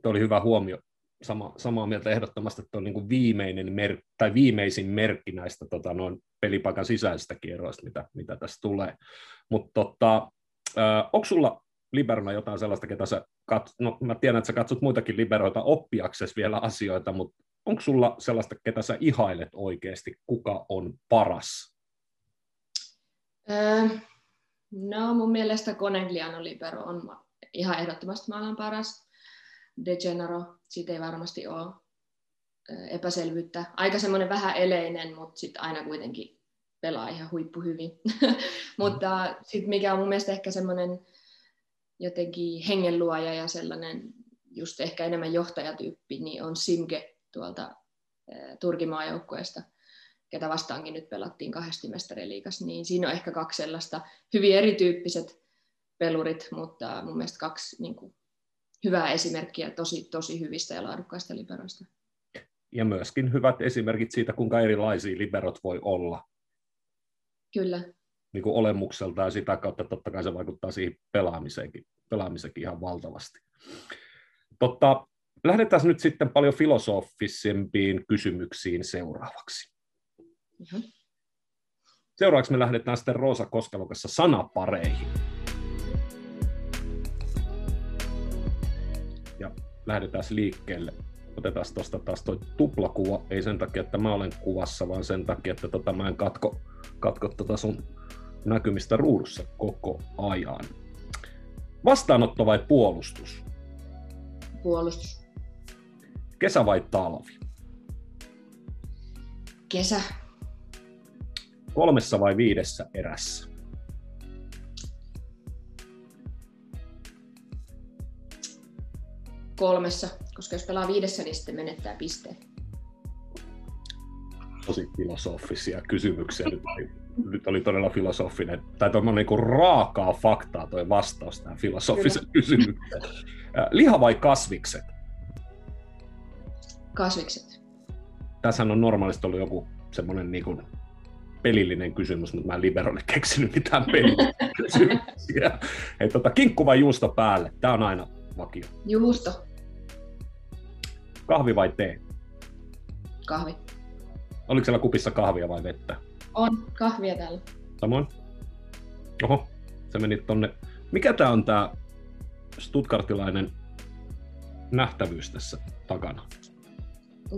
Tuo 0.02 0.10
oli 0.10 0.20
hyvä 0.20 0.40
huomio 0.40 0.78
sama, 1.22 1.54
samaa 1.56 1.86
mieltä 1.86 2.10
ehdottomasti, 2.10 2.62
että 2.62 2.78
on 2.78 2.84
niin 2.84 3.08
viimeinen 3.08 3.72
mer- 3.72 4.02
tai 4.18 4.34
viimeisin 4.34 4.86
merkki 4.86 5.32
näistä 5.32 5.66
tota, 5.70 5.94
noin 5.94 6.22
pelipaikan 6.40 6.84
sisäisistä 6.84 7.34
kierroista, 7.40 7.84
mitä, 7.84 8.08
mitä 8.14 8.36
tässä 8.36 8.58
tulee. 8.60 8.94
Mutta 9.50 9.70
tota, 9.74 10.30
onko 11.12 11.24
sulla 11.24 11.62
liberona 11.92 12.32
jotain 12.32 12.58
sellaista, 12.58 12.86
ketä 12.86 13.06
sä 13.06 13.24
kat... 13.46 13.70
no 13.80 13.98
mä 14.00 14.14
tiedän, 14.14 14.38
että 14.38 14.46
sä 14.46 14.52
katsot 14.52 14.82
muitakin 14.82 15.16
liberoita 15.16 15.62
oppiaksesi 15.62 16.36
vielä 16.36 16.58
asioita, 16.58 17.12
mutta 17.12 17.44
onko 17.66 17.80
sulla 17.80 18.14
sellaista, 18.18 18.54
ketä 18.64 18.82
sä 18.82 18.96
ihailet 19.00 19.48
oikeasti, 19.52 20.14
kuka 20.26 20.66
on 20.68 20.94
paras? 21.08 21.76
No 24.72 25.14
mun 25.14 25.30
mielestä 25.30 25.74
Conegliano 25.74 26.44
Libero 26.44 26.82
on 26.82 27.16
ihan 27.52 27.78
ehdottomasti 27.78 28.28
maailman 28.28 28.56
paras. 28.56 29.09
De 29.84 29.96
Gennaro, 29.96 30.44
siitä 30.68 30.92
ei 30.92 31.00
varmasti 31.00 31.46
ole 31.46 31.74
epäselvyyttä. 32.90 33.64
Aika 33.76 33.98
semmoinen 33.98 34.28
vähän 34.28 34.56
eleinen, 34.56 35.16
mutta 35.16 35.40
sitten 35.40 35.62
aina 35.62 35.84
kuitenkin 35.84 36.40
pelaa 36.80 37.08
ihan 37.08 37.30
huippu 37.30 37.60
hyvin. 37.60 37.90
mutta 38.78 39.36
sitten 39.42 39.68
mikä 39.68 39.92
on 39.92 39.98
mun 39.98 40.08
mielestä 40.08 40.32
ehkä 40.32 40.50
semmoinen 40.50 41.06
jotenkin 41.98 42.62
hengenluoja 42.62 43.34
ja 43.34 43.48
sellainen 43.48 44.14
just 44.50 44.80
ehkä 44.80 45.04
enemmän 45.04 45.32
johtajatyyppi, 45.32 46.18
niin 46.18 46.42
on 46.42 46.56
Simke 46.56 47.16
tuolta 47.32 47.74
Turkin 48.60 48.88
maajoukkueesta, 48.88 49.62
ketä 50.30 50.48
vastaankin 50.48 50.94
nyt 50.94 51.08
pelattiin 51.08 51.52
kahdesti 51.52 51.88
mestariliikas, 51.88 52.60
niin 52.60 52.84
siinä 52.84 53.08
on 53.08 53.14
ehkä 53.14 53.32
kaksi 53.32 53.62
sellaista 53.62 54.00
hyvin 54.34 54.56
erityyppiset 54.56 55.40
pelurit, 55.98 56.48
mutta 56.52 57.02
mun 57.04 57.16
mielestä 57.16 57.38
kaksi 57.38 57.82
niin 57.82 57.94
kuin, 57.94 58.14
hyvää 58.84 59.12
esimerkkiä 59.12 59.70
tosi, 59.70 60.08
tosi 60.10 60.40
hyvistä 60.40 60.74
ja 60.74 60.82
laadukkaista 60.82 61.36
liberoista. 61.36 61.84
Ja 62.72 62.84
myöskin 62.84 63.32
hyvät 63.32 63.60
esimerkit 63.60 64.10
siitä, 64.10 64.32
kuinka 64.32 64.60
erilaisia 64.60 65.18
liberot 65.18 65.58
voi 65.64 65.78
olla. 65.82 66.24
Kyllä. 67.54 67.84
Niin 68.32 68.42
kuin 68.42 68.54
olemukselta 68.54 69.22
ja 69.22 69.30
sitä 69.30 69.56
kautta 69.56 69.84
totta 69.84 70.10
kai 70.10 70.22
se 70.22 70.34
vaikuttaa 70.34 70.70
siihen 70.70 70.96
pelaamiseenkin, 71.12 71.86
pelaamiseenkin 72.08 72.62
ihan 72.62 72.80
valtavasti. 72.80 73.38
Totta, 74.58 75.06
lähdetään 75.44 75.82
nyt 75.84 76.00
sitten 76.00 76.28
paljon 76.28 76.54
filosofisempiin 76.54 78.06
kysymyksiin 78.06 78.84
seuraavaksi. 78.84 79.74
Mm-hmm. 80.58 80.82
Seuraavaksi 82.16 82.52
me 82.52 82.58
lähdetään 82.58 82.96
sitten 82.96 83.16
Roosa 83.16 83.46
Koskelokassa 83.46 84.08
sanapareihin. 84.08 85.08
Lähdetään 89.86 90.24
liikkeelle. 90.30 90.92
Otetaan 91.36 91.66
tuosta 91.74 91.98
taas 91.98 92.22
toi 92.22 92.40
tuplakuva, 92.56 93.22
ei 93.30 93.42
sen 93.42 93.58
takia, 93.58 93.82
että 93.82 93.98
mä 93.98 94.14
olen 94.14 94.30
kuvassa, 94.40 94.88
vaan 94.88 95.04
sen 95.04 95.26
takia, 95.26 95.52
että 95.52 95.68
tota, 95.68 95.92
mä 95.92 96.08
en 96.08 96.16
katko, 96.16 96.60
katko 97.00 97.28
tota 97.28 97.56
sun 97.56 97.84
näkymistä 98.44 98.96
ruudussa 98.96 99.44
koko 99.58 100.00
ajan. 100.18 100.64
Vastaanotto 101.84 102.46
vai 102.46 102.58
puolustus? 102.68 103.44
Puolustus. 104.62 105.20
Kesä 106.38 106.66
vai 106.66 106.84
talvi? 106.90 107.38
Kesä. 109.68 110.00
Kolmessa 111.74 112.20
vai 112.20 112.36
viidessä 112.36 112.86
erässä? 112.94 113.49
Kolmessa, 119.60 120.08
koska 120.34 120.54
jos 120.54 120.66
pelaa 120.66 120.88
viidessä, 120.88 121.22
niin 121.22 121.34
sitten 121.34 121.54
menettää 121.54 121.94
pisteen. 121.94 122.36
Tosi 124.66 124.88
filosofisia 124.96 125.80
kysymyksiä. 125.88 126.46
Nyt 126.46 126.62
oli, 126.76 126.90
nyt 127.30 127.46
oli 127.46 127.60
todella 127.60 127.90
filosofinen, 127.90 128.62
tai 128.78 128.90
tuommoinen 128.90 129.26
niin 129.26 129.38
raakaa 129.38 130.12
faktaa 130.12 130.66
toi 130.66 130.88
vastaus 130.88 131.40
tähän 131.40 131.58
filosofiseen 131.58 132.26
kysymykseen. 132.32 133.02
Liha 133.70 134.00
vai 134.00 134.14
kasvikset? 134.14 134.84
kasvikset. 136.94 137.60
Tässä 138.42 138.62
on 138.62 138.80
normaalisti 138.80 139.26
ollut 139.26 139.40
joku 139.40 139.68
semmoinen 139.90 140.30
niin 140.30 140.44
kuin 140.44 140.62
pelillinen 141.42 141.94
kysymys, 141.94 142.32
mutta 142.34 142.46
mä 142.46 142.54
en 142.54 142.62
liberolle 142.62 143.00
keksinyt 143.14 143.54
mitään 143.54 143.84
pelillisiä 143.84 145.00
Hei, 146.00 146.08
tota, 146.08 146.30
kinkku 146.30 146.66
vai 146.66 146.80
juusto 146.80 147.08
päälle? 147.08 147.52
Tämä 147.60 147.74
on 147.74 147.82
aina 147.82 148.06
vakio. 148.36 148.64
Juusto. 148.86 149.49
Kahvi 151.30 151.54
vai 151.54 151.72
tee? 151.76 152.00
Kahvi. 153.26 153.56
Oliko 154.48 154.64
siellä 154.64 154.78
kupissa 154.78 155.10
kahvia 155.10 155.48
vai 155.48 155.62
vettä? 155.62 155.96
On 156.34 156.66
kahvia 156.78 157.16
täällä. 157.16 157.40
Samoin? 157.80 158.06
Oho, 159.22 159.48
se 159.90 159.98
meni 159.98 160.16
tonne. 160.16 160.54
Mikä 160.92 161.12
tää 161.12 161.30
on 161.30 161.44
tää 161.44 161.76
Stuttgartilainen 162.58 163.52
nähtävyys 164.70 165.30
tässä 165.30 165.58
takana? 165.86 166.26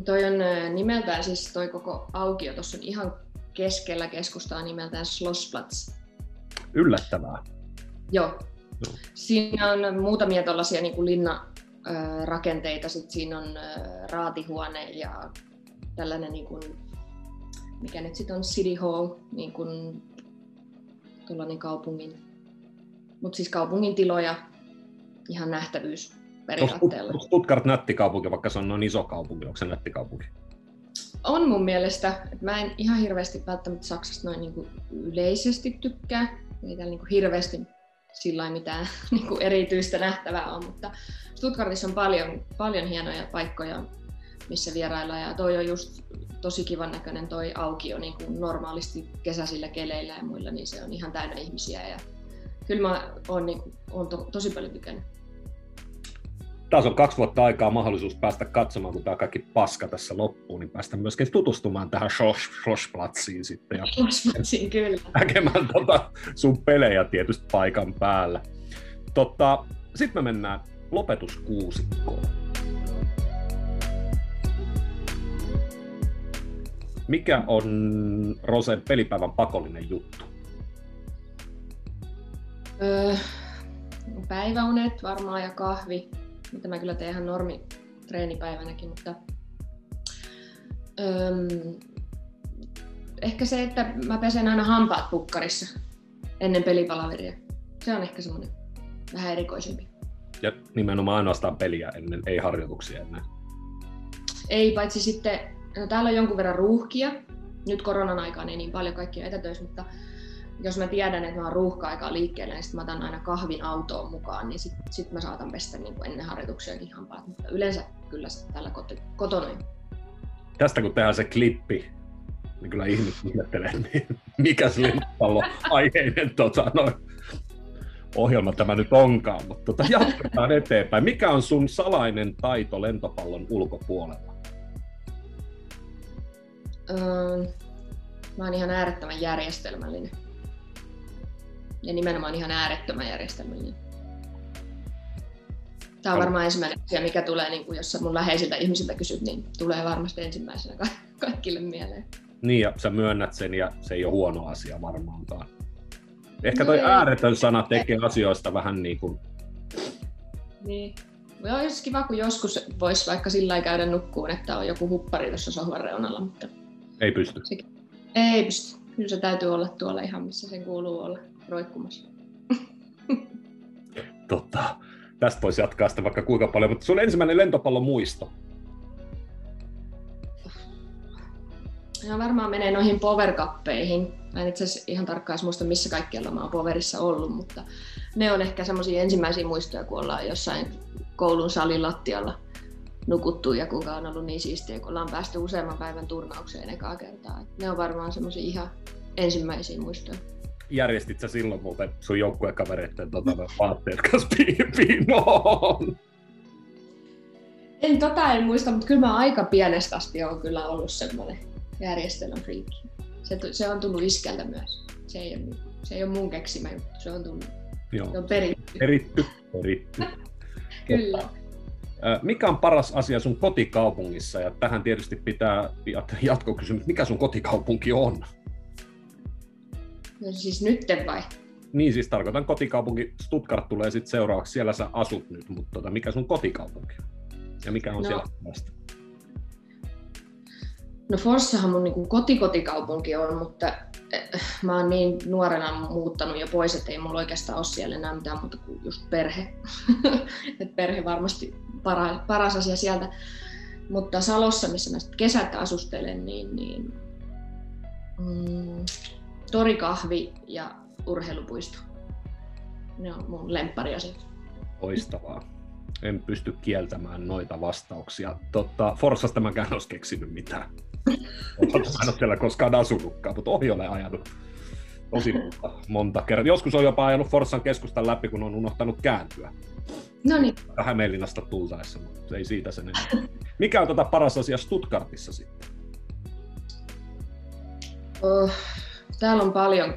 Toi 0.05 0.25
on 0.25 0.33
nimeltään 0.75 1.25
siis 1.25 1.53
toi 1.53 1.69
koko 1.69 2.11
aukio, 2.13 2.55
tuossa 2.55 2.77
on 2.79 2.83
ihan 2.83 3.13
keskellä 3.55 4.07
keskustaa 4.07 4.63
nimeltään 4.63 5.07
Schlossplatz. 5.07 5.91
Yllättävää. 6.75 7.45
Joo. 8.13 8.29
Joo. 8.87 8.95
Siinä 9.15 9.73
on 9.73 10.01
muutamia 10.01 10.43
tällaisia 10.43 10.83
niin 10.83 10.95
kuin 10.95 11.07
linnarakenteita, 11.87 12.89
sitten 12.89 13.11
siinä 13.11 13.39
on 13.39 13.45
raatihuone 14.11 14.91
ja 14.91 15.31
tällainen, 15.97 16.33
niin 16.33 16.47
kuin, 16.47 16.63
mikä 17.81 18.01
nyt 18.01 18.15
sitten 18.15 18.37
on 18.37 18.43
City 18.43 18.75
Hall, 18.75 19.09
niin 19.33 19.53
kuin 19.53 20.03
tuollainen 21.27 21.59
kaupungin, 21.59 22.23
mutta 23.21 23.37
siis 23.37 23.49
kaupungin 23.49 23.95
tiloja, 23.95 24.35
ihan 25.29 25.51
nähtävyys 25.51 26.13
periaatteella. 26.47 27.13
Onko 27.13 27.25
Stuttgart 27.25 27.65
nättikaupunki, 27.65 28.31
vaikka 28.31 28.49
se 28.49 28.59
on 28.59 28.69
noin 28.69 28.83
iso 28.83 29.05
kaupunki, 29.05 29.47
onko 29.47 29.57
se 29.57 29.65
nättikaupunki? 29.65 30.27
On 31.25 31.49
mun 31.49 31.65
mielestä. 31.65 32.23
Että 32.33 32.45
mä 32.45 32.61
en 32.61 32.71
ihan 32.79 32.99
hirveästi 32.99 33.43
välttämättä 33.47 33.87
Saksasta 33.87 34.29
noin 34.29 34.41
niin 34.41 34.53
kuin 34.53 34.69
yleisesti 34.91 35.79
tykkää. 35.81 36.39
Ei 36.63 36.77
täällä 36.77 36.91
niin 36.91 36.99
kuin 36.99 37.11
hirveästi 37.11 37.61
sillä 38.13 38.51
mitään 38.51 38.89
niin 39.11 39.27
kuin 39.27 39.43
erityistä 39.43 39.99
nähtävää 39.99 40.53
on, 40.53 40.65
mutta 40.65 40.91
Stuttgartissa 41.35 41.87
on 41.87 41.95
paljon, 41.95 42.45
paljon 42.57 42.89
hienoja 42.89 43.27
paikkoja, 43.33 43.85
missä 44.49 44.75
vierailla. 44.75 45.19
Ja 45.19 45.35
toi 45.35 45.57
on 45.57 45.67
just 45.67 46.03
tosi 46.41 46.65
kivan 46.65 46.93
näköinen 46.93 47.29
toi 47.29 47.53
aukio 47.55 47.99
niin 47.99 48.15
kuin 48.15 48.41
normaalisti 48.41 49.09
kesäisillä 49.23 49.69
keleillä 49.69 50.13
ja 50.13 50.25
muilla, 50.25 50.51
niin 50.51 50.67
se 50.67 50.85
on 50.85 50.93
ihan 50.93 51.13
täynnä 51.13 51.37
ihmisiä. 51.37 51.89
Ja 51.89 51.97
kyllä 52.67 52.89
mä 52.89 53.13
oon, 53.29 53.47
niin 53.47 53.63
kuin, 53.63 53.75
oon 53.91 54.09
to, 54.09 54.29
tosi 54.33 54.51
paljon 54.51 54.73
tykännyt 54.73 55.05
taas 56.73 56.87
on 56.87 56.95
kaksi 56.95 57.17
vuotta 57.17 57.45
aikaa 57.45 57.71
mahdollisuus 57.71 58.15
päästä 58.15 58.45
katsomaan, 58.45 58.95
kun 58.95 59.05
tämä 59.05 59.17
kaikki 59.17 59.39
paska 59.39 59.89
tässä 59.89 60.17
loppuu, 60.17 60.59
niin 60.59 60.71
päästä 60.71 60.97
myöskin 60.97 61.33
tutustumaan 61.33 61.91
tähän 61.91 62.11
Schlossplatsiin 62.11 63.45
sitten. 63.45 63.79
Ja 63.79 63.87
Schlossplatsiin, 63.87 64.71
kyllä. 64.71 64.97
Näkemään 65.15 65.69
tota 65.73 66.11
sun 66.35 66.59
pelejä 66.59 67.05
tietysti 67.05 67.47
paikan 67.53 67.95
päällä. 67.95 68.43
Tota, 69.15 69.65
sitten 69.95 70.25
me 70.25 70.33
mennään 70.33 70.61
lopetuskuusikkoon. 70.91 72.23
Mikä 77.09 77.45
on 77.47 77.65
Rosen 78.43 78.83
pelipäivän 78.89 79.33
pakollinen 79.33 79.91
juttu? 79.91 80.25
Öö, 82.83 83.15
päiväunet 84.29 85.03
varmaan 85.03 85.43
ja 85.43 85.51
kahvi 85.51 86.11
mitä 86.53 86.69
mä 86.69 86.79
kyllä 86.79 86.95
teen 86.95 87.11
ihan 87.11 87.27
normi 87.27 87.61
treenipäivänäkin, 88.07 88.89
mutta 88.89 89.15
öm, 91.01 91.75
ehkä 93.23 93.45
se, 93.45 93.63
että 93.63 93.95
mä 94.07 94.19
pesen 94.19 94.49
aina 94.49 94.65
hampaat 94.65 95.11
pukkarissa 95.11 95.81
ennen 96.41 96.63
pelipalaveria. 96.63 97.33
Se 97.85 97.97
on 97.97 98.03
ehkä 98.03 98.23
semmoinen 98.23 98.51
vähän 99.15 99.33
erikoisempi. 99.33 99.89
Ja 100.43 100.53
nimenomaan 100.75 101.17
ainoastaan 101.17 101.57
peliä 101.57 101.89
ennen, 101.89 102.23
ei 102.27 102.39
harjoituksia 102.39 103.01
ennen. 103.01 103.23
Ei, 104.49 104.73
paitsi 104.73 105.01
sitten, 105.01 105.41
no 105.77 105.87
täällä 105.87 106.11
on 106.11 106.17
jonkun 106.17 106.37
verran 106.37 106.55
ruuhkia. 106.55 107.13
Nyt 107.67 107.83
koronan 107.83 108.19
aikaan 108.19 108.49
ei 108.49 108.57
niin 108.57 108.73
paljon 108.73 108.95
kaikkia 108.95 109.27
etätöissä, 109.27 109.65
mutta 109.65 109.85
jos 110.61 110.79
mä 110.79 110.87
tiedän, 110.87 111.25
että 111.25 111.41
mä 111.41 111.47
oon 111.47 111.53
ruuhka-aikaa 111.53 112.13
liikkeellä, 112.13 112.55
niin 112.55 112.63
sitten 112.63 112.79
mä 112.79 112.83
otan 112.83 113.03
aina 113.03 113.21
kahvin 113.21 113.65
autoon 113.65 114.11
mukaan, 114.11 114.49
niin 114.49 114.59
sitten 114.59 114.93
sit 114.93 115.13
mä 115.13 115.21
saatan 115.21 115.53
pestä 115.53 115.79
niin 115.79 115.95
kuin 115.95 116.11
ennen 116.11 116.27
harjoituksiakin 116.27 116.93
hampaat. 116.93 117.27
Mutta 117.27 117.49
yleensä 117.49 117.85
kyllä 118.09 118.29
täällä 118.53 118.71
kot- 118.71 119.03
kotona. 119.17 119.47
Tästä 120.59 120.83
kun 120.83 120.95
tehdään 120.95 121.15
se 121.15 121.25
klippi, 121.25 121.91
niin 122.61 122.71
kyllä 122.71 122.87
ihmiset 122.87 123.25
ihmettelee, 123.25 123.73
niin 123.73 124.19
mikä 124.39 124.69
se 124.69 124.83
lentopallo 124.83 125.43
aiheinen 125.71 126.35
tota, 126.37 126.71
no, 126.75 126.93
ohjelma 128.17 128.53
tämä 128.53 128.75
nyt 128.75 128.93
onkaan, 128.93 129.41
mutta 129.49 129.65
tota, 129.65 129.85
jatketaan 129.89 130.53
eteenpäin. 130.59 131.05
Mikä 131.05 131.31
on 131.31 131.43
sun 131.43 131.69
salainen 131.69 132.37
taito 132.37 132.83
lentopallon 132.83 133.47
ulkopuolella? 133.51 134.33
Öö, 136.91 137.45
mä 138.39 138.45
oon 138.45 138.55
ihan 138.55 138.71
äärettömän 138.71 139.21
järjestelmällinen 139.21 140.11
ja 141.83 141.93
nimenomaan 141.93 142.35
ihan 142.35 142.51
äärettömän 142.51 143.09
järjestelmällinen. 143.09 143.75
Tämä 146.03 146.15
on 146.15 146.21
varmaan 146.21 146.45
ensimmäinen 146.45 146.81
asia, 146.85 147.01
mikä 147.01 147.23
tulee, 147.23 147.51
niin 147.51 147.65
kuin 147.65 147.77
jos 147.77 148.01
mun 148.01 148.15
läheisiltä 148.15 148.57
ihmisiltä 148.57 148.95
kysyt, 148.95 149.21
niin 149.21 149.45
tulee 149.59 149.85
varmasti 149.85 150.23
ensimmäisenä 150.23 150.77
ka- 150.77 150.87
kaikille 151.27 151.61
mieleen. 151.61 152.05
Niin, 152.43 152.61
ja 152.61 152.73
sä 152.77 152.91
myönnät 152.91 153.33
sen, 153.33 153.55
ja 153.55 153.73
se 153.81 153.95
ei 153.95 154.05
ole 154.05 154.13
huono 154.13 154.47
asia 154.47 154.81
varmaankaan. 154.81 155.49
Ehkä 156.43 156.65
toi 156.65 156.79
no 156.79 156.89
ääretön 156.89 157.37
sana 157.37 157.63
tekee 157.63 157.99
asioista 158.03 158.55
vähän 158.55 158.83
niin 158.83 158.99
kuin... 158.99 159.19
Niin. 160.65 160.95
Olisi 161.61 161.85
kiva, 161.85 162.03
kun 162.03 162.19
joskus 162.19 162.67
voisi 162.81 163.11
vaikka 163.11 163.31
sillä 163.31 163.61
käydä 163.61 163.87
nukkuun, 163.87 164.31
että 164.31 164.59
on 164.59 164.67
joku 164.67 164.89
huppari 164.89 165.29
tuossa 165.29 165.53
sohvan 165.53 165.81
reunalla, 165.81 166.21
mutta... 166.21 166.47
Ei 167.01 167.13
pysty. 167.13 167.41
Sekin... 167.45 167.67
Ei 168.15 168.45
pysty. 168.45 168.79
Kyllä 168.97 169.09
se 169.09 169.21
täytyy 169.21 169.55
olla 169.55 169.69
tuolla 169.69 170.03
ihan, 170.03 170.23
missä 170.23 170.49
sen 170.49 170.65
kuuluu 170.65 170.99
olla 170.99 171.19
roikkumassa. 171.49 172.09
Totta. 174.29 174.77
Tästä 175.21 175.43
voisi 175.43 175.61
jatkaa 175.61 175.89
sitä 175.89 176.05
vaikka 176.05 176.23
kuinka 176.23 176.49
paljon, 176.49 176.71
mutta 176.71 176.87
sun 176.87 176.99
ensimmäinen 176.99 177.37
lentopallon 177.37 177.83
muisto? 177.83 178.31
Ja 182.09 182.19
varmaan 182.19 182.51
menee 182.51 182.71
noihin 182.71 183.01
powerkappeihin. 183.01 184.15
Mä 184.33 184.43
en 184.43 184.49
itse 184.49 184.65
asiassa 184.65 184.93
ihan 184.93 185.07
tarkkaan 185.07 185.39
muista, 185.43 185.65
missä 185.65 185.91
kaikkialla 185.91 186.31
mä 186.31 186.41
oon 186.41 186.51
powerissa 186.51 187.01
ollut, 187.01 187.37
mutta 187.37 187.65
ne 188.17 188.33
on 188.33 188.43
ehkä 188.43 188.65
semmoisia 188.65 189.03
ensimmäisiä 189.03 189.47
muistoja, 189.47 189.85
kun 189.85 190.01
ollaan 190.01 190.29
jossain 190.29 190.67
koulun 191.17 191.51
salin 191.51 191.83
lattialla 191.83 192.39
nukuttu 193.07 193.53
ja 193.53 193.67
kuinka 193.67 193.97
on 193.97 194.07
ollut 194.07 194.25
niin 194.25 194.41
siistiä, 194.41 194.81
kun 194.81 194.89
ollaan 194.89 195.11
päästy 195.11 195.39
useamman 195.39 195.79
päivän 195.79 196.07
turnaukseen 196.07 196.71
ekaa 196.71 196.97
kertaa. 196.97 197.45
Ne 197.59 197.71
on 197.71 197.77
varmaan 197.77 198.13
semmoisia 198.13 198.43
ihan 198.43 198.71
ensimmäisiä 199.17 199.81
muistoja 199.81 200.19
järjestit 200.77 201.21
sä 201.21 201.29
silloin 201.29 201.63
muuten 201.63 201.91
sun 202.01 202.19
joukkuekavereiden 202.19 203.11
tota, 203.11 203.47
vaatteet 203.59 204.01
kanssa 204.11 204.29
pinoon? 204.77 205.97
En 207.83 207.99
tota 207.99 208.33
en 208.33 208.45
muista, 208.45 208.71
mutta 208.71 208.87
kyllä 208.87 209.01
mä 209.01 209.17
aika 209.17 209.45
pienestä 209.45 209.97
asti 209.97 210.23
on 210.23 210.41
kyllä 210.41 210.69
ollut 210.69 210.91
semmoinen 210.91 211.39
järjestelmän 211.81 212.43
friikki. 212.43 212.83
Se, 213.23 213.39
se 213.53 213.69
on 213.69 213.81
tullut 213.81 214.03
iskeltä 214.03 214.45
myös. 214.45 214.87
Se 215.07 215.19
ei 215.19 215.37
ole, 215.37 215.57
se 215.83 215.95
ei 215.95 216.05
ole 216.05 216.13
mun 216.13 216.31
keksimä 216.31 216.73
juttu, 216.73 217.01
se 217.03 217.11
on 217.11 217.25
tullut. 217.25 217.51
Joo. 217.93 218.11
Se 218.13 218.19
on 218.19 218.25
peritty. 218.25 218.79
Peritty, 218.79 219.25
peritty. 219.53 220.03
kyllä. 220.87 221.29
Mikä 222.23 222.49
on 222.49 222.59
paras 222.59 222.93
asia 222.93 223.21
sun 223.21 223.37
kotikaupungissa? 223.37 224.41
Ja 224.41 224.51
tähän 224.51 224.83
tietysti 224.83 225.17
pitää 225.17 225.71
jatkokysymys, 226.23 226.87
mikä 226.87 227.05
sun 227.05 227.19
kotikaupunki 227.19 227.93
on? 227.93 228.25
No 230.27 230.33
siis 230.33 230.63
nytten 230.63 231.07
vai? 231.07 231.23
Niin, 231.73 231.93
siis 231.93 232.09
tarkoitan 232.09 232.45
kotikaupunki. 232.45 233.15
Stuttgart 233.23 233.69
tulee 233.69 233.91
sitten 233.91 234.11
seuraavaksi. 234.11 234.53
Siellä 234.53 234.73
sä 234.73 234.91
asut 234.93 235.31
nyt, 235.31 235.49
mutta 235.49 235.71
tota, 235.73 235.91
mikä 235.91 236.13
sun 236.13 236.29
kotikaupunki 236.29 236.95
on? 236.99 237.05
Ja 237.65 237.73
mikä 237.73 237.95
on 237.95 238.03
no. 238.03 238.09
siellä 238.09 238.25
vasta? 238.45 238.73
No 241.09 241.19
Forssahan 241.19 241.71
mun 241.71 241.85
niin 241.85 242.09
kotikaupunki 242.09 243.17
on, 243.17 243.37
mutta 243.37 243.73
eh, 244.13 244.41
mä 244.63 244.77
oon 244.77 244.91
niin 244.91 245.19
nuorena 245.27 245.89
muuttanut 245.91 246.41
jo 246.41 246.47
pois, 246.53 246.75
että 246.75 246.93
ei 246.93 246.99
mulla 246.99 247.19
oikeastaan 247.19 247.57
ole 247.57 247.65
siellä 247.65 247.97
enää 247.97 248.15
mitään 248.15 248.39
muuta 248.41 248.57
kuin 248.57 248.81
just 248.85 249.11
perhe. 249.11 249.55
Et 250.61 250.77
perhe 250.77 251.05
varmasti 251.05 251.55
para, 251.83 252.25
paras 252.27 252.57
asia 252.57 252.77
sieltä. 252.77 253.09
Mutta 253.91 254.21
Salossa, 254.21 254.69
missä 254.69 254.91
mä 254.91 254.99
kesät 255.17 255.55
asustelen, 255.55 256.25
niin, 256.25 256.57
niin 256.57 256.95
mm, 258.19 258.85
torikahvi 259.53 260.33
ja 260.47 260.75
urheilupuisto. 261.07 261.79
Ne 262.99 263.15
on 263.15 263.25
mun 263.31 263.53
lemppariasiat. 263.53 264.27
Loistavaa. 264.83 265.43
en 266.03 266.23
pysty 266.27 266.55
kieltämään 266.61 267.27
noita 267.27 267.61
vastauksia. 267.61 268.37
Totta, 268.53 268.97
Forsasta 268.99 269.41
mä 269.41 269.49
en 269.49 269.73
olisi 269.73 269.89
keksinyt 269.89 270.33
mitään. 270.33 270.71
Mä 271.09 271.15
en 271.63 272.09
ole 272.09 272.15
siellä 272.19 272.37
koskaan 272.37 272.75
asunutkaan, 272.75 273.37
mutta 273.37 273.51
ohi 273.51 273.71
olen 273.71 273.91
ajanut 273.91 274.29
tosi 275.11 275.33
monta, 275.33 275.71
monta 275.89 276.23
kertaa. 276.23 276.47
Joskus 276.47 276.75
on 276.75 276.85
jopa 276.85 277.07
ajanut 277.07 277.29
Forssan 277.29 277.61
keskustan 277.61 278.07
läpi, 278.07 278.29
kun 278.29 278.43
on 278.43 278.55
unohtanut 278.55 279.03
kääntyä. 279.03 279.53
No 280.25 280.39
niin. 280.39 280.55
Hämeenlinnasta 280.85 281.43
tultaessa, 281.43 281.99
mutta 281.99 282.37
ei 282.37 282.45
siitä 282.45 282.71
sen 282.71 282.89
enemmän. 282.89 283.29
Mikä 283.59 283.81
on 283.81 283.87
tota 283.87 284.05
paras 284.05 284.39
asia 284.39 284.59
Stuttgartissa 284.59 285.33
sitten? 285.33 285.69
Oh, 288.23 288.51
täällä 289.23 289.43
on 289.43 289.53
paljon, 289.53 289.95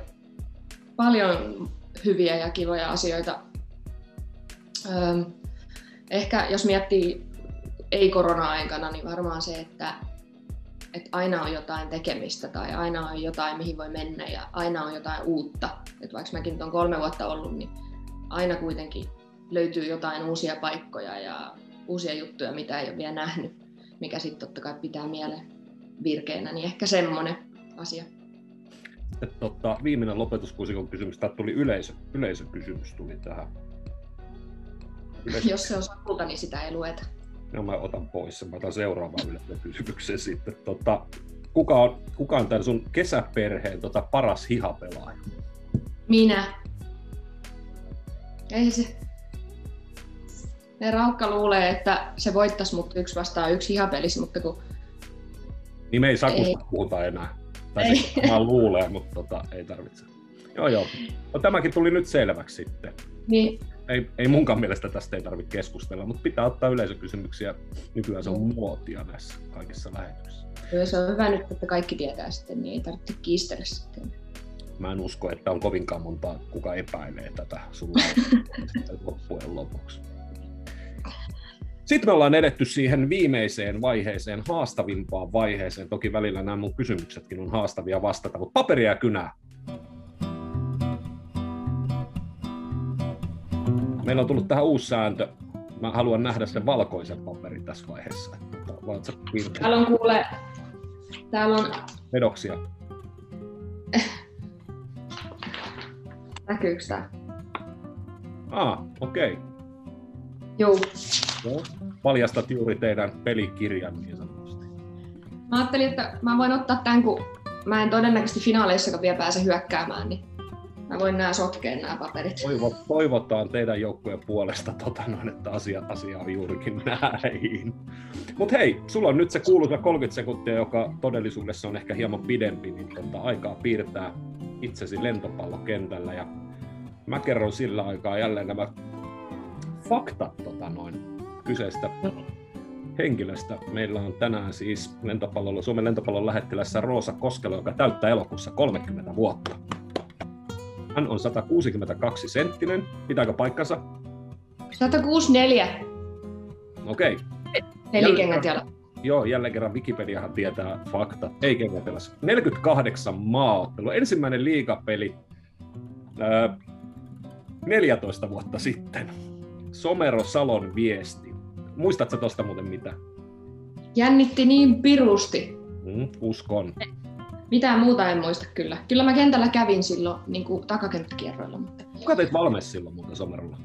paljon 0.95 1.69
hyviä 2.05 2.35
ja 2.35 2.49
kivoja 2.49 2.91
asioita. 2.91 3.39
Ehkä 6.11 6.47
jos 6.49 6.65
miettii 6.65 7.25
ei-korona-aikana, 7.91 8.91
niin 8.91 9.05
varmaan 9.05 9.41
se, 9.41 9.59
että, 9.59 9.93
että 10.93 11.09
aina 11.11 11.41
on 11.41 11.53
jotain 11.53 11.87
tekemistä 11.87 12.47
tai 12.47 12.73
aina 12.73 13.09
on 13.09 13.21
jotain, 13.21 13.57
mihin 13.57 13.77
voi 13.77 13.89
mennä 13.89 14.25
ja 14.25 14.41
aina 14.53 14.83
on 14.83 14.93
jotain 14.93 15.23
uutta. 15.23 15.69
Et 16.01 16.13
vaikka 16.13 16.31
mäkin 16.33 16.63
on 16.63 16.71
kolme 16.71 16.97
vuotta 16.97 17.27
ollut, 17.27 17.57
niin 17.57 17.69
aina 18.29 18.55
kuitenkin 18.55 19.05
löytyy 19.51 19.85
jotain 19.85 20.23
uusia 20.23 20.55
paikkoja 20.55 21.19
ja 21.19 21.55
uusia 21.87 22.13
juttuja, 22.13 22.51
mitä 22.51 22.79
ei 22.79 22.89
ole 22.89 22.97
vielä 22.97 23.13
nähnyt, 23.13 23.55
mikä 23.99 24.19
sitten 24.19 24.39
totta 24.39 24.61
kai 24.61 24.73
pitää 24.81 25.07
mieleen 25.07 25.47
virkeänä, 26.03 26.53
niin 26.53 26.65
ehkä 26.65 26.85
semmoinen 26.85 27.37
asia. 27.77 28.03
Sitten, 29.15 29.39
tota, 29.39 29.77
viimeinen 29.83 30.17
lopetuskuusikon 30.17 30.87
kysymys, 30.87 31.17
tämä 31.17 31.35
tuli 31.35 31.51
yleisö, 31.51 31.93
yleisökysymys 32.13 32.93
tuli 32.93 33.17
tähän. 33.17 33.47
Yleisö... 35.25 35.49
Jos 35.51 35.67
se 35.67 35.75
on 35.75 35.83
sapulta, 35.83 36.25
niin 36.25 36.37
sitä 36.37 36.61
ei 36.61 36.71
lueta. 36.71 37.05
No 37.51 37.63
mä 37.63 37.71
otan 37.71 38.09
pois 38.09 38.45
Mä 38.49 38.57
otan 38.57 38.73
seuraavaan 38.73 39.29
yleisökysymykseen 39.29 40.19
sitten. 40.19 40.55
Tota, 40.65 41.05
kuka, 41.53 41.75
on, 41.75 42.01
kuka 42.15 42.37
on 42.37 42.47
tämän 42.47 42.63
sun 42.63 42.83
kesäperheen 42.91 43.81
tota, 43.81 44.01
paras 44.01 44.49
hihapelaaja? 44.49 45.17
Minä. 46.07 46.53
Ei 48.51 48.71
se, 48.71 48.97
ne 50.79 50.91
Raukka 50.91 51.29
luulee, 51.29 51.69
että 51.69 52.11
se 52.17 52.33
voittaisi 52.33 52.75
mut 52.75 52.93
yksi 52.95 53.15
vastaan 53.15 53.51
yksi 53.51 53.69
hihapelissä, 53.69 54.19
mutta 54.19 54.39
kun... 54.39 54.57
Niin 55.91 56.01
me 56.01 56.09
ei 56.09 56.17
Sakusta 56.17 56.47
ei. 56.47 56.55
puhuta 56.69 57.05
enää. 57.05 57.44
Tai 57.75 57.83
ei. 57.83 57.95
Se, 57.95 58.27
mä 58.27 58.43
luulen, 58.43 58.91
mutta 58.91 59.15
tota, 59.15 59.45
ei 59.51 59.63
tarvitse. 59.63 60.05
Joo, 60.55 60.67
joo. 60.67 60.85
No, 61.33 61.39
tämäkin 61.39 61.73
tuli 61.73 61.91
nyt 61.91 62.05
selväksi 62.05 62.55
sitten. 62.55 62.93
Niin. 63.27 63.59
Ei, 63.89 64.09
ei 64.17 64.27
munkaan 64.27 64.59
mielestä 64.59 64.89
tästä 64.89 65.15
ei 65.15 65.21
tarvitse 65.21 65.57
keskustella, 65.57 66.05
mutta 66.05 66.21
pitää 66.23 66.45
ottaa 66.45 66.69
yleisökysymyksiä. 66.69 67.55
Nykyään 67.95 68.23
se 68.23 68.29
on 68.29 68.41
mm. 68.41 68.55
muotia 68.55 69.03
näissä 69.03 69.33
kaikissa 69.53 69.91
lähetyksissä. 69.93 70.47
Joo, 70.73 70.85
se 70.85 70.97
on 70.97 71.11
hyvä 71.11 71.29
nyt, 71.29 71.51
että 71.51 71.65
kaikki 71.65 71.95
tietää 71.95 72.31
sitten, 72.31 72.61
niin 72.61 72.73
ei 72.73 72.79
tarvitse 72.79 73.13
kiistellä 73.21 73.65
sitten. 73.65 74.11
Mä 74.79 74.91
en 74.91 74.99
usko, 74.99 75.31
että 75.31 75.51
on 75.51 75.59
kovinkaan 75.59 76.01
monta, 76.01 76.39
kuka 76.51 76.75
epäilee 76.75 77.31
tätä 77.35 77.61
sulla 77.71 78.03
loppujen 79.05 79.55
lopuksi. 79.55 79.99
Sitten 81.85 82.09
me 82.09 82.13
ollaan 82.13 82.33
edetty 82.33 82.65
siihen 82.65 83.09
viimeiseen 83.09 83.81
vaiheeseen, 83.81 84.43
haastavimpaan 84.49 85.33
vaiheeseen. 85.33 85.89
Toki 85.89 86.13
välillä 86.13 86.43
nämä 86.43 86.57
mun 86.57 86.75
kysymyksetkin 86.75 87.39
on 87.39 87.51
haastavia 87.51 88.01
vastata, 88.01 88.39
mutta 88.39 88.59
paperia 88.59 88.89
ja 88.89 88.95
kynää. 88.95 89.33
Meillä 94.05 94.21
on 94.21 94.27
tullut 94.27 94.47
tähän 94.47 94.63
uusi 94.63 94.87
sääntö. 94.87 95.27
Mä 95.81 95.91
haluan 95.91 96.23
nähdä 96.23 96.45
sen 96.45 96.65
valkoisen 96.65 97.17
paperin 97.17 97.65
tässä 97.65 97.87
vaiheessa. 97.87 98.37
Täällä 99.59 99.77
on 99.77 99.85
kuule... 99.85 100.25
Täällä 101.31 101.55
on... 101.55 101.71
Vedoksia. 102.13 102.57
Näkyykö 106.47 106.83
tää? 106.87 107.09
Ah, 108.51 108.79
okei. 108.99 109.33
Okay. 109.33 109.45
Joo. 110.57 110.79
Joo. 111.45 111.63
Paljastat 112.05 112.51
juuri 112.51 112.75
teidän 112.75 113.11
pelikirjan 113.23 114.01
niin 114.01 114.17
sanotusti. 114.17 114.65
Mä 115.49 115.57
ajattelin, 115.57 115.89
että 115.89 116.17
mä 116.21 116.37
voin 116.37 116.51
ottaa 116.51 116.81
tämän, 116.83 117.03
kun 117.03 117.25
mä 117.65 117.83
en 117.83 117.89
todennäköisesti 117.89 118.39
finaaleissakaan 118.39 119.01
vielä 119.01 119.17
pääse 119.17 119.43
hyökkäämään, 119.43 120.09
niin 120.09 120.25
mä 120.89 120.99
voin 120.99 121.17
nämä 121.17 121.33
sotkea 121.33 121.75
nämä 121.75 121.97
paperit. 121.97 122.41
Toivo, 122.43 122.73
toivotaan 122.87 123.49
teidän 123.49 123.81
joukkueen 123.81 124.19
puolesta, 124.25 124.73
tota 124.83 125.03
noin, 125.07 125.29
että 125.29 125.51
asia, 125.51 125.81
asia 125.89 126.19
on 126.19 126.33
juurikin 126.33 126.81
näin. 126.85 127.73
Mutta 128.37 128.57
hei, 128.57 128.81
sulla 128.87 129.09
on 129.09 129.17
nyt 129.17 129.31
se 129.31 129.39
kuuluisa 129.39 129.77
30 129.77 130.15
sekuntia, 130.15 130.53
joka 130.53 130.93
todellisuudessa 131.01 131.67
on 131.67 131.77
ehkä 131.77 131.93
hieman 131.93 132.21
pidempi, 132.21 132.71
niin 132.71 132.89
tota, 132.95 133.21
aikaa 133.21 133.55
piirtää 133.55 134.13
itsesi 134.61 135.03
lentopallokentällä. 135.03 136.13
Ja 136.13 136.27
mä 137.05 137.19
kerron 137.19 137.51
sillä 137.51 137.83
aikaa 137.83 138.17
jälleen 138.17 138.47
nämä 138.47 138.67
faktat 139.89 140.37
tota 140.37 140.69
noin, 140.69 141.14
kyseistä 141.45 141.89
henkilöstä. 142.97 143.57
Meillä 143.71 144.01
on 144.01 144.13
tänään 144.13 144.53
siis 144.53 144.97
lentopallolla, 145.03 145.61
Suomen 145.61 145.85
lentopallon 145.85 146.25
lähettilässä 146.25 146.81
Roosa 146.81 147.13
Koskelo, 147.13 147.55
joka 147.55 147.71
täyttää 147.73 148.09
elokuussa 148.09 148.51
30 148.51 149.15
vuotta. 149.15 149.55
Hän 150.95 151.07
on 151.07 151.19
162 151.19 152.29
senttinen. 152.29 152.83
Pitääkö 153.07 153.33
paikkansa? 153.33 153.77
164. 154.71 155.67
Okei. 156.85 157.17
Nelikengät 157.93 158.45
jälleen. 158.45 158.67
Joo, 159.03 159.25
jälleen 159.25 159.53
kerran 159.53 159.73
Wikipediahan 159.73 160.33
tietää 160.33 160.79
fakta. 160.91 161.31
Ei 161.41 161.55
kengätelässä. 161.55 162.11
48 162.21 163.15
maaottelu. 163.15 163.89
Ensimmäinen 163.89 164.43
liigapeli 164.43 165.15
ää, 166.19 166.57
14 167.65 168.29
vuotta 168.29 168.59
sitten. 168.59 169.09
Somero 169.71 170.23
Salon 170.23 170.75
viesti. 170.75 171.24
Muistatko 171.75 172.17
tuosta 172.17 172.43
muuten 172.43 172.65
mitä? 172.65 172.93
Jännitti 173.95 174.45
niin 174.45 174.81
pirusti. 174.81 175.57
Mm, 175.83 176.07
uskon. 176.21 176.73
Mitään 177.51 177.79
muuta 177.79 178.09
en 178.09 178.21
muista 178.21 178.45
kyllä. 178.53 178.77
Kyllä 178.87 179.03
mä 179.03 179.13
kentällä 179.13 179.47
kävin 179.47 179.83
silloin 179.83 180.21
niin 180.27 180.43
kuin 180.43 180.67
takakenttäkierroilla. 180.67 181.57
Mutta... 181.57 181.83
Kuka 181.99 182.15
teit 182.15 182.33
valmis 182.33 182.71
silloin 182.71 182.95
muuten 182.95 183.15
Somerolla? 183.15 183.57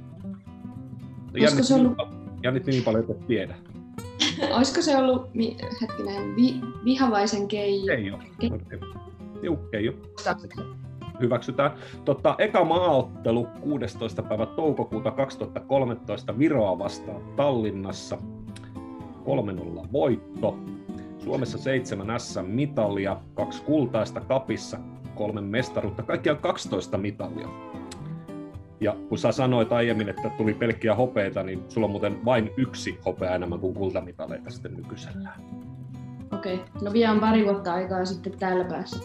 Olisiko 1.34 1.62
se 1.62 1.74
ollut... 1.74 1.92
Jännitti 2.42 2.70
niin 2.70 2.84
paljon, 2.84 3.00
että 3.00 3.12
et 3.12 3.26
tiedä. 3.26 3.54
Olisiko 4.56 4.82
se 4.82 4.96
ollut, 4.96 5.30
hetkinen, 5.80 6.36
vi, 6.36 6.54
vihavaisen 6.84 7.48
keijo? 7.48 7.86
Keijo. 7.86 8.18
Juu, 9.42 9.56
keijo 9.56 9.92
hyväksytään. 11.20 11.70
Totta, 12.04 12.34
eka 12.38 12.64
maaottelu 12.64 13.48
16. 13.60 14.22
päivä 14.22 14.46
toukokuuta 14.46 15.10
2013 15.10 16.38
Viroa 16.38 16.78
vastaan 16.78 17.22
Tallinnassa. 17.36 18.18
3-0 19.84 19.92
voitto. 19.92 20.58
Suomessa 21.18 21.58
seitsemän 21.58 22.20
S-mitalia, 22.20 23.16
kaksi 23.34 23.62
kultaista 23.62 24.20
kapissa, 24.20 24.78
kolme 25.14 25.40
mestaruutta, 25.40 26.02
kaikkiaan 26.02 26.38
12 26.38 26.98
mitalia. 26.98 27.48
Ja 28.80 28.96
kun 29.08 29.18
sä 29.18 29.32
sanoit 29.32 29.72
aiemmin, 29.72 30.08
että 30.08 30.30
tuli 30.36 30.54
pelkkiä 30.54 30.94
hopeita, 30.94 31.42
niin 31.42 31.64
sulla 31.68 31.84
on 31.84 31.90
muuten 31.90 32.24
vain 32.24 32.50
yksi 32.56 32.98
hopea 33.04 33.34
enemmän 33.34 33.60
kuin 33.60 33.74
kultamitaleita 33.74 34.50
sitten 34.50 34.76
nykyisellään. 34.76 35.40
Okei, 36.32 36.54
okay. 36.54 36.66
no 36.82 36.92
vielä 36.92 37.12
on 37.12 37.20
pari 37.20 37.44
vuotta 37.44 37.74
aikaa 37.74 38.04
sitten 38.04 38.38
täällä 38.38 38.64
päässä 38.64 39.04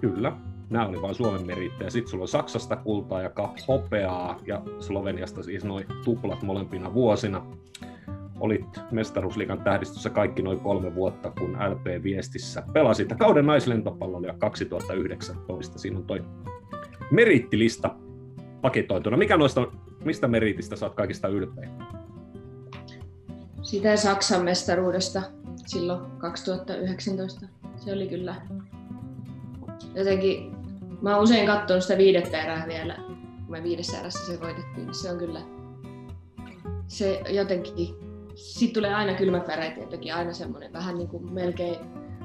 Kyllä, 0.00 0.32
nämä 0.72 0.86
oli 0.86 1.02
vain 1.02 1.14
Suomen 1.14 1.46
merittejä. 1.46 1.90
Sitten 1.90 2.10
sulla 2.10 2.24
on 2.24 2.28
Saksasta 2.28 2.76
kultaa 2.76 3.22
ja 3.22 3.30
hopeaa 3.68 4.38
ja 4.46 4.62
Sloveniasta 4.80 5.42
siis 5.42 5.64
noin 5.64 5.86
tuplat 6.04 6.42
molempina 6.42 6.94
vuosina. 6.94 7.46
Olit 8.40 8.80
mestaruusliikan 8.90 9.60
tähdistössä 9.60 10.10
kaikki 10.10 10.42
noin 10.42 10.60
kolme 10.60 10.94
vuotta, 10.94 11.30
kun 11.38 11.52
LP-viestissä 11.52 12.62
pelasit 12.72 13.08
kauden 13.18 13.46
naislentopallolla 13.46 14.26
ja 14.26 14.34
2019. 14.38 15.78
Siinä 15.78 15.98
on 15.98 16.04
toi 16.04 16.24
merittilista 17.10 17.94
paketoituna. 18.60 19.16
Mikä 19.16 19.36
noista, 19.36 19.66
mistä 20.04 20.28
meritistä 20.28 20.76
saat 20.76 20.94
kaikista 20.94 21.28
ylpeä? 21.28 21.68
Sitä 23.62 23.96
Saksan 23.96 24.44
mestaruudesta 24.44 25.22
silloin 25.66 26.00
2019. 26.18 27.46
Se 27.76 27.92
oli 27.92 28.08
kyllä 28.08 28.36
jotenkin 29.94 30.61
Mä 31.02 31.14
oon 31.14 31.24
usein 31.24 31.46
katsonut 31.46 31.82
sitä 31.82 31.98
viidettä 31.98 32.42
erää 32.42 32.64
vielä, 32.68 32.94
kun 33.06 33.46
me 33.48 33.62
viidessä 33.62 34.00
erässä 34.00 34.26
se 34.26 34.40
voitettiin. 34.40 34.86
Niin 34.86 34.94
se 34.94 35.10
on 35.10 35.18
kyllä, 35.18 35.40
se 36.86 37.22
jotenkin, 37.28 37.88
siitä 38.34 38.74
tulee 38.74 38.94
aina 38.94 39.14
kylmäpäreitä 39.14 39.80
jotenkin 39.80 40.14
aina 40.14 40.32
semmoinen 40.32 40.72
vähän 40.72 40.98
niin 40.98 41.08
kuin 41.08 41.32
melkein 41.32 41.76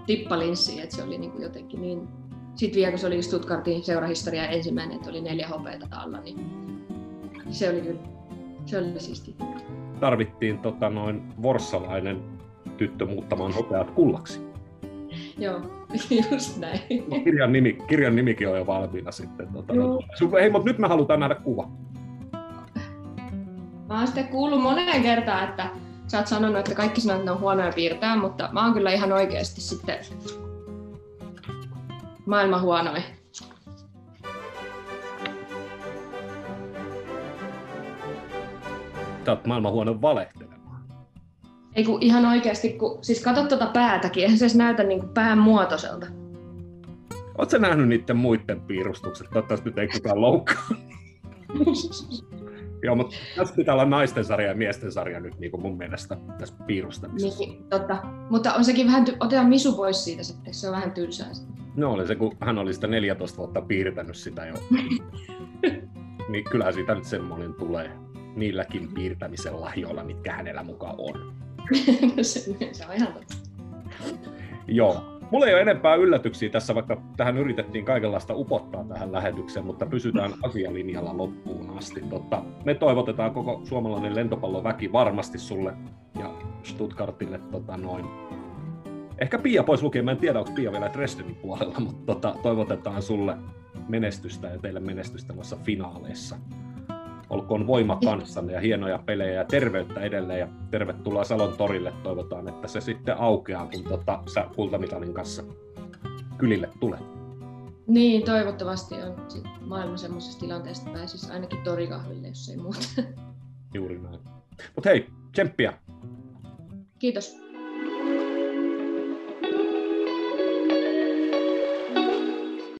tippalinssi, 0.05 0.81
että 0.81 0.95
se 0.95 1.03
oli 1.03 1.17
niin 1.17 1.31
kuin 1.31 1.43
jotenkin 1.43 1.81
niin... 1.81 2.07
Sitten 2.55 2.75
vielä 2.75 2.91
kun 2.91 2.99
se 2.99 3.07
oli 3.07 3.21
Stuttgartin 3.21 3.83
seurahistoria 3.83 4.47
ensimmäinen, 4.47 4.95
että 4.95 5.09
oli 5.09 5.21
neljä 5.21 5.47
hopeita 5.47 5.87
alla, 5.91 6.19
niin 6.21 6.37
se 7.49 7.69
oli 7.69 7.81
kyllä, 7.81 7.99
se 8.65 8.77
oli 8.77 8.99
siisti. 8.99 9.35
tarvittiin 9.99 10.59
tota, 10.59 10.89
noin 10.89 11.33
vorssalainen 11.41 12.23
tyttö 12.77 13.05
muuttamaan 13.05 13.53
hopeat 13.53 13.91
kullaksi. 13.91 14.41
Joo, 15.37 15.76
just 16.31 16.57
näin. 16.57 16.79
No, 17.07 17.19
kirjan, 17.23 17.51
nimi, 17.51 17.77
kirjan 17.87 18.15
nimikin 18.15 18.49
on 18.49 18.57
jo 18.57 18.67
valmiina 18.67 19.11
sitten. 19.11 19.47
Tota, 19.53 19.73
no. 19.73 19.99
Hei, 20.39 20.49
mutta 20.49 20.67
nyt 20.69 20.77
me 20.77 20.87
halutaan 20.87 21.19
nähdä 21.19 21.35
kuva. 21.35 21.69
Mä 23.87 23.97
oon 23.97 24.07
sitten 24.07 24.27
kuullut 24.27 24.61
moneen 24.61 25.01
kertaan, 25.01 25.49
että 25.49 25.69
sä 26.07 26.17
oot 26.17 26.27
sanonut, 26.27 26.57
että 26.57 26.75
kaikki 26.75 27.01
sanoo, 27.01 27.15
että 27.15 27.25
ne 27.25 27.31
on 27.31 27.39
huonoja 27.39 27.71
piirtää, 27.75 28.15
mutta 28.15 28.49
mä 28.51 28.63
oon 28.63 28.73
kyllä 28.73 28.91
ihan 28.91 29.11
oikeasti 29.11 29.61
sitten 29.61 29.97
maailman 32.25 32.61
huonoin. 32.61 33.03
Sä 39.25 39.31
oot 39.31 39.45
maailman 39.45 39.71
huono 39.71 40.01
valehtelemaan. 40.01 40.46
Ei 41.77 41.83
kun 41.83 42.01
ihan 42.01 42.25
oikeasti, 42.25 42.69
kun, 42.69 42.99
siis 43.01 43.23
katsot 43.23 43.47
tuota 43.47 43.67
päätäkin, 43.67 44.23
eihän 44.23 44.37
se 44.37 44.45
edes 44.45 44.55
näytä 44.55 44.83
niin 44.83 44.99
kuin 44.99 45.09
pään 45.09 45.37
muotoiselta. 45.37 46.07
Oletko 47.37 47.57
nähnyt 47.57 47.87
niiden 47.87 48.17
muiden 48.17 48.61
piirustukset? 48.61 49.27
Toivottavasti 49.29 49.69
nyt 49.69 49.77
ei 49.77 49.87
kukaan 49.87 50.21
loukkaa. 50.21 50.67
Joo, 52.83 52.95
mutta 52.95 53.15
tässä 53.35 53.55
pitää 53.55 53.73
olla 53.73 53.85
naisten 53.85 54.25
sarja 54.25 54.47
ja 54.47 54.55
miesten 54.55 54.91
sarja 54.91 55.19
nyt 55.19 55.39
niin 55.39 55.51
kuin 55.51 55.61
mun 55.61 55.77
mielestä 55.77 56.17
tässä 56.39 56.55
piirustamisessa. 56.67 57.39
Niin, 57.39 57.63
totta. 57.69 57.97
Mutta 58.29 58.53
on 58.53 58.65
sekin 58.65 58.85
vähän, 58.87 59.07
ty- 59.07 59.17
otetaan 59.19 59.49
Misu 59.49 59.75
pois 59.75 60.03
siitä 60.03 60.23
sitten, 60.23 60.53
se 60.53 60.67
on 60.67 60.73
vähän 60.73 60.91
tylsää. 60.91 61.27
No 61.75 61.91
oli 61.93 62.07
se, 62.07 62.15
kun 62.15 62.37
hän 62.41 62.57
oli 62.57 62.73
sitä 62.73 62.87
14 62.87 63.37
vuotta 63.37 63.61
piirtänyt 63.61 64.15
sitä 64.15 64.45
jo. 64.45 64.53
niin 66.29 66.43
kyllä 66.51 66.71
siitä 66.71 66.95
nyt 66.95 67.03
semmoinen 67.05 67.53
tulee 67.53 67.91
niilläkin 68.35 68.93
piirtämisen 68.93 69.61
lahjoilla, 69.61 70.03
mitkä 70.03 70.33
hänellä 70.33 70.63
mukaan 70.63 70.95
on. 70.97 71.46
Se, 72.21 72.85
on 72.89 72.95
ihan 72.95 73.13
totta. 73.13 73.35
Joo. 74.67 75.17
Mulla 75.31 75.45
ei 75.45 75.53
ole 75.53 75.61
enempää 75.61 75.95
yllätyksiä 75.95 76.49
tässä, 76.49 76.75
vaikka 76.75 77.01
tähän 77.17 77.37
yritettiin 77.37 77.85
kaikenlaista 77.85 78.35
upottaa 78.35 78.83
tähän 78.83 79.11
lähetykseen, 79.11 79.65
mutta 79.65 79.85
pysytään 79.85 80.33
asialinjalla 80.43 81.17
loppuun 81.17 81.77
asti. 81.77 82.01
Totta, 82.01 82.43
me 82.65 82.75
toivotetaan 82.75 83.31
koko 83.31 83.61
suomalainen 83.63 84.15
lentopalloväki 84.15 84.91
varmasti 84.91 85.37
sulle 85.37 85.73
ja 86.19 86.33
Stuttgartille 86.63 87.39
tota 87.51 87.77
noin. 87.77 88.05
Ehkä 89.19 89.39
Pia 89.39 89.63
pois 89.63 89.83
lukien, 89.83 90.05
mä 90.05 90.11
en 90.11 90.17
tiedä, 90.17 90.39
onko 90.39 90.51
Pia 90.51 90.71
vielä 90.71 90.93
Dresdenin 90.93 91.35
puolella, 91.35 91.79
mutta 91.79 92.13
tota, 92.13 92.35
toivotetaan 92.43 93.01
sulle 93.01 93.37
menestystä 93.87 94.47
ja 94.47 94.59
teille 94.59 94.79
menestystä 94.79 95.33
noissa 95.33 95.57
finaaleissa. 95.63 96.37
Olkoon 97.29 97.67
voima 97.67 97.99
kanssanne 98.05 98.53
ja 98.53 98.59
hienoja 98.59 98.99
pelejä 99.05 99.33
ja 99.33 99.45
terveyttä 99.45 99.99
edelleen 99.99 100.39
ja 100.39 100.47
tervetuloa 100.71 101.23
Salon 101.23 101.57
torille. 101.57 101.93
Toivotaan, 102.03 102.47
että 102.47 102.67
se 102.67 102.81
sitten 102.81 103.17
aukeaa, 103.17 103.67
kun 103.73 103.83
tota, 103.83 104.19
sä 104.33 104.47
kultamitalin 104.55 105.13
kanssa 105.13 105.43
kylille 106.37 106.69
tulee. 106.79 106.99
Niin, 107.87 108.23
toivottavasti 108.23 108.95
on 108.95 109.25
sit 109.27 109.43
maailma 109.61 109.97
semmoisessa 109.97 110.39
tilanteessa, 110.39 110.83
että 110.83 110.99
pääsisi 110.99 111.31
ainakin 111.31 111.59
torikahville, 111.63 112.27
jos 112.27 112.49
ei 112.49 112.57
muuta. 112.57 112.87
Juuri 113.73 113.99
näin. 113.99 114.19
Mutta 114.75 114.89
hei, 114.89 115.09
tsemppiä! 115.31 115.73
Kiitos. 116.99 117.46